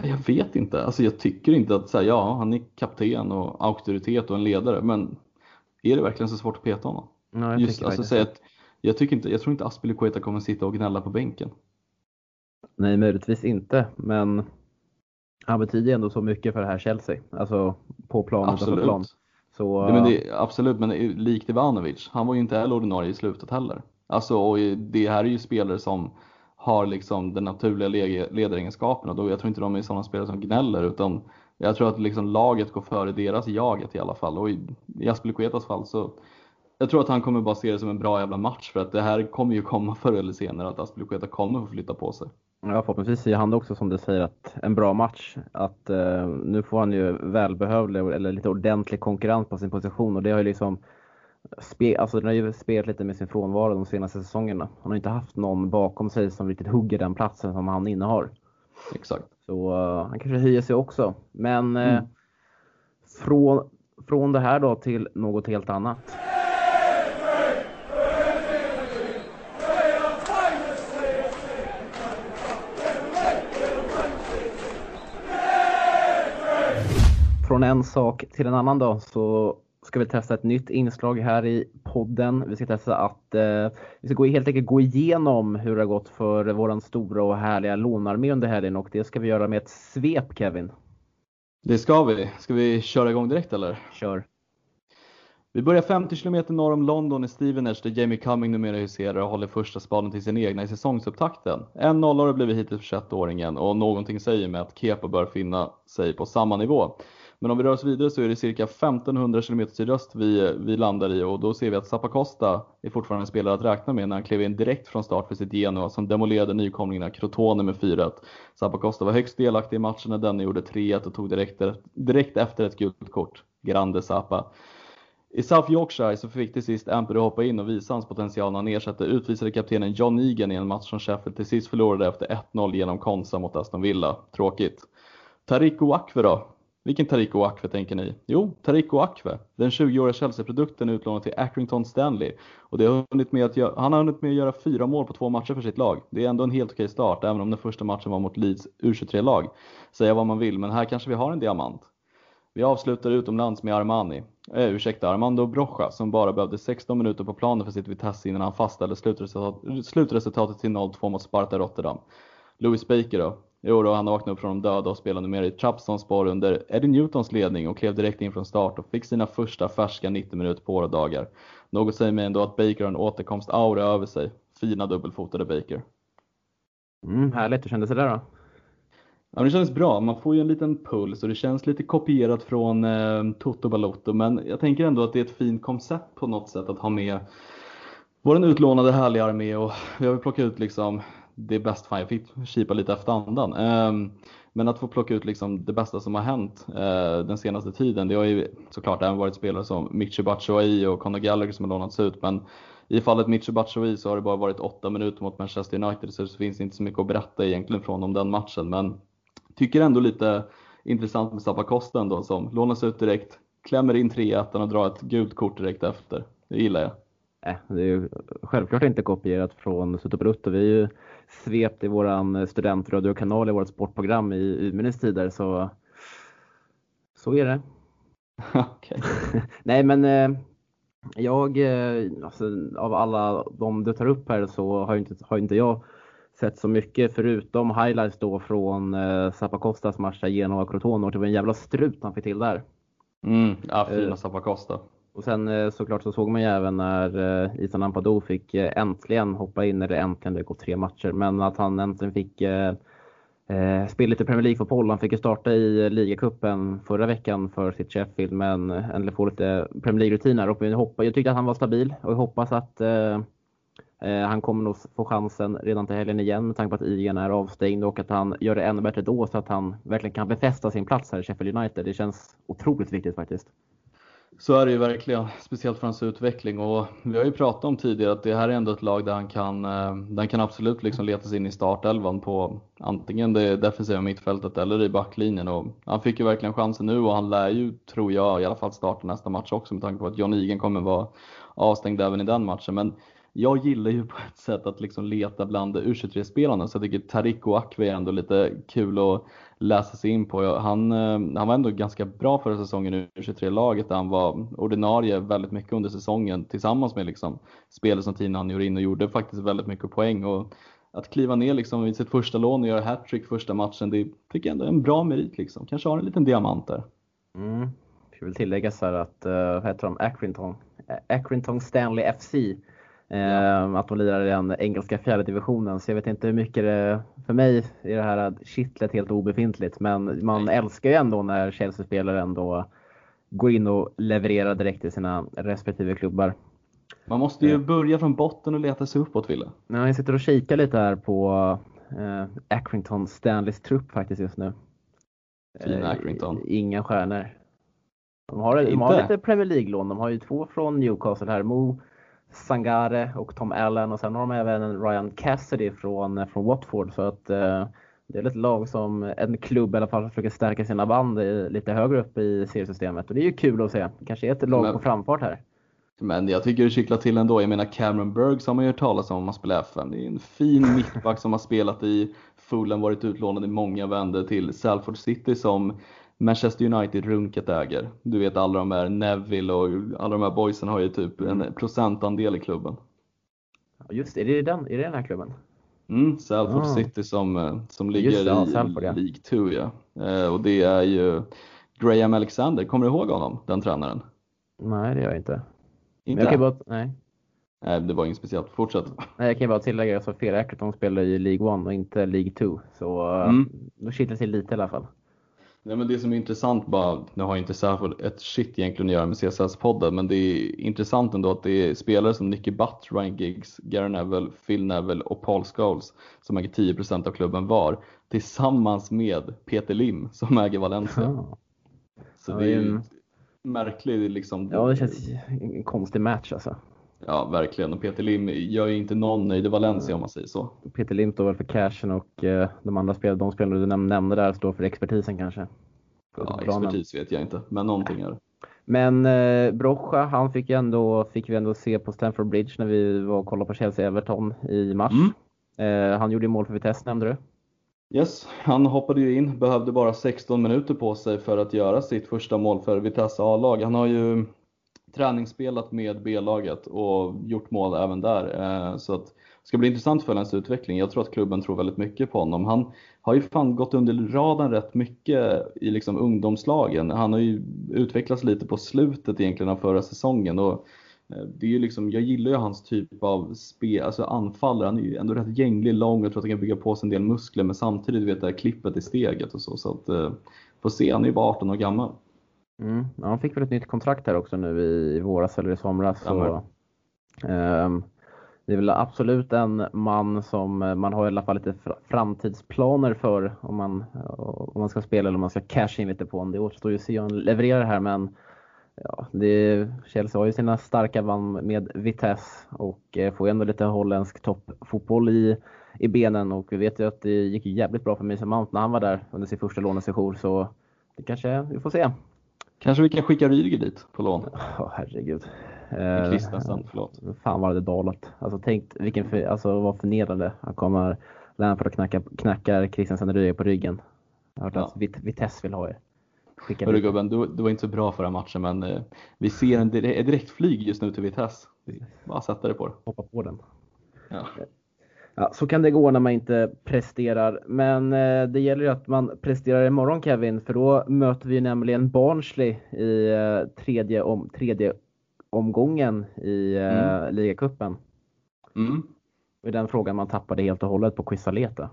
[0.03, 0.85] Jag vet inte.
[0.85, 4.43] Alltså jag tycker inte att, så här, ja han är kapten och auktoritet och en
[4.43, 4.81] ledare.
[4.81, 5.15] Men
[5.83, 7.07] är det verkligen så svårt att peta honom?
[7.31, 8.41] Jag Just, alltså, säg att
[8.85, 11.49] jag, tycker inte, jag tror inte Aspelekueta kommer sitta och gnälla på bänken.
[12.75, 14.43] Nej, möjligtvis inte, men
[15.45, 17.21] han betyder ändå så mycket för det här Chelsea.
[17.29, 17.75] Alltså
[18.07, 18.83] på plan absolut.
[18.83, 19.03] plan.
[19.57, 23.13] Så, ja, men det, absolut, men likt Ivanovic, han var ju inte heller ordinarie i
[23.13, 23.81] slutet heller.
[24.07, 26.11] Alltså, och det här är ju spelare som
[26.55, 27.87] har liksom den naturliga
[28.31, 31.21] ledaregenskapen och då, jag tror inte de är sådana spelare som gnäller utan
[31.57, 34.59] jag tror att liksom laget går före deras jaget i alla fall och i,
[34.99, 36.11] i Aspelekuetas fall så
[36.77, 38.91] jag tror att han kommer bara se det som en bra jävla match för att
[38.91, 42.27] det här kommer ju komma förr eller senare att Aspelekueta kommer få flytta på sig.
[42.61, 45.37] Ja, förhoppningsvis ser han också som du säger att en bra match.
[45.51, 50.23] Att eh, nu får han ju välbehövlig eller lite ordentlig konkurrens på sin position och
[50.23, 50.77] det har ju liksom
[51.57, 54.69] spe, alltså den har ju spelat lite med sin frånvaro de senaste säsongerna.
[54.81, 58.29] Han har inte haft någon bakom sig som riktigt hugger den platsen som han innehar.
[58.95, 59.25] Exakt.
[59.45, 61.13] Så uh, han kanske höjer sig också.
[61.31, 62.01] Men uh,
[63.23, 63.69] från,
[64.07, 66.17] från det här då till något helt annat.
[77.47, 81.45] Från en sak till en annan då så ska vi testa ett nytt inslag här
[81.45, 82.43] i podden.
[82.47, 83.69] Vi ska testa att eh,
[84.01, 87.37] vi ska gå, helt enkelt gå igenom hur det har gått för våran stora och
[87.37, 90.71] härliga lånarmé under helgen och det ska vi göra med ett svep Kevin.
[91.63, 92.29] Det ska vi.
[92.39, 93.79] Ska vi köra igång direkt eller?
[93.93, 94.23] Kör.
[95.53, 99.29] Vi börjar 50 km norr om London i Stevenage där Jamie Cumming numera huserar och
[99.29, 101.65] håller första spaden till sin egna i säsongsupptakten.
[101.73, 105.71] En nollare blir vi hittills för 21-åringen och någonting säger mig att Kepa bör finna
[105.85, 106.95] sig på samma nivå.
[107.45, 110.77] Men om vi rör oss vidare så är det cirka 1500 km sydöst vi, vi
[110.77, 114.09] landar i och då ser vi att Zappacosta är fortfarande en spelare att räkna med
[114.09, 117.75] när han klev in direkt från start för sitt Genoa som demolerade nykomlingarna Crotone med
[117.75, 118.11] 4-1.
[118.59, 121.61] Zappacosta var högst delaktig i matchen när denne gjorde 3-1 och tog direkt,
[121.93, 123.43] direkt efter ett gult kort.
[123.61, 124.45] Grande Zappa.
[125.29, 128.59] I South Yorkshire så fick till sist Ampere hoppa in och visa hans potential när
[128.59, 132.41] han ersatte utvisade kaptenen John Egan i en match som Sheffield till sist förlorade efter
[132.53, 134.17] 1-0 genom Konsa mot Aston Villa.
[134.35, 134.81] Tråkigt.
[135.45, 136.54] Tarik Ouakve då?
[136.85, 138.15] Vilken Tariko Akve tänker ni?
[138.25, 139.39] Jo, Tariko Akve.
[139.55, 143.81] Den 20-åriga Chelsea-produkten är utlånad till Accrington Stanley och det har hunnit med att göra,
[143.81, 146.01] han har hunnit med att göra fyra mål på två matcher för sitt lag.
[146.09, 148.67] Det är ändå en helt okej start, även om den första matchen var mot Leeds
[148.83, 149.47] U23-lag.
[149.91, 151.81] Säga vad man vill, men här kanske vi har en diamant.
[152.53, 154.23] Vi avslutar utomlands med Armani,
[154.53, 158.41] eh, ursäkta, Armando Brocha som bara behövde 16 minuter på planen för sitt Vitesse innan
[158.41, 161.97] han fastställde slutresultat, slutresultatet till 0-2 mot Sparta Rotterdam.
[162.57, 163.37] Louis Baker då?
[163.67, 166.87] Jo då, han vaknade upp från de döda och spelade mer i Trabzonspor under Eddie
[166.87, 170.63] Newtons ledning och klev direkt in från start och fick sina första färska 90 minuter
[170.63, 171.27] på året dagar.
[171.69, 174.31] Något säger mig ändå att Baker har en återkomst-aura över sig.
[174.59, 175.83] Fina dubbelfotade Baker.
[177.07, 178.19] Mm, härligt, hur kändes det där då?
[179.35, 179.99] Ja, det känns bra.
[179.99, 184.13] Man får ju en liten puls och det känns lite kopierat från eh, Toto Balotto.
[184.13, 186.89] Men jag tänker ändå att det är ett fint koncept på något sätt att ha
[186.89, 187.19] med
[188.21, 191.01] vår utlånade härliga armé och vi har väl plockat ut liksom
[191.35, 191.85] det är bäst.
[191.85, 193.53] fan jag fick kipa lite efter andan.
[193.53, 194.11] Ehm,
[194.53, 198.07] men att få plocka ut liksom det bästa som har hänt eh, den senaste tiden.
[198.07, 201.69] Det har ju såklart även varit spelare som Mitchy Batshuayi och Conor Gallagher som har
[201.69, 202.21] lånats ut.
[202.21, 202.41] Men
[202.87, 206.23] i fallet Mitchy Batshuayi så har det bara varit åtta minuter mot Manchester United så
[206.23, 208.69] det finns inte så mycket att berätta egentligen från om den matchen.
[208.69, 209.01] Men
[209.55, 210.43] tycker ändå lite
[210.83, 215.35] intressant med Zappacosta ändå som lånas ut direkt, klämmer in 3-1 och drar ett gult
[215.35, 216.23] kort direkt efter.
[216.47, 216.91] Det gillar jag.
[217.45, 218.09] Äh, det är ju
[218.43, 220.49] självklart inte kopierat från Sutobrutto.
[220.49, 220.87] Vi är ju
[221.27, 225.69] svept i våran studentradiokanal i vårt sportprogram i urminnes tider så
[227.15, 227.61] så är det.
[228.59, 228.97] okay.
[229.63, 230.39] Nej men eh,
[231.15, 232.45] jag, eh, alltså,
[232.77, 235.83] av alla de du tar upp här så har inte, har inte jag
[236.39, 241.17] sett så mycket förutom highlights då från eh, Zapacostas match där Genoa Crotone och det
[241.17, 242.63] var en jävla strut han fick till där.
[243.23, 244.79] Mm, ja, fina uh, Zappacosta.
[245.15, 248.77] Och sen eh, såklart så såg man ju även när eh, Isan Ampadu fick eh,
[248.77, 252.73] äntligen hoppa in, eller äntligen, det gått tre matcher, men att han äntligen fick eh,
[253.89, 254.89] spela lite Premier League-fotboll.
[254.89, 259.67] Han fick ju starta i ligacupen förra veckan för sitt Sheffield, men äntligen få lite
[259.83, 261.03] Premier League-rutiner.
[261.03, 263.19] Jag tyckte att han var stabil och jag hoppas att eh,
[264.27, 267.29] han kommer nog få chansen redan till helgen igen med tanke på att Igen är
[267.29, 270.71] avstängd och att han gör det ännu bättre då så att han verkligen kan befästa
[270.71, 271.85] sin plats här i Sheffield United.
[271.85, 273.47] Det känns otroligt viktigt faktiskt.
[274.37, 277.77] Så är det ju verkligen, speciellt för hans utveckling och vi har ju pratat om
[277.77, 280.39] tidigare att det här är ändå ett lag där han kan, eh, där han kan
[280.39, 285.47] absolut liksom leta sig in i startelvan på antingen det defensiva mittfältet eller i backlinjen
[285.47, 288.55] och han fick ju verkligen chansen nu och han lär ju, tror jag, i alla
[288.55, 291.07] fall starta nästa match också med tanke på att John Egan kommer vara
[291.53, 292.75] avstängd även i den matchen.
[292.75, 292.93] Men
[293.33, 297.47] jag gillar ju på ett sätt att liksom leta bland U23-spelarna så jag tycker Tarik
[297.47, 299.25] och Akve är ändå lite kul att
[299.59, 300.57] läsa sig in på.
[300.57, 305.19] Han, eh, han var ändå ganska bra förra säsongen i U23-laget där han var ordinarie
[305.19, 307.39] väldigt mycket under säsongen tillsammans med liksom
[307.69, 310.25] spelare som Tina han gjorde in och gjorde faktiskt väldigt mycket poäng.
[310.25, 310.53] Och
[310.91, 314.49] att kliva ner liksom i sitt första lån och göra hattrick första matchen, det tycker
[314.49, 315.37] jag ändå är en bra merit.
[315.37, 315.65] Liksom.
[315.65, 316.83] Kanske har en liten diamant där.
[317.37, 317.69] Mm.
[318.19, 320.55] Jag vill tillägga så här att, eh, vad heter de, Accrington,
[321.07, 322.35] Accrington Stanley FC
[323.07, 323.17] Ja.
[323.17, 325.79] Ehm, att de lirar i den engelska fjärde divisionen.
[325.79, 329.79] Så jag vet inte hur mycket det, för mig är det här kittlet helt obefintligt.
[329.79, 330.57] Men man Nej.
[330.57, 332.65] älskar ju ändå när Chelsea-spelare ändå
[333.29, 336.33] går in och levererar direkt i sina respektive klubbar.
[337.05, 337.59] Man måste ju eh.
[337.59, 339.49] börja från botten och leta sig uppåt, Wille.
[339.67, 344.53] Ja, jag sitter och kikar lite här på eh, Accrington Stanleys trupp faktiskt just nu.
[345.63, 346.41] Fina eh, Accrington.
[346.45, 347.27] Inga stjärnor.
[348.27, 349.89] De har, de har lite Premier League-lån.
[349.89, 351.43] De har ju två från Newcastle här.
[351.43, 351.79] Mo
[352.31, 356.93] Sangare och Tom Allen och sen har de även Ryan Cassidy från, från Watford.
[356.93, 357.67] Så att eh,
[358.07, 361.49] det är ett lag som, en klubb i alla fall, försöker stärka sina band i,
[361.49, 363.09] lite högre upp i seriesystemet.
[363.09, 363.87] Och det är ju kul att se.
[364.05, 365.41] Kanske är ett lag men, på framfart här.
[365.99, 367.41] Men jag tycker det kittlar till ändå.
[367.41, 369.91] Jag menar Cameron Burgs har man ju hört talas om om man spelar FN.
[369.91, 374.23] Det är en fin mittback som har spelat i Fulham, varit utlånad i många vändor
[374.23, 375.77] till Salford City som
[376.17, 377.89] Manchester United runket äger.
[378.03, 381.53] Du vet alla de här Neville och alla de här boysen har ju typ en
[381.53, 382.75] procentandel i klubben.
[383.89, 385.33] Just det, är det den, är det den här klubben?
[385.87, 386.65] Mm, Salford ah.
[386.65, 388.91] City som, eh, som ligger det, i Salford, ja.
[388.91, 389.71] League 2 ja.
[390.05, 391.21] Eh, och det är ju
[391.79, 394.01] Graham Alexander, kommer du ihåg honom, den tränaren?
[394.61, 395.41] Nej, det gör jag inte.
[396.05, 396.23] Inte?
[396.23, 396.89] Jag kan bara, nej.
[397.61, 398.49] Nej, det var inget speciellt.
[398.49, 398.85] Fortsätt.
[399.17, 402.31] Nej, jag kan bara tillägga att fel Ackerton spelar i League 1 och inte League
[402.31, 402.61] 2.
[402.79, 403.49] Så mm.
[403.75, 404.85] då kittlar till lite i alla fall.
[405.67, 408.93] Nej, men det som är intressant bara, nu har inte Safford ett shit egentligen att
[408.93, 412.87] göra med CSS-podden, men det är intressant ändå att det är spelare som Nicky Butt,
[412.91, 417.83] Ryan Giggs, Gary Neville, Phil Neville och Paul Scholes som äger 10% av klubben var,
[418.11, 421.03] tillsammans med Peter Lim som äger Valencia.
[421.03, 421.37] Ja.
[422.17, 422.83] Så ja, det är ju en
[423.43, 424.49] märklig liksom.
[424.51, 426.55] Ja, det känns en konstig match alltså.
[426.99, 427.73] Ja, verkligen.
[427.73, 430.49] Och Peter Lim gör ju inte någon nöjd i Valencia om man säger så.
[430.73, 434.15] Peter Lim står väl för cashen och eh, de andra spelarna, de spelare du nämnde
[434.15, 435.47] där står för expertisen kanske.
[436.17, 438.17] Ja, expertis vet jag inte, men någonting är det.
[438.65, 442.99] Men eh, Brocha, han fick, ändå, fick vi ändå se på Stamford Bridge när vi
[442.99, 444.93] var och kollade på Chelsea-Everton i mars.
[444.93, 445.93] Mm.
[445.93, 447.17] Eh, han gjorde ju mål för Vitesse nämnde du.
[447.97, 452.07] Yes, han hoppade ju in, behövde bara 16 minuter på sig för att göra sitt
[452.07, 453.61] första mål för Vitesse A-lag.
[453.61, 454.25] Han har ju
[454.95, 458.41] träningsspelat med B-laget och gjort mål även där.
[458.41, 460.77] Eh, så att det ska bli intressant att följa hans utveckling.
[460.77, 462.45] Jag tror att klubben tror väldigt mycket på honom.
[462.45, 462.71] Han
[463.01, 466.91] har ju fan gått under radarn rätt mycket i liksom ungdomslagen.
[466.91, 470.39] Han har ju utvecklats lite på slutet egentligen av förra säsongen.
[470.39, 470.67] Och
[471.09, 474.67] eh, det är ju liksom, jag gillar ju hans typ av spel, alltså anfallare.
[474.67, 476.75] Han är ju ändå rätt gänglig, lång och jag tror att han kan bygga på
[476.75, 479.57] sig en del muskler men samtidigt vet det här klippet i steget och så.
[479.57, 480.11] Så att, eh,
[480.61, 481.91] får se, han är ju bara 18 år gammal.
[482.59, 482.85] Mm.
[482.95, 486.01] Ja, han fick väl ett nytt kontrakt här också nu i, våras eller i somras.
[486.03, 486.43] Så,
[487.23, 487.83] um,
[488.45, 491.53] det är väl absolut en man som man har i alla fall lite
[491.89, 493.83] framtidsplaner för om man,
[494.17, 496.31] om man ska spela eller om man ska casha in lite på honom.
[496.31, 498.15] Det återstår ju att se om han levererar här men
[498.75, 503.65] ja, det, Chelsea har ju sina starka band med Vitesse och eh, får ändå lite
[503.65, 505.37] holländsk toppfotboll i,
[505.79, 508.61] i benen och vi vet ju att det gick jävligt bra för Mason Mount när
[508.61, 510.47] han var där under sin första lånesession så
[510.97, 511.89] det kanske, vi får se.
[512.59, 514.25] Kanske vi kan skicka Rydiger dit på lån?
[514.33, 515.23] Ja, oh, herregud.
[516.11, 516.99] Kristensen, eh, förlåt.
[517.23, 518.11] Fan vad det dalat.
[518.19, 520.31] Alltså tänk vilken, för, alltså vad förnedrande.
[520.41, 520.97] Han kommer
[521.35, 523.81] Lampard och knackar, knackar Kristensen Rydiger på ryggen.
[524.33, 524.65] Jag har hört ja.
[524.65, 525.79] att Vit Vitesse vill ha er.
[526.37, 528.81] Skicka Hörru gubben, du, du var inte så bra förra matchen men eh,
[529.17, 531.47] vi ser en direkt, direkt flyg just nu till Vitesse.
[532.03, 532.73] Bara sätta det på det.
[532.83, 533.39] Hoppa på den.
[534.09, 534.27] Ja.
[535.15, 537.43] Ja, så kan det gå när man inte presterar.
[537.45, 541.89] Men eh, det gäller ju att man presterar imorgon Kevin, för då möter vi nämligen
[541.89, 544.73] Barnsley i eh, tredje, om, tredje
[545.29, 547.15] omgången i eh, mm.
[547.15, 547.77] ligacupen.
[548.55, 548.83] Mm.
[549.43, 551.69] Och den frågan man tappade helt och hållet på Quisaleta.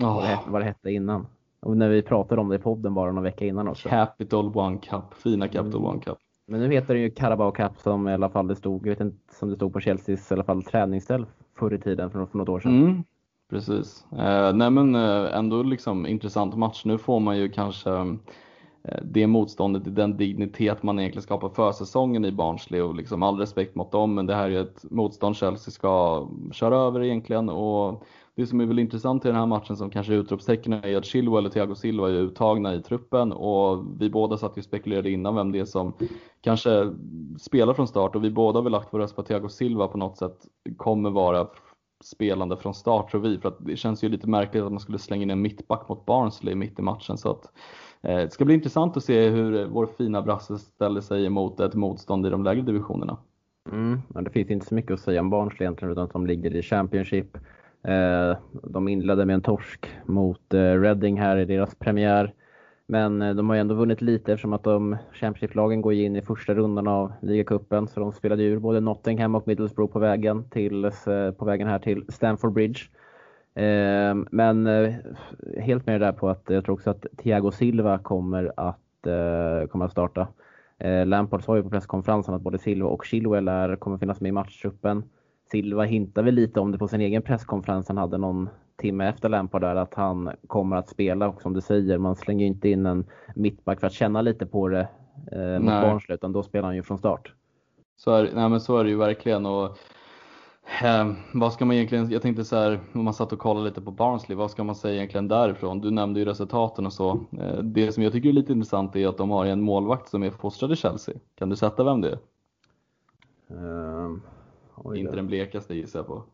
[0.00, 0.14] Oh.
[0.14, 1.26] Vad, det, vad det hette innan.
[1.60, 3.88] Och när vi pratade om det i podden bara någon vecka innan också.
[3.88, 5.90] Capital One Cup, fina Capital mm.
[5.90, 6.18] One Cup.
[6.48, 9.00] Men nu heter det ju Carabao Cup som i alla fall det stod, jag vet
[9.00, 11.26] inte, som det stod på Chelseas i alla fall träningsställ
[11.58, 12.82] förr i tiden för, för något år sedan.
[12.82, 13.04] Mm,
[13.50, 14.06] precis.
[14.12, 16.84] Eh, nej men eh, ändå liksom intressant match.
[16.84, 21.72] Nu får man ju kanske eh, det motståndet i den dignitet man egentligen skapar för
[21.72, 24.84] säsongen i Barnsley och liksom all respekt mot dem men det här är ju ett
[24.90, 28.04] motstånd Chelsea ska köra över egentligen och
[28.36, 31.04] det som är väl intressant i den här matchen som kanske är utropstecken är att
[31.04, 35.10] Chilwell och Thiago Silva är uttagna i truppen och vi båda satt ju och spekulerade
[35.10, 35.92] innan vem det är som
[36.40, 36.92] kanske
[37.38, 39.88] spelar från start och vi båda har väl lagt vår röst på att Thiago Silva
[39.88, 40.36] på något sätt
[40.76, 41.46] kommer vara
[42.04, 43.38] spelande från start tror vi.
[43.38, 46.06] För att det känns ju lite märkligt att man skulle slänga in en mittback mot
[46.06, 47.18] Barnsley mitt i matchen.
[47.18, 47.52] Så att
[48.02, 51.74] eh, det ska bli intressant att se hur vår fina brasse ställer sig emot ett
[51.74, 53.16] motstånd i de lägre divisionerna.
[53.72, 56.26] Mm, men det finns inte så mycket att säga om Barnsley egentligen utan att de
[56.26, 57.38] ligger i Championship.
[57.86, 62.32] Eh, de inledde med en torsk mot eh, Reading här i deras premiär.
[62.86, 66.22] Men eh, de har ju ändå vunnit lite eftersom att de Championship-lagen går in i
[66.22, 67.88] första rundan av ligacupen.
[67.88, 71.78] Så de spelade ur både Nottingham och Middlesbrough på vägen, till, eh, på vägen här
[71.78, 72.80] till Stamford Bridge.
[73.54, 74.66] Eh, men
[75.58, 78.80] helt med det där på att jag tror också att Thiago Silva kommer att,
[79.70, 80.28] kommer att starta.
[81.04, 84.32] Lampard sa ju på presskonferensen att både Silva och Chilwell är, kommer finnas med i
[84.32, 85.02] matchtruppen.
[85.50, 89.28] Silva hintar väl lite om det på sin egen presskonferens han hade någon timme efter
[89.28, 92.86] Lampard där att han kommer att spela och som du säger, man slänger inte in
[92.86, 94.88] en mittback för att känna lite på det
[95.32, 97.32] eh, mot Barnsley utan då spelar han ju från start.
[97.96, 99.64] Så är, nej men så är det ju verkligen och
[100.82, 103.80] eh, vad ska man egentligen, jag tänkte så här, om man satt och kollade lite
[103.80, 105.80] på Barnsley, vad ska man säga egentligen därifrån?
[105.80, 107.10] Du nämnde ju resultaten och så.
[107.40, 110.22] Eh, det som jag tycker är lite intressant är att de har en målvakt som
[110.22, 111.14] är fostrad i Chelsea.
[111.34, 112.18] Kan du sätta vem det är?
[113.48, 114.22] Um,
[114.76, 116.24] Oj, inte den blekaste gissar jag på.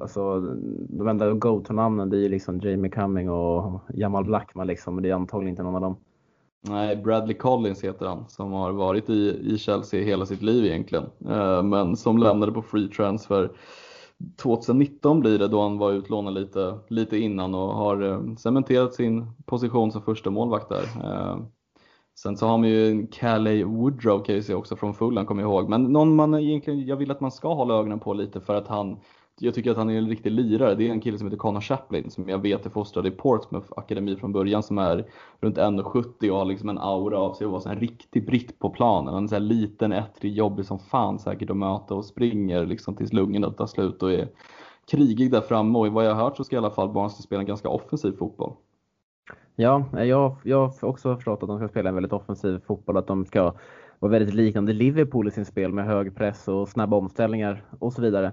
[0.00, 0.40] Alltså,
[0.88, 5.10] de enda go-to-namnen det är ju liksom Jamie Cumming och Jamal Blackman liksom, men det
[5.10, 5.96] är antagligen inte någon av dem.
[6.60, 11.04] Nej, Bradley Collins heter han som har varit i, i Chelsea hela sitt liv egentligen.
[11.28, 13.50] Eh, men som lämnade på free transfer
[14.36, 19.26] 2019 blir det då han var utlånad lite, lite innan och har eh, cementerat sin
[19.46, 20.84] position som första målvakt där.
[22.22, 25.50] Sen så har man ju Calley Woodrow kan jag se också från Fulham, kommer jag
[25.50, 25.68] ihåg.
[25.68, 28.68] Men någon man egentligen, jag vill att man ska hålla ögonen på lite för att
[28.68, 29.00] han
[29.40, 30.74] jag tycker att han är en riktig lirare.
[30.74, 33.66] Det är en kille som heter Connor Chaplin som jag vet är fostrad i Portsmouth
[33.76, 35.06] Akademi från början som är
[35.40, 38.70] runt 1,70 och har liksom en aura av sig att vara en riktig britt på
[38.70, 39.14] planen.
[39.14, 42.96] Han är så här liten, ettrig, jobbig som fan säkert att möta och springer liksom
[42.96, 44.28] tills lungorna tar slut och är
[44.90, 47.22] krigig där framme och i vad jag har hört så ska i alla fall Barnsley
[47.22, 48.52] spela en ganska offensiv fotboll.
[49.56, 53.06] Ja, jag, jag har också förstått att de ska spela en väldigt offensiv fotboll, att
[53.06, 53.54] de ska
[53.98, 58.02] vara väldigt liknande Liverpool i sin spel med hög press och snabba omställningar och så
[58.02, 58.32] vidare.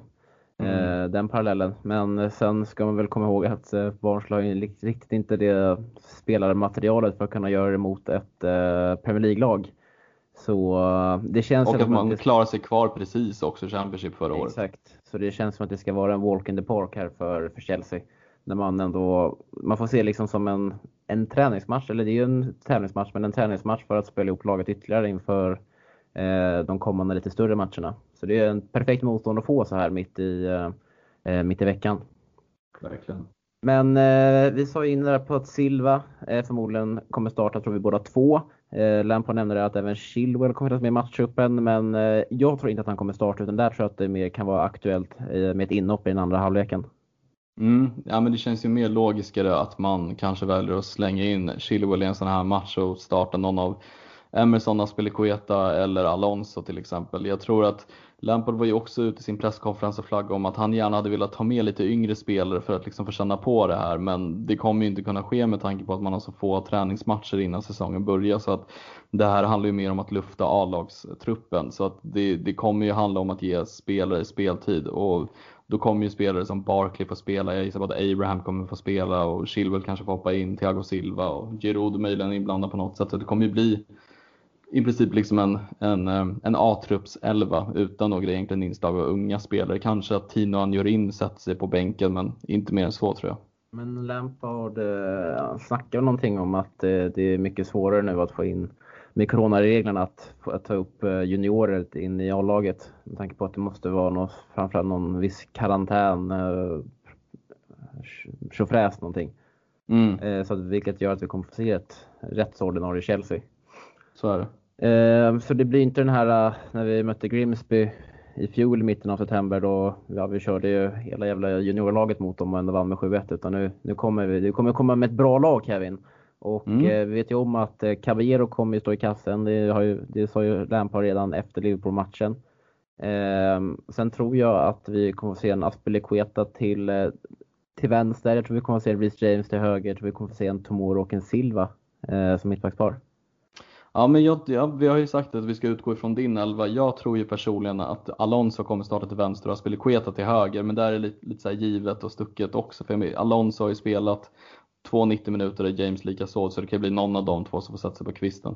[0.57, 1.01] Mm.
[1.01, 1.75] Eh, den parallellen.
[1.81, 7.17] Men sen ska man väl komma ihåg att eh, Barnsley har riktigt inte det spelarmaterialet
[7.17, 9.71] för att kunna göra det mot ett eh, Premier League-lag.
[10.37, 12.17] Så det känns Och att man det...
[12.17, 14.51] klarar sig kvar precis också i Championship förra året.
[14.51, 14.97] Exakt.
[15.03, 17.49] Så det känns som att det ska vara en walk in the park här för,
[17.49, 17.99] för Chelsea.
[18.47, 20.73] När man ändå, man får se liksom som en,
[21.07, 24.45] en träningsmatch, eller det är ju en tävlingsmatch, men en träningsmatch för att spela ihop
[24.45, 25.51] laget ytterligare inför
[26.13, 27.95] eh, de kommande lite större matcherna.
[28.13, 30.45] Så det är en perfekt motstånd att få så här mitt i,
[31.23, 32.01] eh, mitt i veckan.
[32.81, 33.27] Verkligen.
[33.61, 37.79] Men eh, vi sa in där på att Silva eh, förmodligen kommer starta, tror vi
[37.79, 38.41] båda två.
[38.71, 42.69] Eh, Lampard nämnde att även Chilwell kommer att med i matchtruppen, men eh, jag tror
[42.69, 45.15] inte att han kommer starta, utan där tror jag att det mer kan vara aktuellt
[45.19, 46.85] eh, med ett inhopp i den andra halvleken.
[47.57, 51.51] Mm, ja, men det känns ju mer logiskare att man kanske väljer att slänga in
[51.57, 53.81] Chilwell i en sån här match och starta någon av
[54.31, 57.25] Emerson, Aspelekueta eller Alonso till exempel.
[57.25, 57.87] Jag tror att
[58.19, 61.09] Lampard var ju också ute i sin presskonferens och flaggade om att han gärna hade
[61.09, 63.97] velat ha med lite yngre spelare för att liksom få känna på det här.
[63.97, 66.61] Men det kommer ju inte kunna ske med tanke på att man har så få
[66.61, 68.39] träningsmatcher innan säsongen börjar.
[68.39, 68.71] Så att
[69.11, 71.71] det här handlar ju mer om att lufta A-lagstruppen.
[71.71, 74.87] Så att det, det kommer ju handla om att ge spelare speltid.
[74.87, 75.29] Och
[75.67, 77.55] då kommer ju spelare som Barkley få spela.
[77.55, 80.83] Jag gissar på att Abraham kommer få spela och Chilwell kanske får hoppa in, Thiago
[80.83, 83.09] Silva och Giroud möjligen inblandad på något sätt.
[83.09, 83.85] Så det kommer ju bli
[84.71, 89.39] i princip liksom en, en, eh, en A-trupps 11 utan några egentligen inslag av unga
[89.39, 89.79] spelare.
[89.79, 93.37] Kanske att Tino Anjorin sätter sig på bänken men inte mer än så tror jag.
[93.71, 98.45] Men Lampard eh, snackar någonting om att eh, det är mycket svårare nu att få
[98.45, 98.69] in
[99.17, 102.93] med coronareglerna att, att ta upp juniorer in i A-laget.
[103.03, 106.33] Med tanke på att det måste vara något, framförallt någon viss karantän,
[108.51, 109.31] tjofräs någonting.
[109.87, 110.45] Mm.
[110.45, 113.41] Så att, vilket gör att vi kommer få se ett rättsordinarie Chelsea.
[114.15, 114.47] Så är det.
[114.77, 117.91] Eh, så det blir inte den här eh, när vi mötte Grimsby
[118.35, 122.37] i fjol i mitten av september då ja, vi körde ju hela jävla juniorlaget mot
[122.37, 125.07] dem och ändå vann med 7-1 utan nu, nu kommer vi, det kommer komma med
[125.07, 125.97] ett bra lag Kevin.
[126.39, 126.85] Och mm.
[126.85, 129.43] eh, vi vet ju om att eh, Caballero kommer ju stå i kassen.
[129.43, 132.35] Det, har ju, det sa ju Lampard redan efter Liverpool-matchen.
[132.97, 137.07] Eh, sen tror jag att vi kommer att se en Aspelekueta till, eh,
[137.75, 138.35] till vänster.
[138.35, 139.89] Jag tror vi kommer att se en Reece James till höger.
[139.89, 141.69] Jag tror vi kommer att se en Tomoro och en Silva
[142.07, 142.99] eh, som mittbackspar.
[143.93, 146.67] Ja, men jag, ja, vi har ju sagt att vi ska utgå ifrån din elva.
[146.67, 150.75] Jag tror ju personligen att Alonso kommer starta till vänster och Aspilicueta till höger, men
[150.75, 152.83] där är det lite, lite givet och stucket också.
[152.83, 154.31] För Alonso har ju spelat
[154.89, 157.61] Två 90 minuter och James lika så, så det kan bli någon av de två
[157.61, 158.55] som får sätta sig på kvisten.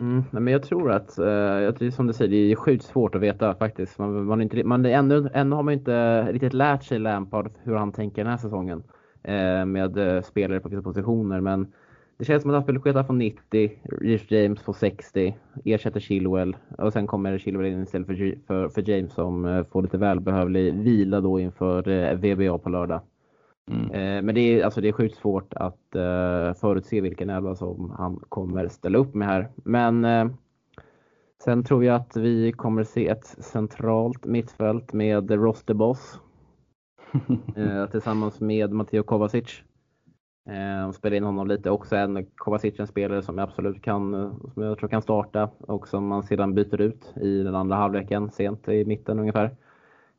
[0.00, 3.54] Mm, men jag tror att, eh, som du säger, det är sjukt svårt att veta
[3.54, 3.98] faktiskt.
[3.98, 7.92] Man, man, inte, man, ännu, ännu har man inte riktigt lärt sig Lampard hur han
[7.92, 8.82] tänker den här säsongen
[9.22, 11.40] eh, med eh, spelare på vissa positioner.
[11.40, 11.72] Men
[12.20, 16.56] det känns som att han skulle sketa från 90, Rich James får 60, ersätter Chilwell
[16.78, 20.74] och sen kommer Chilwell in istället för, för, för James som eh, får lite välbehövlig
[20.74, 23.00] vila då inför eh, VBA på lördag.
[23.70, 23.90] Mm.
[23.90, 25.76] Eh, men det är, alltså det är sjukt svårt att
[26.60, 29.48] förutse vilken elva som han kommer ställa upp med här.
[29.56, 30.06] Men
[31.44, 36.20] sen tror jag att vi kommer se ett centralt mittfält med Ross the Boss
[37.90, 39.62] tillsammans med Matteo Kovacic.
[40.50, 41.70] Eh, spelade in honom lite.
[41.70, 44.12] Också en Kovacic, en spelare som jag absolut kan,
[44.54, 48.30] som jag tror kan starta och som man sedan byter ut i den andra halvleken,
[48.30, 49.56] sent i mitten ungefär.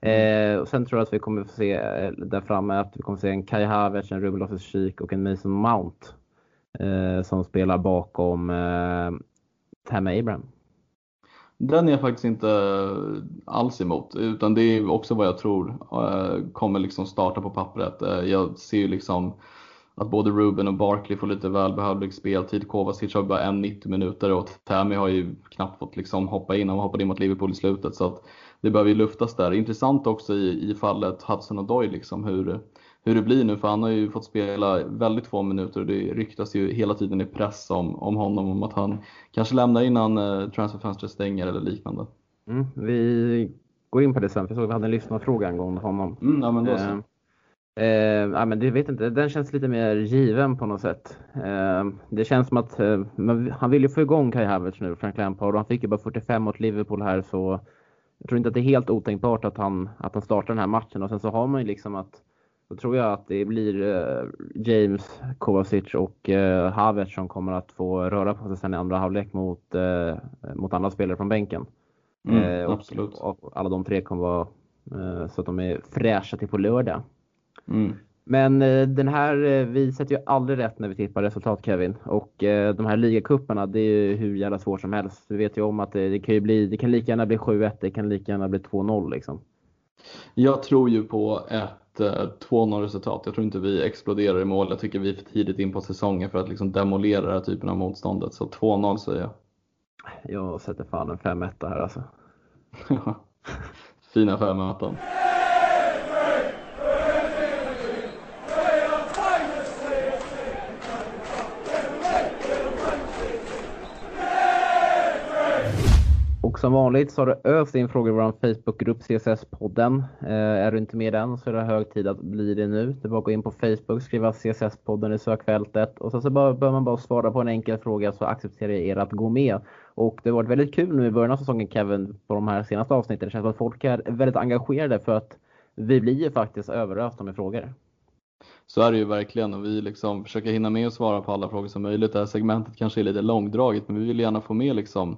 [0.02, 0.54] Mm.
[0.56, 3.02] Eh, och sen tror jag att vi kommer få se eh, där framme att vi
[3.02, 6.08] kommer få se en Kai Havertz, en Ruben loftus och en Mason Mount
[6.80, 9.12] eh, som spelar bakom eh,
[9.89, 10.43] Tammy Abraham.
[11.58, 12.47] Den är jag faktiskt inte
[13.45, 18.02] alls emot, utan det är också vad jag tror eh, kommer liksom starta på pappret.
[18.02, 19.34] Eh, jag ser ju liksom
[19.95, 22.68] att både Ruben och Barkley får lite välbehövlig speltid.
[22.68, 26.70] Kovacic har bara en 90 minuter och Tammy har ju knappt fått liksom hoppa in.
[26.70, 28.24] Han hoppade in mot Liverpool i slutet så att
[28.62, 29.51] det behöver ju luftas där.
[29.51, 32.59] Intressant också i, i fallet Hudson och Doyle liksom hur,
[33.03, 36.14] hur det blir nu för han har ju fått spela väldigt få minuter och det
[36.14, 38.97] ryktas ju hela tiden i press om, om honom om att han
[39.32, 42.05] kanske lämnar innan eh, transferfönstret stänger eller liknande.
[42.47, 43.51] Mm, vi
[43.89, 46.18] går in på det sen, för jag såg att vi hade en lyssnarfråga angående honom.
[46.22, 46.84] Mm, ja, men då så.
[46.84, 46.99] Eh,
[47.76, 51.18] Eh, men det vet inte, den känns lite mer given på något sätt.
[51.36, 53.05] Eh, det känns som att eh,
[53.51, 55.97] han vill ju få igång Kai Havertz nu, Frank Lampard, och han fick ju bara
[55.97, 57.59] 45 mot Liverpool här så
[58.22, 60.67] jag tror inte att det är helt otänkbart att han, att han startar den här
[60.67, 62.22] matchen och sen så har man ju liksom att
[62.69, 64.24] då tror jag att det blir eh,
[64.55, 68.97] James, Kovacic och eh, Havertz som kommer att få röra på sig sen i andra
[68.97, 70.15] halvlek mot, eh,
[70.55, 71.65] mot andra spelare från bänken.
[72.28, 73.13] Mm, eh, absolut.
[73.13, 74.47] Och, och, alla de tre kommer vara
[74.91, 77.01] eh, så att de är fräscha till på lördag.
[77.67, 77.93] Mm.
[78.24, 81.95] Men eh, den här, eh, vi sätter ju aldrig rätt när vi tippar resultat Kevin.
[82.03, 85.26] Och eh, de här ligacupperna, det är ju hur jävla svårt som helst.
[85.28, 87.72] Vi vet ju om att det, det kan bli, det kan lika gärna bli 7-1,
[87.82, 89.41] det kan lika gärna bli 2-0 liksom.
[90.34, 93.22] Jag tror ju på ett 2-0 resultat.
[93.26, 94.67] Jag tror inte vi exploderar i mål.
[94.69, 97.39] Jag tycker vi är för tidigt in på säsongen för att liksom demolera den här
[97.39, 98.34] typen av motståndet.
[98.34, 99.32] Så 2-0 säger jag.
[100.24, 102.03] Jag sätter fan en 5-1 här alltså.
[104.13, 104.95] Fina 5-1.
[116.62, 120.03] Som vanligt så har du öst in frågor i vår Facebookgrupp CSS-podden.
[120.22, 122.68] Eh, är du inte med i den så är det hög tid att bli det
[122.68, 122.86] nu.
[123.01, 126.30] Det är bara att gå in på Facebook, skriva CSS-podden i sökfältet och sen så
[126.30, 129.59] behöver man bara svara på en enkel fråga så accepterar jag er att gå med.
[129.95, 132.64] Och det har varit väldigt kul nu i början av säsongen Kevin på de här
[132.64, 133.28] senaste avsnitten.
[133.28, 135.38] Det känns som att folk är väldigt engagerade för att
[135.76, 137.74] vi blir ju faktiskt överösta med frågor.
[138.66, 141.49] Så är det ju verkligen och vi liksom försöker hinna med att svara på alla
[141.49, 142.14] frågor som möjligt.
[142.14, 145.18] Det här segmentet kanske är lite långdraget men vi vill gärna få med liksom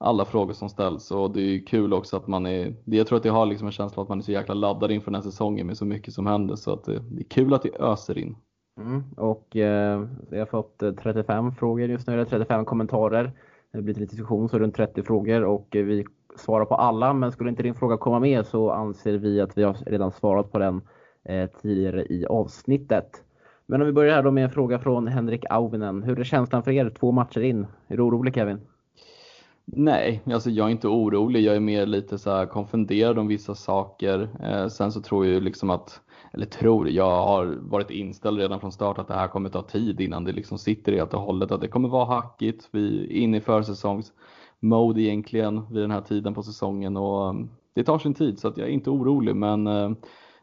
[0.00, 3.24] alla frågor som ställs och det är kul också att man är, jag tror att
[3.24, 5.66] jag har liksom en känsla att man är så jäkla laddad inför den här säsongen
[5.66, 8.36] med så mycket som händer så att eh, det, är kul att det öser in.
[8.80, 13.32] Mm, och eh, jag har fått eh, 35 frågor just nu, eller 35 kommentarer.
[13.72, 17.12] Det blir lite diskussion, så runt 30 frågor och eh, vi svarar på alla.
[17.12, 20.52] Men skulle inte din fråga komma med så anser vi att vi har redan svarat
[20.52, 20.80] på den
[21.24, 23.24] eh, tidigare i avsnittet.
[23.66, 26.02] Men om vi börjar här då med en fråga från Henrik Auvinen.
[26.02, 27.66] Hur är känslan för er två matcher in?
[27.88, 28.60] Är du orolig Kevin?
[29.72, 31.40] Nej, alltså jag är inte orolig.
[31.40, 34.28] Jag är mer lite så här konfunderad om vissa saker.
[34.42, 36.00] Eh, sen så tror jag liksom att,
[36.32, 40.00] eller tror, jag har varit inställd redan från start att det här kommer ta tid
[40.00, 41.52] innan det liksom sitter helt och hållet.
[41.52, 42.68] Att det kommer vara hackigt.
[42.70, 47.84] Vi är inne i försäsongsmode egentligen vid den här tiden på säsongen och mm, det
[47.84, 49.36] tar sin tid så att jag är inte orolig.
[49.36, 49.90] Men eh,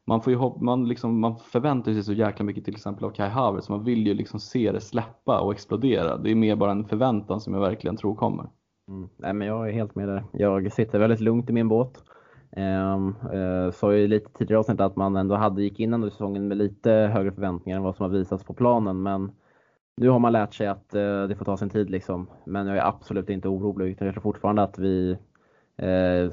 [0.06, 3.30] man, får ju, man, liksom, man förväntar sig så jäkla mycket till exempel av Kai
[3.30, 3.70] Havertz.
[3.70, 6.18] Man vill ju liksom se det släppa och explodera.
[6.18, 8.50] Det är mer bara en förväntan som jag verkligen tror kommer.
[8.88, 9.10] Mm.
[9.18, 10.24] Nej, men jag är helt med där.
[10.32, 12.04] Jag sitter väldigt lugnt i min båt.
[12.52, 12.94] Eh,
[13.34, 16.58] eh, sa ju lite tidigare avsnitt att man ändå hade gick in under säsongen med
[16.58, 19.04] lite högre förväntningar än vad som har visats på planen.
[19.04, 19.32] Men
[19.98, 22.28] nu har man lärt sig att eh, det får ta sin tid liksom.
[22.46, 23.98] Men jag är absolut inte orolig.
[24.00, 25.18] Jag tror fortfarande att vi,
[25.78, 26.32] eh,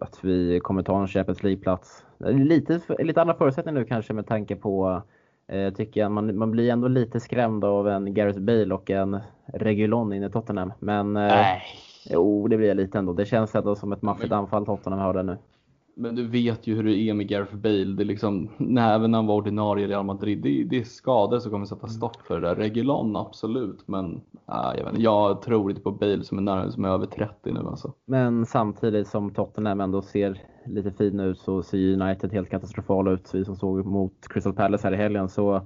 [0.00, 2.04] att vi kommer ta en Champions League-plats.
[2.18, 5.02] Lite, lite andra förutsättningar nu kanske med tanke på
[5.46, 10.12] jag tycker man, man blir ändå lite skrämd av en Gareth Bale och en Regulon
[10.12, 10.72] inne i Tottenham.
[10.78, 11.62] Men Nej.
[12.10, 13.12] Jo, det blir jag lite ändå.
[13.12, 15.36] Det känns ändå som ett maffigt anfall Tottenham har där nu.
[15.96, 17.84] Men du vet ju hur det är med Gareth Bale.
[17.84, 20.84] Det är liksom, när, även när han var ordinarie i Real Madrid, det, det är
[20.84, 22.54] skador som kommer sätta stopp för det där.
[22.54, 26.84] Regulon absolut, men äh, jag, vet, jag tror inte på Bale som är, nära, som
[26.84, 27.92] är över 30 nu alltså.
[28.04, 33.34] Men samtidigt som Tottenham ändå ser lite fin ut så ser United helt katastrofala ut.
[33.34, 35.28] Vi som såg mot Crystal Palace här i helgen.
[35.28, 35.62] Så äh,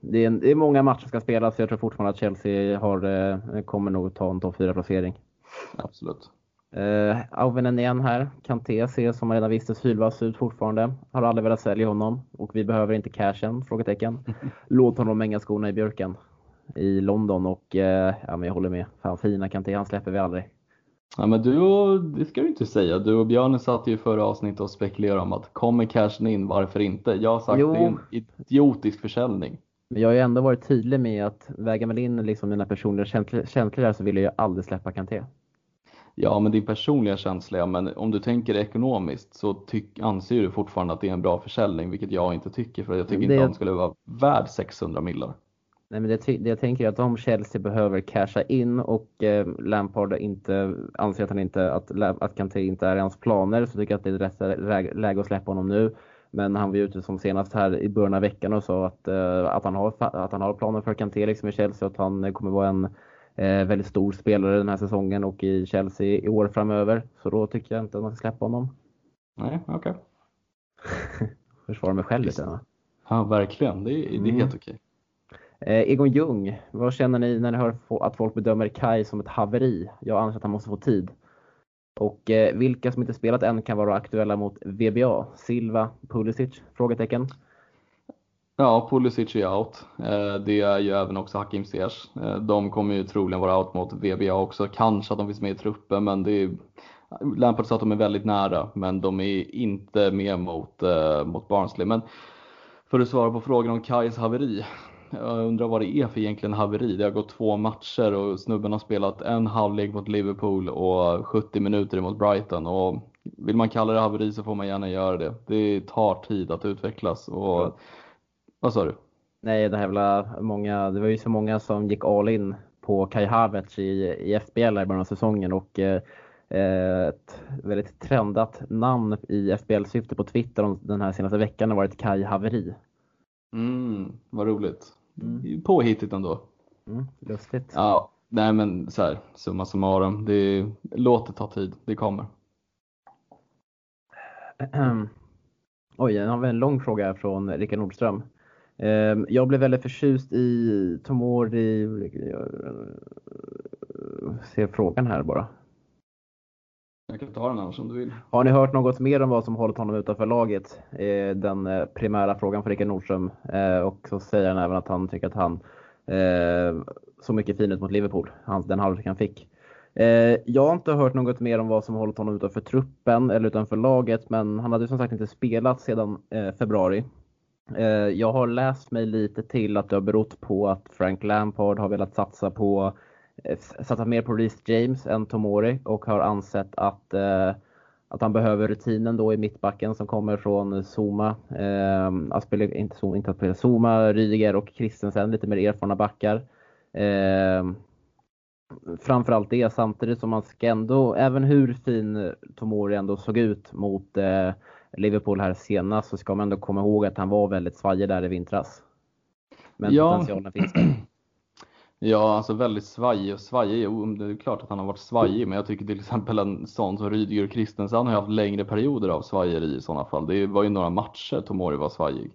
[0.00, 1.58] det är, det är många matcher som ska spelas.
[1.58, 5.14] Jag tror fortfarande att Chelsea har, eh, kommer nog ta en topp 4-placering.
[5.76, 6.30] Absolut.
[6.76, 8.30] Uh, Auvinen igen här.
[8.42, 10.92] Kanté ser som man redan visste sylvass ut fortfarande.
[11.12, 13.64] Har aldrig velat sälja honom och vi behöver inte cashen?
[13.64, 14.18] Frågetecken.
[14.68, 16.16] Låt honom hänga skorna i björken
[16.74, 18.84] i London och uh, ja, men jag håller med.
[19.02, 20.48] Fan fina Kanté, han släpper vi aldrig.
[21.16, 22.98] Ja men du och, det ska du inte säga.
[22.98, 26.46] Du och Björn satt ju i förra avsnittet och spekulerade om att kommer cashen in,
[26.46, 27.10] varför inte?
[27.10, 27.72] Jag har sagt jo.
[27.72, 29.58] det är en idiotisk försäljning.
[29.90, 33.06] Men jag har ju ändå varit tydlig med att väger man in liksom mina personliga
[33.46, 35.22] känslor där så vill jag ju aldrig släppa Kanté.
[36.14, 40.50] Ja, men din personliga känsla, ja, men om du tänker ekonomiskt så tyck, anser du
[40.50, 43.24] fortfarande att det är en bra försäljning, vilket jag inte tycker, för jag tycker det...
[43.24, 45.34] inte att han skulle vara värd 600 millar.
[45.92, 49.46] Nej, men det, det jag tänker är att om Chelsea behöver casha in och eh,
[49.58, 53.78] Lampard inte anser att, han inte, att, att Kanté inte är i hans planer så
[53.78, 55.94] tycker jag att det är rätt läge att släppa honom nu.
[56.30, 59.08] Men han var ju ute som senast här i början av veckan och sa att,
[59.08, 61.98] eh, att, han, har, att han har planer för Kanté liksom i Chelsea och att
[61.98, 62.88] han kommer vara en
[63.36, 67.02] eh, väldigt stor spelare den här säsongen och i Chelsea i år framöver.
[67.22, 68.76] Så då tycker jag inte att man ska släppa honom.
[69.36, 69.92] Nej, okej.
[69.92, 71.28] Okay.
[71.66, 72.44] Försvara mig själv lite.
[72.44, 72.60] Va?
[73.08, 73.84] Ja, verkligen.
[73.84, 74.36] Det är, det är mm.
[74.36, 74.78] helt okej.
[75.60, 79.28] Eh, Egon Ljung, vad känner ni när ni hör att folk bedömer Kai som ett
[79.28, 79.90] haveri?
[80.00, 81.10] Jag anser att han måste få tid.
[82.00, 85.26] Och eh, vilka som inte spelat än kan vara aktuella mot VBA?
[85.36, 86.62] Silva, Pulisic?
[86.74, 87.28] Frågetecken.
[88.62, 89.86] Ja, Pulisic är out.
[89.98, 92.16] Eh, det är ju även också Hakim Ziyech.
[92.16, 94.68] Eh, de kommer ju troligen vara out mot VBA också.
[94.72, 96.50] Kanske att de finns med i truppen, men det är
[97.36, 101.48] Lampard sa att de är väldigt nära, men de är inte med mot, eh, mot
[101.48, 101.86] Barnsley.
[101.86, 102.00] Men
[102.90, 104.64] för att svara på frågan om Kais haveri.
[105.10, 106.96] Jag undrar vad det är för egentligen haveri.
[106.96, 111.60] Det har gått två matcher och snubben har spelat en halvlek mot Liverpool och 70
[111.60, 112.66] minuter mot Brighton.
[112.66, 115.34] Och vill man kalla det haveri så får man gärna göra det.
[115.46, 117.28] Det tar tid att utvecklas.
[117.28, 117.78] Och,
[118.62, 118.94] vad sa du?
[119.40, 123.24] Nej, det, här många, det var ju så många som gick all in på Kai
[123.24, 123.82] Havertz i,
[124.20, 126.02] i FBL i början av säsongen och eh,
[127.08, 132.22] ett väldigt trendat namn i FBL-syfte på Twitter den här senaste veckan har varit Kai
[132.22, 132.74] Haveri.
[133.52, 134.86] Mm, vad roligt.
[135.22, 135.62] Mm.
[135.62, 136.40] Påhittigt ändå.
[136.86, 137.72] Mm, lustigt.
[137.74, 140.24] Ja, nej men så här, summa summarum.
[140.24, 142.26] Det, låt det ta tid, det kommer.
[145.96, 148.22] Oj, nu har vi en lång fråga här från Rickard Nordström.
[148.82, 152.10] Ehm, jag blev väldigt förtjust i Tomori.
[154.54, 155.46] Ser frågan här bara.
[157.06, 158.14] Jag kan ta den annars om du vill.
[158.30, 160.80] Har ni hört något mer om vad som hållit honom utanför laget?
[161.34, 163.30] Den eh, primära frågan för Rickard Nordström.
[163.52, 165.60] Eh, och så säger han även att han tycker att han
[166.06, 166.82] eh,
[167.22, 168.30] såg mycket fin ut mot Liverpool,
[168.64, 169.48] den halvlek han fick.
[170.44, 173.76] Jag har inte hört något mer om vad som hållit honom utanför truppen eller utanför
[173.76, 176.18] laget, men han hade som sagt inte spelat sedan
[176.58, 177.04] februari.
[177.76, 181.78] Eh, jag har läst mig lite till att det har berott på att Frank Lampard
[181.78, 182.92] har velat satsa på
[183.44, 187.54] eh, satsat mer på Reece James än Tomori och har ansett att, eh,
[188.08, 193.16] att han behöver rutinen då i mittbacken som kommer från Zuma, eh, Aspel, inte Zuma,
[193.16, 196.36] inte Aspel, Zuma, Rydiger och Christensen, lite mer erfarna backar.
[196.92, 197.64] Eh,
[199.00, 204.16] framförallt det samtidigt som man ska ändå, även hur fin Tomori ändå såg ut mot
[204.16, 204.50] eh,
[204.96, 208.24] Liverpool här senast så ska man ändå komma ihåg att han var väldigt svajig där
[208.24, 208.82] i vintras.
[209.76, 210.12] Men ja.
[210.12, 210.94] potentialen finns där.
[212.04, 213.88] Ja, alltså väldigt svajig och svajig.
[214.18, 216.98] Det är klart att han har varit svajig, men jag tycker till exempel en sån
[216.98, 220.26] som Rydiger och Christensen har haft längre perioder av svajeri i sådana fall.
[220.26, 222.30] Det var ju några matcher Tomori var svajig.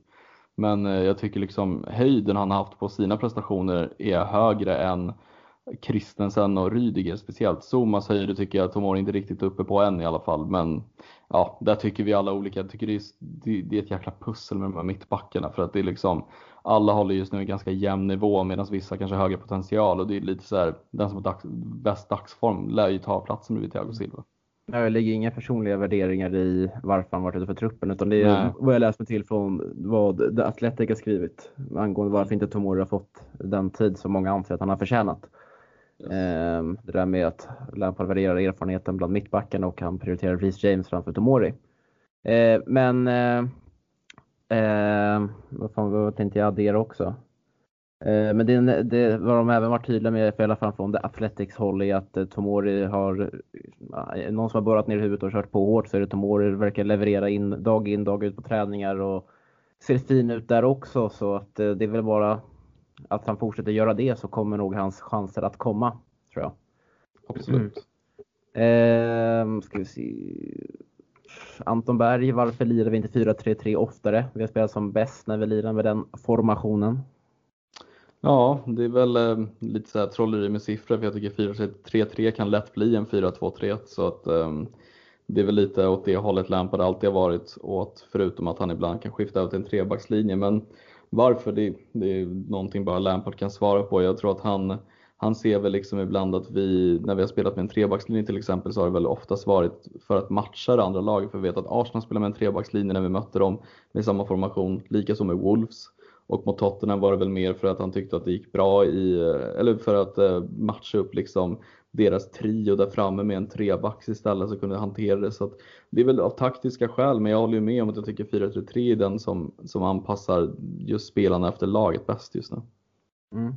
[0.56, 5.14] Men eh, jag tycker liksom höjden han har haft på sina prestationer är högre än
[5.82, 7.64] Christensen och Rydiger speciellt.
[7.64, 10.46] Zomas höjder tycker jag Tomori inte riktigt uppe på än i alla fall.
[10.46, 10.84] Men
[11.30, 12.60] ja, där tycker vi alla olika.
[12.60, 13.02] Jag tycker det är,
[13.64, 16.26] det är ett jäkla pussel med de här mittbackarna för att det är liksom
[16.62, 20.08] alla håller just nu en ganska jämn nivå medan vissa kanske har högre potential och
[20.08, 21.44] det är lite så här, den som har dags,
[21.84, 24.24] bäst dagsform lär ju ta platsen bredvid Thiago Silva.
[24.72, 28.44] Det ligger inga personliga värderingar i varför han varit ute för truppen utan det är
[28.44, 28.52] Nej.
[28.60, 32.80] vad jag läst mig till från vad The Athletic har skrivit angående varför inte Tomori
[32.80, 35.30] har fått den tid som många anser att han har förtjänat.
[36.10, 40.90] Ehm, det där med att Lampard värderar erfarenheten bland mittbackarna och han prioriterar Reece James
[40.90, 41.54] framför Tomori.
[42.24, 43.44] Ehm, men eh,
[44.50, 47.16] ehm, vad, fan, vad tänkte jag addera också?
[48.06, 51.00] Men det, det vad de även varit tydliga med, för i alla fall från The
[51.04, 53.32] Athletics håll, är att eh, Tomori har,
[54.16, 56.50] eh, någon som har borrat ner huvudet och kört på hårt så är det Tomori,
[56.50, 59.30] verkar leverera in dag in dag ut på träningar och
[59.84, 61.10] ser fin ut där också.
[61.10, 62.42] Så att eh, det är väl bara
[63.08, 65.98] att han fortsätter göra det så kommer nog hans chanser att komma,
[66.34, 66.52] tror jag.
[67.28, 67.88] Absolut.
[68.54, 69.62] Mm.
[69.62, 70.14] ska vi se.
[71.66, 74.26] Anton Berg, varför lirar vi inte 4-3-3 oftare?
[74.34, 77.00] Vi har spelat som bäst när vi lirar med den formationen.
[78.22, 82.32] Ja, det är väl eh, lite så här trolleri med siffror för jag tycker 4-3-3
[82.32, 84.52] kan lätt bli en 4-2-3 så att eh,
[85.26, 88.72] det är väl lite åt det hållet Lampard alltid har varit åt förutom att han
[88.72, 90.66] ibland kan skifta ut en trebackslinje men
[91.10, 94.02] varför det, det är någonting bara Lampard kan svara på.
[94.02, 94.78] Jag tror att han
[95.20, 98.38] han ser väl liksom ibland att vi, när vi har spelat med en trebackslinje till
[98.38, 101.32] exempel, så har det väl oftast varit för att matcha det andra laget.
[101.32, 104.26] För vi vet att Arsenal spelar med en trebackslinje när vi mötte dem med samma
[104.26, 105.86] formation, likaså med Wolves.
[106.28, 108.86] Och mot Tottenham var det väl mer för att han tyckte att det gick bra
[108.86, 109.20] i,
[109.60, 111.60] eller för att eh, matcha upp liksom
[111.98, 115.32] deras trio där framme med en trebacks istället så kunde hantera det.
[115.32, 115.52] Så
[115.90, 118.24] det är väl av taktiska skäl, men jag håller ju med om att jag tycker
[118.24, 122.62] 4-3-3 är den som, som anpassar just spelarna efter laget bäst just nu.
[123.32, 123.54] Mm.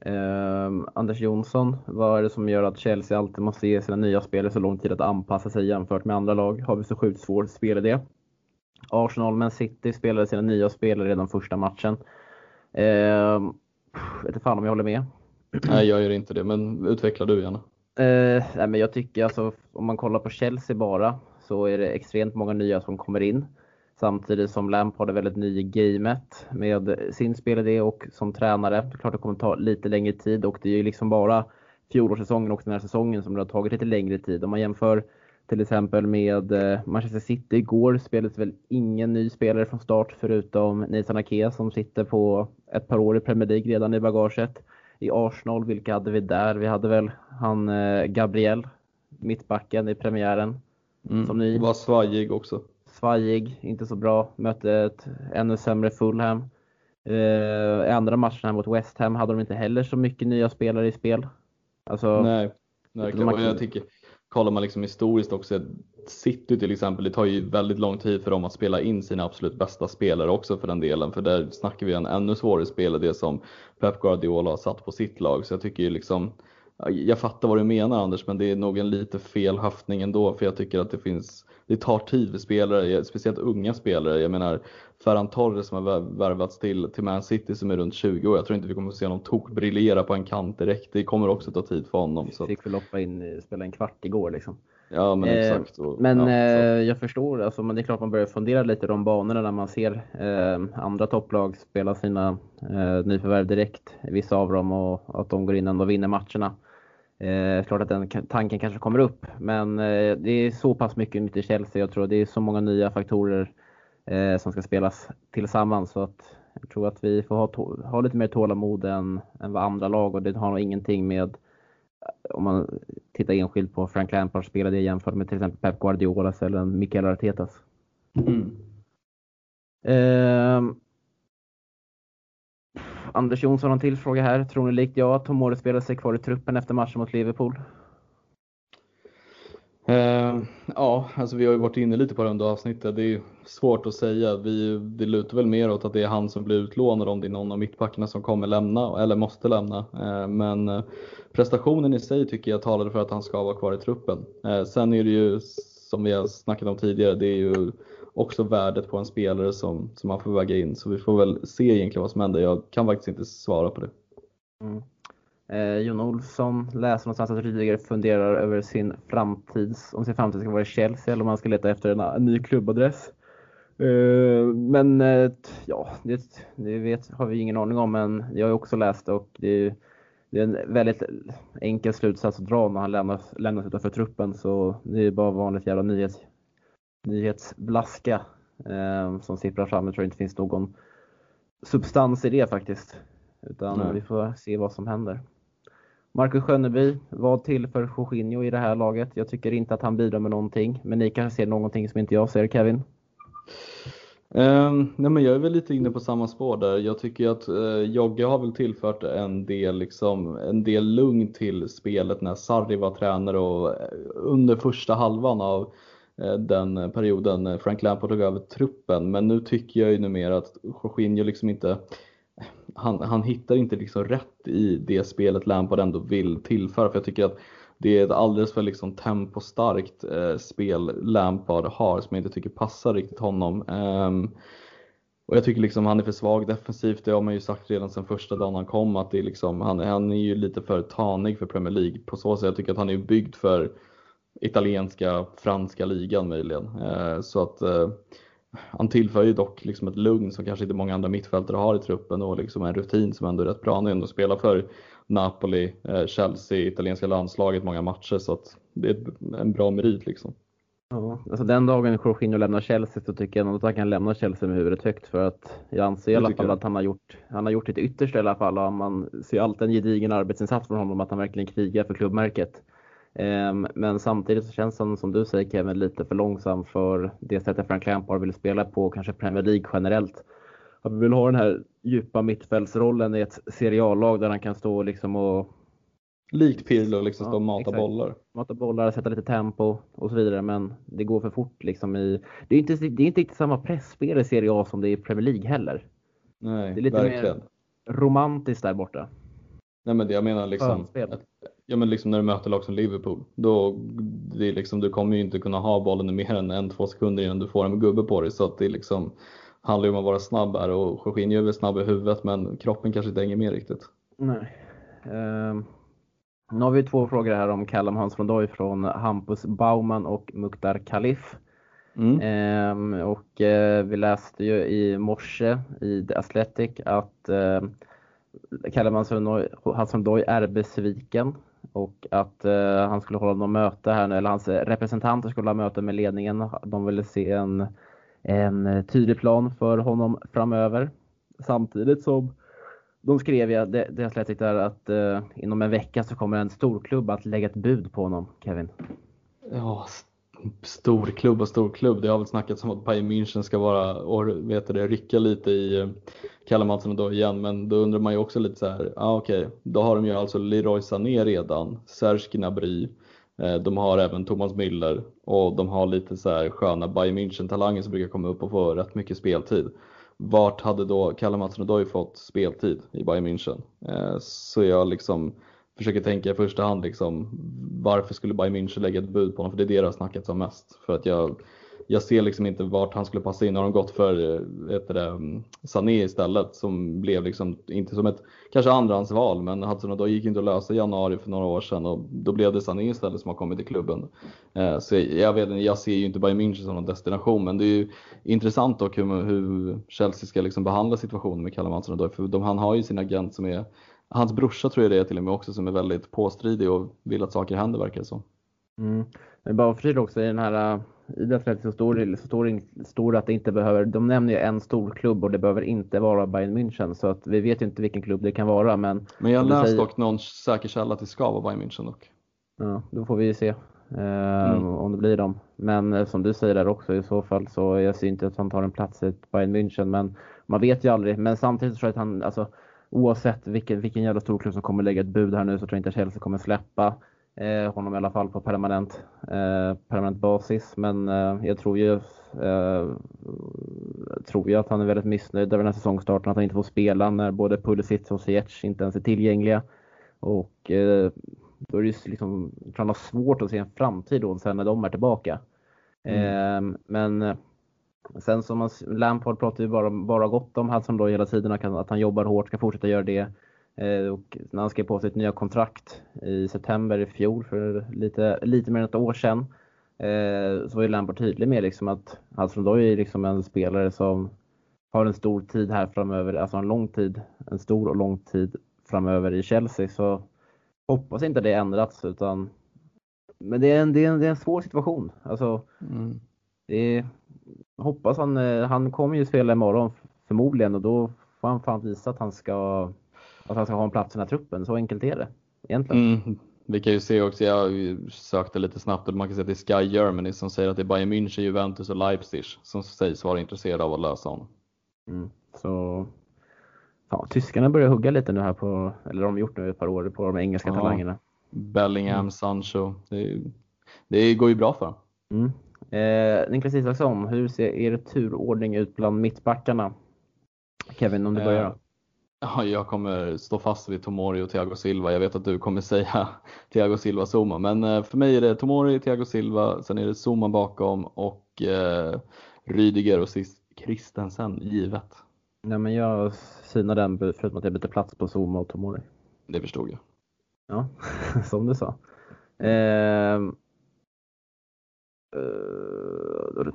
[0.00, 4.20] Eh, Anders Jonsson, vad är det som gör att Chelsea alltid måste ge sina nya
[4.20, 6.60] spelare så lång tid att anpassa sig jämfört med andra lag?
[6.60, 7.98] Har vi så sjukt svår spelidé?
[8.90, 11.96] Arsenal men City spelade sina nya spelare redan första matchen.
[12.72, 13.40] Eh,
[14.22, 15.04] vet inte fan om jag håller med.
[15.52, 17.60] Nej, jag gör inte det, men utveckla du gärna.
[17.98, 21.88] Eh, nej, men jag tycker alltså, om man kollar på Chelsea bara, så är det
[21.88, 23.46] extremt många nya som kommer in.
[24.00, 28.76] Samtidigt som Lampard är väldigt ny i gamet med sin spelidé och som tränare.
[28.76, 31.44] Det är klart det kommer ta lite längre tid och det är ju liksom bara
[31.92, 34.44] fjolårssäsongen och den här säsongen som det har tagit lite längre tid.
[34.44, 35.04] Om man jämför
[35.46, 40.80] till exempel med eh, Manchester City igår spelades väl ingen ny spelare från start förutom
[40.80, 44.62] Nathan Ake som sitter på ett par år i Premier League redan i bagaget.
[45.00, 46.54] I Arsenal, vilka hade vi där?
[46.54, 48.66] Vi hade väl han eh, Gabriel,
[49.08, 50.60] mittbacken i premiären.
[51.10, 51.26] Mm.
[51.26, 51.58] Som ny.
[51.58, 52.62] Var svajig också.
[52.86, 54.32] Svajig, inte så bra.
[54.36, 56.44] Mötte ett ännu sämre Fulham.
[57.86, 60.92] I andra matcherna mot West Ham hade de inte heller så mycket nya spelare i
[60.92, 61.26] spel.
[61.84, 62.50] Alltså, Nej,
[62.92, 63.28] verkligen.
[63.28, 63.82] Och jag tycker,
[64.28, 65.60] kollar man liksom historiskt också,
[66.08, 69.24] City till exempel, det tar ju väldigt lång tid för dem att spela in sina
[69.24, 71.12] absolut bästa spelare också för den delen.
[71.12, 73.40] För där snackar vi en ännu svårare spelare, det som
[73.80, 75.46] Pep Guardiola har satt på sitt lag.
[75.46, 76.32] Så jag tycker ju liksom,
[76.88, 80.34] jag fattar vad du menar Anders, men det är nog en lite fel höftning ändå.
[80.34, 84.20] För jag tycker att det finns, det tar tid för spelare, speciellt unga spelare.
[84.20, 84.60] Jag menar,
[85.04, 88.36] Ferran Torres som har värvats till, till Man City som är runt 20 år.
[88.36, 90.92] Jag tror inte vi kommer att se honom tokbriljera på en kant direkt.
[90.92, 92.30] Det kommer också ta tid för honom.
[92.32, 92.46] Så.
[92.46, 94.56] Fick väl hoppa in, spela en kvart igår liksom.
[94.92, 95.78] Ja men eh, exakt.
[95.78, 98.86] Och, men ja, eh, jag förstår, alltså, men det är klart man börjar fundera lite
[98.86, 102.38] de banorna när man ser eh, andra topplag spela sina
[103.04, 106.54] nyförvärv direkt, vissa av dem, och att de går in och vinner matcherna.
[107.20, 111.22] Eh, klart att den tanken kanske kommer upp, men eh, det är så pass mycket
[111.22, 111.80] nytt i Chelsea.
[111.80, 113.52] Jag tror det är så många nya faktorer
[114.06, 115.90] eh, som ska spelas tillsammans.
[115.90, 117.50] Så att jag tror att vi får ha,
[117.90, 121.36] ha lite mer tålamod än, än vad andra lag och det har nog ingenting med
[122.30, 122.80] om man
[123.12, 127.60] tittar enskilt på Frank Lampard spelade jämfört med till exempel Pep Guardiolas eller Mikael Artetas.
[128.14, 128.56] Mm.
[129.84, 130.74] Eh,
[133.12, 134.44] Anders Jonsson har en till fråga här.
[134.44, 137.60] Tror ni likt jag att Tomori spelar sig kvar i truppen efter matchen mot Liverpool?
[139.88, 142.96] Uh, ja, alltså vi har ju varit inne lite på det under avsnittet.
[142.96, 143.20] Det är
[143.50, 144.36] svårt att säga.
[144.36, 147.26] Vi, det lutar väl mer åt att det är han som blir utlånad om det
[147.26, 149.78] är någon av mittbackarna som kommer lämna eller måste lämna.
[149.78, 150.82] Eh, men eh,
[151.32, 154.24] prestationen i sig tycker jag talade för att han ska vara kvar i truppen.
[154.44, 155.40] Eh, sen är det ju
[155.90, 157.72] som vi har snackat om tidigare, det är ju
[158.14, 160.76] också värdet på en spelare som, som man får väga in.
[160.76, 162.40] Så vi får väl se egentligen vad som händer.
[162.40, 163.90] Jag kan faktiskt inte svara på det.
[164.64, 164.82] Mm.
[165.48, 170.50] Eh, Jon Olsson läser någonstans att Rydiger funderar över sin framtid, om sin framtid ska
[170.50, 173.12] vara i Chelsea eller om han ska leta efter en, en ny klubbadress.
[173.80, 175.30] Eh, men eh,
[175.66, 176.20] ja, det,
[176.56, 179.74] det, vet, har vi ingen aning om, men jag har också läst och det är,
[180.30, 181.02] det är en väldigt
[181.60, 184.34] enkel slutsats att dra när han lämnas, lämnas utanför truppen.
[184.34, 186.20] Så det är bara vanligt jävla nyhets,
[187.06, 188.20] nyhetsblaska
[188.66, 189.86] eh, som sipprar fram.
[189.86, 190.74] Jag tror inte det finns någon
[191.62, 192.96] substans i det faktiskt.
[193.42, 193.92] Utan Nej.
[193.94, 195.20] vi får se vad som händer.
[196.12, 199.10] Marcus Skönneby var till för Jorginho i det här laget.
[199.14, 200.80] Jag tycker inte att han bidrar med någonting.
[200.84, 202.82] Men ni kanske ser någonting som inte jag ser, Kevin?
[204.34, 206.78] Um, nej men jag är väl lite inne på samma spår där.
[206.78, 211.68] Jag tycker att uh, Jogge har väl tillfört en del, liksom, en del lugn till
[211.68, 215.72] spelet när Sarri var tränare och eh, under första halvan av
[216.22, 219.10] uh, den perioden Frank Lampard tog över truppen.
[219.10, 221.78] Men nu tycker jag ju numera att Jorginho liksom inte
[222.74, 226.88] han, han hittar inte liksom rätt i det spelet Lampard ändå vill tillföra.
[226.88, 227.38] För jag tycker att
[227.82, 232.50] det är ett alldeles för liksom tempostarkt eh, spel Lampard har som jag inte tycker
[232.50, 233.68] passar riktigt honom.
[233.68, 234.36] Um,
[235.26, 237.90] och jag tycker liksom han är för svag defensivt, det har man ju sagt redan
[237.90, 240.82] sedan första dagen han kom att det är liksom, han, han är ju lite för
[240.82, 242.44] tanig för Premier League på så sätt.
[242.44, 243.72] Jag tycker att han är byggd för
[244.40, 246.78] italienska, franska ligan möjligen.
[246.78, 247.90] Eh, så att eh,
[248.70, 251.78] han tillför ju dock liksom ett lugn som kanske inte många andra mittfältare har i
[251.78, 253.74] truppen och liksom en rutin som ändå är rätt bra.
[253.74, 254.68] Han har ändå spelat för
[255.10, 258.96] Napoli, eh, Chelsea, italienska landslaget många matcher så att det är
[259.40, 260.34] en bra merit liksom.
[260.90, 264.14] Ja, alltså den dagen Jorginho lämnar Chelsea så tycker jag nog att han kan lämna
[264.14, 266.56] Chelsea med huvudet högt för att jag anser i alla fall jag.
[266.56, 269.40] att han har gjort, han har gjort sitt yttersta i alla fall och man ser
[269.40, 272.62] alltid en gedigen arbetsinsats från honom att han verkligen krigar för klubbmärket.
[273.14, 277.40] Ehm, men samtidigt så känns han som du säger Kevin lite för långsam för det
[277.40, 280.24] sättet Frank Lampard vill spela på, kanske Premier League generellt.
[280.82, 284.82] Att vi vill ha den här djupa mittfältsrollen i ett seriallag där han kan stå
[284.82, 285.56] liksom och
[286.32, 287.76] Likt Pirlo liksom ja, stå och mata exakt.
[287.76, 288.14] bollar.
[288.34, 292.20] Mata bollar, sätta lite tempo och så vidare men det går för fort liksom i...
[292.48, 294.92] Det är inte, det är inte riktigt samma pressspel i Serie A som det är
[294.92, 295.84] i Premier League heller.
[296.38, 297.36] Nej, det är lite verkligen.
[297.36, 297.44] mer
[297.94, 299.08] romantiskt där borta.
[299.84, 301.20] Nej men det, jag menar liksom, att,
[301.66, 303.76] ja men liksom när du möter lag som Liverpool, då
[304.34, 306.86] det är liksom, du kommer ju inte kunna ha bollen i mer än en, två
[306.86, 308.30] sekunder innan du får en gubbe på dig.
[308.30, 309.12] Så att det är liksom,
[309.62, 312.56] handlar ju om att vara snabb här och Jorginho är väl snabb i huvudet men
[312.56, 313.82] kroppen kanske inte hänger med riktigt.
[314.18, 314.56] Nej.
[315.04, 315.66] Um,
[316.52, 320.78] nu har vi två frågor här om Callum Hans från från Hampus Baumann och Mukhtar
[320.78, 321.36] Khalif.
[321.96, 322.20] Mm.
[322.70, 327.68] Um, och uh, vi läste ju i morse i The Athletic att uh,
[328.72, 328.90] Kalle
[329.64, 331.34] Hansson Doy är besviken
[331.72, 335.54] och att eh, han skulle hålla något möte här nu, eller hans representanter skulle ha
[335.54, 336.50] möte med ledningen.
[336.62, 337.66] De ville se en,
[338.22, 340.90] en tydlig plan för honom framöver.
[341.38, 342.34] Samtidigt som
[343.00, 346.36] de skrev, jag, det, det jag släppte där, att eh, inom en vecka så kommer
[346.38, 348.68] en storklubb att lägga ett bud på honom, Kevin.
[349.52, 349.86] Ja,
[350.62, 352.02] storklubb och storklubb.
[352.02, 355.50] Det har väl snackats om att Bayern München ska vara, och vet det, rycka lite
[355.50, 355.88] i eh,
[356.48, 359.46] Kalle Mattsson då igen, men då undrar man ju också lite så här, ah, okej,
[359.46, 359.58] okay.
[359.62, 362.88] då har de ju alltså Leroy Sané redan, Serge Gnabry,
[363.40, 367.82] Eh, de har även Thomas Müller och de har lite så här sköna Bayern München-talanger
[367.82, 369.70] som brukar komma upp och få rätt mycket speltid.
[370.16, 373.62] Vart hade då Kalle Mattsson Odoi fått speltid i Bayern München?
[373.88, 375.34] Eh, så jag liksom
[375.78, 377.30] försöker tänka i första hand liksom,
[377.82, 379.50] varför skulle Bayern München lägga ett bud på honom?
[379.50, 380.78] För det är det det har snackats om mest.
[380.86, 381.40] För att jag,
[381.92, 383.56] jag ser liksom inte vart han skulle passa in.
[383.56, 388.22] Har de gått för eh, det, mm, Sané istället som blev liksom, inte som ett
[388.52, 391.86] kanske andrahandsval, men Hudson då gick inte att lösa i januari för några år sedan
[391.86, 394.08] och då blev det Sané istället som har kommit till klubben.
[394.54, 397.64] Eh, så jag, vet, jag ser ju inte Bayern München som någon destination, men det
[397.64, 397.88] är ju
[398.24, 402.58] intressant dock hur, hur Chelsea ska liksom behandla situationen med Callum Hudson för de, han
[402.58, 403.64] har ju sin agent som är
[404.08, 406.96] Hans brorsa tror jag det är till och med också som är väldigt påstridig och
[407.02, 408.22] vill att saker händer verkar det som.
[408.78, 409.04] Mm.
[409.42, 410.80] Men bara för också i den här eh,
[411.16, 414.06] äh, idrottsrätten så står det, så står, det, står det att det inte behöver, de
[414.06, 417.40] nämner ju en stor klubb och det behöver inte vara Bayern München så att vi
[417.40, 419.06] vet ju inte vilken klubb det kan vara men.
[419.18, 419.78] Men jag läste säger...
[419.78, 422.10] dock någon säker källa att det ska vara Bayern München dock.
[422.58, 423.48] Ja, då får vi ju se
[423.90, 424.66] eh, mm.
[424.66, 425.38] om det blir dem.
[425.56, 428.36] Men eh, som du säger där också i så fall så jag ser inte att
[428.36, 430.16] han tar en plats i Bayern München men
[430.46, 431.18] man vet ju aldrig.
[431.18, 432.46] Men samtidigt tror jag att han, alltså
[432.90, 435.78] oavsett vilken, vilken jävla storklubb som kommer lägga ett bud här nu så tror jag
[435.78, 436.94] inte Chelsea kommer släppa
[437.36, 440.76] eh, honom i alla fall på permanent, eh, permanent basis.
[440.76, 441.92] Men eh, jag tror ju,
[442.42, 442.88] eh,
[444.26, 446.62] tror ju att han är väldigt missnöjd över den här säsongstarten, att han inte får
[446.62, 449.62] spela när både Pulisic och Ziyech inte ens är tillgängliga.
[450.20, 451.10] Och eh,
[451.58, 454.38] då är det ju liksom, jag tror han har svårt att se en framtid då
[454.38, 455.38] sen när de är tillbaka.
[456.04, 456.72] Mm.
[456.72, 457.36] Eh, men
[458.18, 461.90] Sen som man, Lampard pratar ju bara, bara gott om Hudson då hela tiden, att
[461.90, 463.26] han jobbar hårt, ska fortsätta göra det.
[463.76, 468.38] Eh, och när han skrev på sitt nya kontrakt i september i fjol, för lite,
[468.42, 469.38] lite mer än ett år sedan,
[469.98, 473.90] eh, så var ju Lampard tydlig med liksom att Hudson då är liksom en spelare
[473.90, 474.30] som
[474.92, 477.20] har en stor tid här framöver, alltså en lång tid,
[477.50, 478.56] en stor och lång tid
[478.90, 479.88] framöver i Chelsea.
[479.88, 480.22] Så
[480.88, 482.50] hoppas inte det ändrats utan
[483.44, 485.12] men det är en, det är en, det är en svår situation.
[485.22, 486.20] Alltså, mm.
[486.66, 487.06] är,
[487.78, 489.92] hoppas han, eh, han kommer ju spela imorgon
[490.28, 491.10] förmodligen och då
[491.40, 492.92] får han fan visa att han ska,
[493.50, 494.66] att han ska ha en plats i den här truppen.
[494.66, 495.28] Så enkelt är det
[495.68, 496.14] egentligen.
[496.14, 496.38] Mm.
[496.66, 497.72] Vi kan ju se också, jag
[498.12, 500.76] sökte lite snabbt och man kan se att det är Sky Germany som säger att
[500.76, 504.48] det är Bayern München, Juventus och Leipzig som sägs vara intresserade av att lösa honom.
[505.08, 505.30] Mm.
[505.54, 506.06] Så
[507.10, 509.86] ja, tyskarna börjar hugga lite nu här på, eller de har gjort nu ett par
[509.86, 510.74] år på de engelska ja.
[510.74, 511.18] talangerna.
[511.50, 512.30] Bellingham, mm.
[512.30, 512.94] Sancho.
[513.08, 513.40] Det,
[514.08, 514.94] det, går ju bra för dem.
[515.30, 515.52] Mm.
[515.90, 519.92] Eh, Niklas Isaksson, hur ser er turordning ut bland mittbackarna?
[520.90, 521.64] Kevin, om du börjar.
[521.64, 521.74] Eh,
[522.40, 525.12] ja, jag kommer stå fast vid Tomori och Thiago Silva.
[525.12, 526.28] Jag vet att du kommer säga
[526.72, 530.14] Thiago Silva Zuma, men eh, för mig är det Tomori, Thiago Silva, sen är det
[530.14, 532.20] Zuma bakom och eh,
[532.64, 535.16] Rydiger och sist Christensen givet.
[535.62, 536.34] Nej, men jag
[536.64, 539.00] synar den förutom att jag byter plats på Zuma och Tomori.
[539.46, 539.98] Det förstod jag.
[540.68, 540.88] Ja,
[541.44, 541.94] som du sa.
[542.66, 543.40] Eh,
[545.36, 546.72] Uh,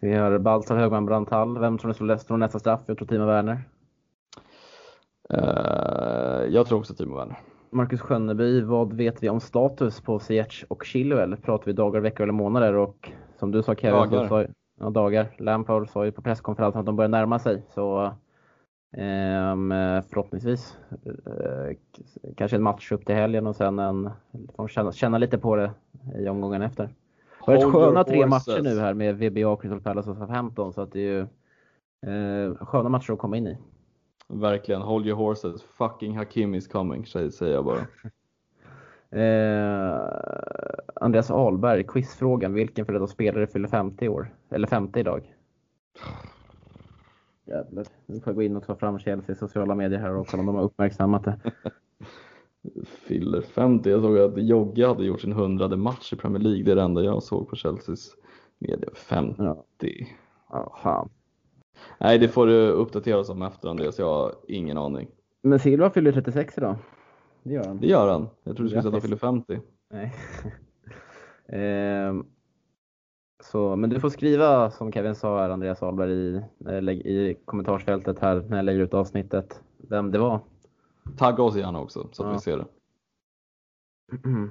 [0.00, 1.58] vi har Baltzar, Högman, Brandtall.
[1.58, 2.80] Vem tror ni slår slår nästa straff?
[2.86, 3.68] Jag tror Timo Werner.
[5.34, 7.38] Uh, jag tror också Timo Werner.
[7.70, 11.36] Marcus Skönneby, vad vet vi om status på Ziyech och Chilwell?
[11.36, 12.74] Pratar vi dagar, veckor eller månader?
[12.74, 14.28] Och som du sa Kevin, dagar.
[14.28, 14.46] Så,
[14.80, 15.26] ja, dagar.
[15.38, 17.62] Lampard sa ju på presskonferensen att de börjar närma sig.
[17.74, 18.12] Så
[18.96, 19.70] Um,
[20.10, 21.76] förhoppningsvis uh,
[22.36, 24.10] kanske en match upp till helgen och sen en,
[24.56, 25.70] får känna, känna lite på det
[26.18, 26.84] i omgången efter.
[26.84, 26.92] Det
[27.38, 30.92] har varit sköna tre matcher nu här med VBA, Crystal Palace och Southampton så att
[30.92, 31.26] det är ju
[32.12, 33.58] uh, sköna matcher att komma in i.
[34.28, 35.62] Verkligen, hold your horses.
[35.62, 37.86] Fucking Hakim is coming, säger jag bara.
[39.16, 40.00] uh,
[40.94, 42.54] Andreas Ahlberg, quizfrågan.
[42.54, 44.34] Vilken före spelare fyller 50 år?
[44.50, 45.34] Eller 50 idag?
[47.46, 47.86] Jävlar.
[48.06, 50.46] Nu får jag gå in och ta fram Chelsea sociala medier här och kolla om
[50.46, 51.40] de har uppmärksammat det.
[52.86, 53.90] Fyller 50.
[53.90, 56.62] Jag såg att Jogge hade gjort sin hundrade match i Premier League.
[56.64, 58.16] Det är det enda jag såg på Chelseas
[58.58, 58.90] medier.
[58.94, 59.42] 50.
[59.42, 59.64] Ja.
[60.50, 61.08] Ja, fan.
[61.98, 63.98] Nej, det får du uppdatera oss om efter Andreas.
[63.98, 65.08] Jag har ingen aning.
[65.42, 66.76] Men Silva fyller 36 idag.
[67.42, 67.80] Det gör han.
[67.80, 68.28] Det gör han.
[68.44, 69.60] Jag trodde du skulle säga att han fyller 50.
[69.90, 70.14] Nej.
[71.48, 72.26] ehm,
[73.42, 76.42] så, men du får skriva som Kevin sa här, Andreas Ahlberg i,
[77.10, 80.40] i kommentarsfältet här när jag lägger ut avsnittet, vem det var.
[81.16, 82.32] Tagga oss gärna också så att ja.
[82.32, 82.66] vi ser det.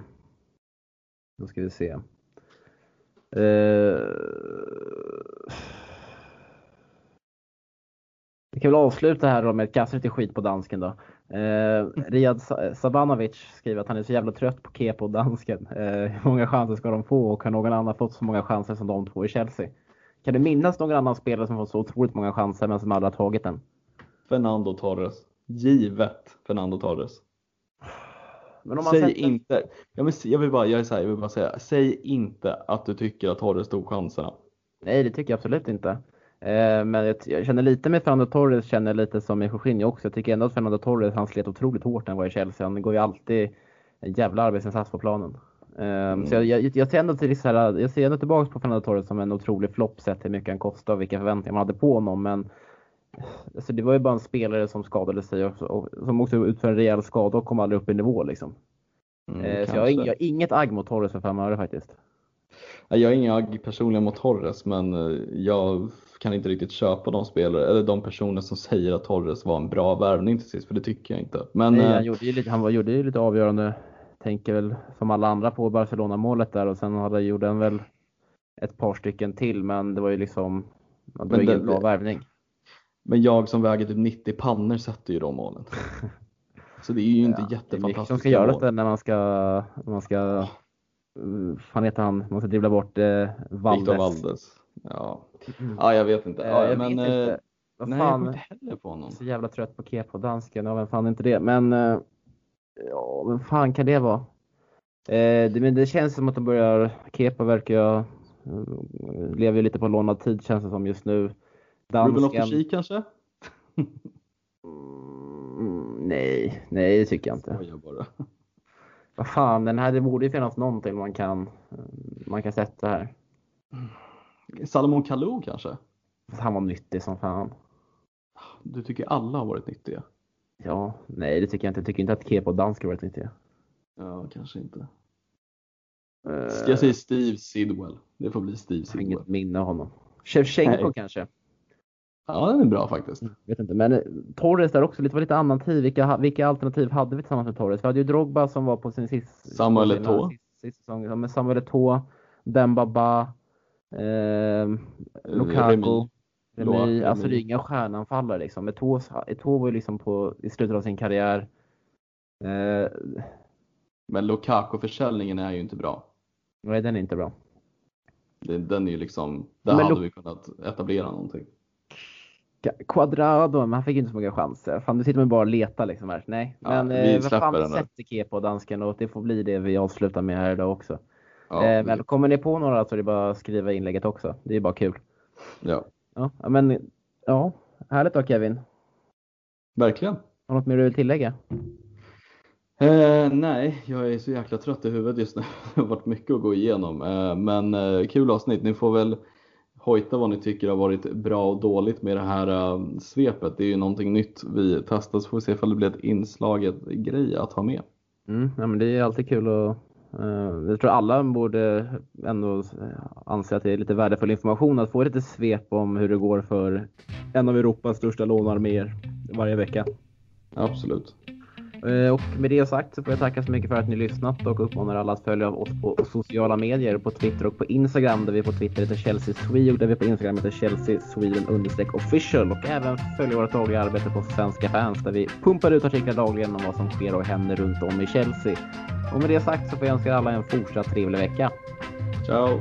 [1.37, 1.97] Då ska vi se.
[3.37, 3.99] Uh...
[8.55, 10.87] Vi kan väl avsluta här då med ett kasta lite skit på dansken då.
[11.37, 12.41] Eh, Riyad
[12.73, 15.67] Sabanovic skriver att han är så jävla trött på Kepa och dansken.
[15.67, 18.75] Eh, hur många chanser ska de få och har någon annan fått så många chanser
[18.75, 19.69] som de två i Chelsea?
[20.23, 23.11] Kan du minnas någon annan spelare som fått så otroligt många chanser men som aldrig
[23.13, 23.61] har tagit den?
[24.29, 25.15] Fernando Torres.
[25.45, 27.11] Givet Fernando Torres.
[28.89, 29.19] Säg sätter...
[29.19, 29.63] inte,
[29.93, 32.53] jag vill, jag vill, bara, jag, är så här, jag vill bara säga, säg inte
[32.53, 34.33] att du tycker att Torres tog chanserna.
[34.85, 35.97] Nej, det tycker jag absolut inte.
[36.39, 40.05] Eh, men jag, jag, känner lite med Fernando Torres, känner lite som med Jorginho också.
[40.05, 42.67] Jag tycker ändå att Fernando Torres, han slet otroligt hårt när han var i Chelsea.
[42.67, 43.49] Han går ju alltid
[43.99, 45.37] en jävla arbetsinsats på planen.
[45.77, 46.25] Mm.
[46.25, 48.81] Så jag, jag, jag, ser ändå till så här, jag ser ändå tillbaka på Fernando
[48.81, 51.79] Torres som en otrolig flopp sett hur mycket han kostade och vilka förväntningar man hade
[51.79, 52.23] på honom.
[52.23, 52.49] Men
[53.55, 56.67] alltså, det var ju bara en spelare som skadade sig och, och som också utför
[56.67, 58.55] en rejäl skada och kom aldrig upp i nivå liksom.
[59.31, 61.95] Mm, eh, så jag har, jag har inget agg mot Torres för fem öre faktiskt.
[62.87, 67.25] Jag har inga agg personligen mot Torres men eh, jag kan inte riktigt köpa de
[67.25, 70.75] spelare eller de personer som säger att Torres var en bra värvning till sist för
[70.75, 71.47] det tycker jag inte.
[71.53, 73.73] Men, Nej, han, gjorde ju lite, han gjorde ju lite avgörande
[74.25, 77.81] tänker väl som alla andra på Barcelona-målet där och sen hade, gjorde han väl
[78.61, 80.65] ett par stycken till men det var ju liksom,
[81.05, 82.19] det var ingen bra värvning.
[83.03, 85.65] Men jag som väger typ 90 pannor sätter ju de målen.
[86.81, 88.09] Så det är ju inte ja, jättefantastiskt.
[88.09, 89.15] Det ska göra det när man ska,
[89.75, 90.47] när man ska,
[91.59, 93.81] fan heter han, man ska dribbla bort eh, Valdes.
[93.81, 94.41] Victor Valdes.
[94.83, 95.21] Ja.
[95.59, 95.77] Mm.
[95.79, 96.41] ja, jag vet inte.
[96.41, 97.31] Ja, jag men, vet inte.
[97.31, 97.37] Eh,
[97.77, 99.11] Vad nej, fan, jag inte heller på honom.
[99.11, 100.65] Så jävla trött på Kepa och dansken.
[100.65, 101.39] Ja, vem fan inte det.
[101.39, 101.99] Men eh,
[102.75, 104.25] Ja, vem fan kan det vara?
[105.07, 107.97] Eh, det, men det känns som att de börjar, Kepa verkar jag,
[108.43, 111.29] eh, lever ju lite på lånad tid känns det som just nu.
[111.87, 112.23] Dansken...
[112.23, 113.03] Ruben Offersky kanske?
[114.63, 117.59] mm, nej, nej det tycker jag inte.
[117.69, 118.05] Jag bara.
[119.15, 121.49] Vad fan, den här, det borde ju finnas någonting man kan,
[122.25, 123.13] man kan sätta här.
[124.65, 125.77] Salomon Kalou kanske?
[126.39, 127.53] Han var nyttig som fan.
[128.63, 130.03] Du tycker alla har varit nyttiga?
[130.63, 131.79] Ja, nej det tycker jag inte.
[131.79, 133.29] Jag tycker inte att Kepa och Dansk har varit nyttiga.
[133.95, 134.87] Ja, kanske inte.
[136.29, 137.97] Uh, Ska jag säga Steve Sidwell?
[138.17, 139.05] Det får bli Steve Sidwell.
[139.05, 139.89] Inget minne av honom.
[140.23, 141.27] Shevchenko kanske?
[142.27, 143.21] Ja, den är bra faktiskt.
[143.21, 143.99] Jag vet inte, men eh,
[144.35, 145.83] Torres där också, lite, var lite annan tid.
[145.83, 147.83] Vilka, vilka alternativ hade vi tillsammans med Torres?
[147.83, 150.29] Vi hade ju Drogba som var på sin sista Samuel Eto'o.
[150.61, 151.03] Säsong.
[151.03, 152.01] Ja, med Samuel Eto'o,
[152.43, 153.21] Dembaba,
[153.95, 154.67] eh,
[155.23, 156.07] Lukaku.
[156.57, 158.69] Remi, alltså det är inga stjärnanfallare liksom.
[158.69, 161.47] Eto'o var ju liksom på, i slutet av sin karriär.
[162.43, 162.89] Eh,
[164.07, 166.03] men Lukaku-försäljningen är ju inte bra.
[166.63, 167.31] Nej, den är inte bra.
[168.39, 171.45] Den är ju liksom, där men hade vi kunnat etablera någonting.
[172.87, 174.79] Quadrado, men han fick inte så många chanser.
[174.79, 176.23] Fan, nu sitter man bara och letar liksom här.
[176.27, 179.21] Nej, ja, men vi eh, vad fan, vi sätter Kepa och dansken och det får
[179.21, 180.99] bli det vi avslutar med här idag också.
[181.49, 184.35] Ja, eh, men kommer ni på några så är det bara att skriva inlägget också.
[184.43, 184.93] Det är bara kul.
[185.61, 185.85] Ja.
[186.15, 186.89] Ja, men
[187.25, 187.51] ja,
[187.89, 188.59] härligt då Kevin.
[189.75, 190.13] Verkligen.
[190.13, 191.33] Har du något mer du vill tillägga?
[192.79, 195.41] Eh, nej, jag är så jäkla trött i huvudet just nu.
[195.75, 197.01] Det har varit mycket att gå igenom.
[197.01, 198.63] Eh, men eh, kul avsnitt.
[198.63, 199.17] Ni får väl
[199.85, 203.57] hojta vad ni tycker har varit bra och dåligt med det här uh, svepet.
[203.57, 206.03] Det är ju någonting nytt vi testar så får vi se ifall det blir ett
[206.03, 207.81] inslaget grej att ha med.
[208.27, 209.77] Mm, ja, men det är alltid kul att
[210.19, 211.89] Eh, jag tror alla borde
[212.23, 212.63] ändå
[213.25, 216.41] anse att det är lite värdefull information att få lite svep om hur det går
[216.41, 216.87] för
[217.33, 218.93] en av Europas största lånearméer
[219.33, 219.85] varje vecka.
[220.55, 221.15] Absolut.
[221.85, 224.47] Eh, och med det sagt så får jag tacka så mycket för att ni lyssnat
[224.47, 228.33] och uppmanar alla att följa oss på sociala medier, på Twitter och på Instagram där
[228.33, 231.95] vi på Twitter heter Chelsea Swede och där vi på Instagram heter Chelsea Sweden understreck
[231.95, 236.13] official och även följa vårt dagliga arbete på Svenska fans där vi pumpar ut artiklar
[236.13, 238.57] dagligen om vad som sker och händer runt om i Chelsea.
[239.13, 241.51] Och med det sagt så får jag önska alla en fortsatt trevlig vecka.
[242.25, 242.59] Ciao!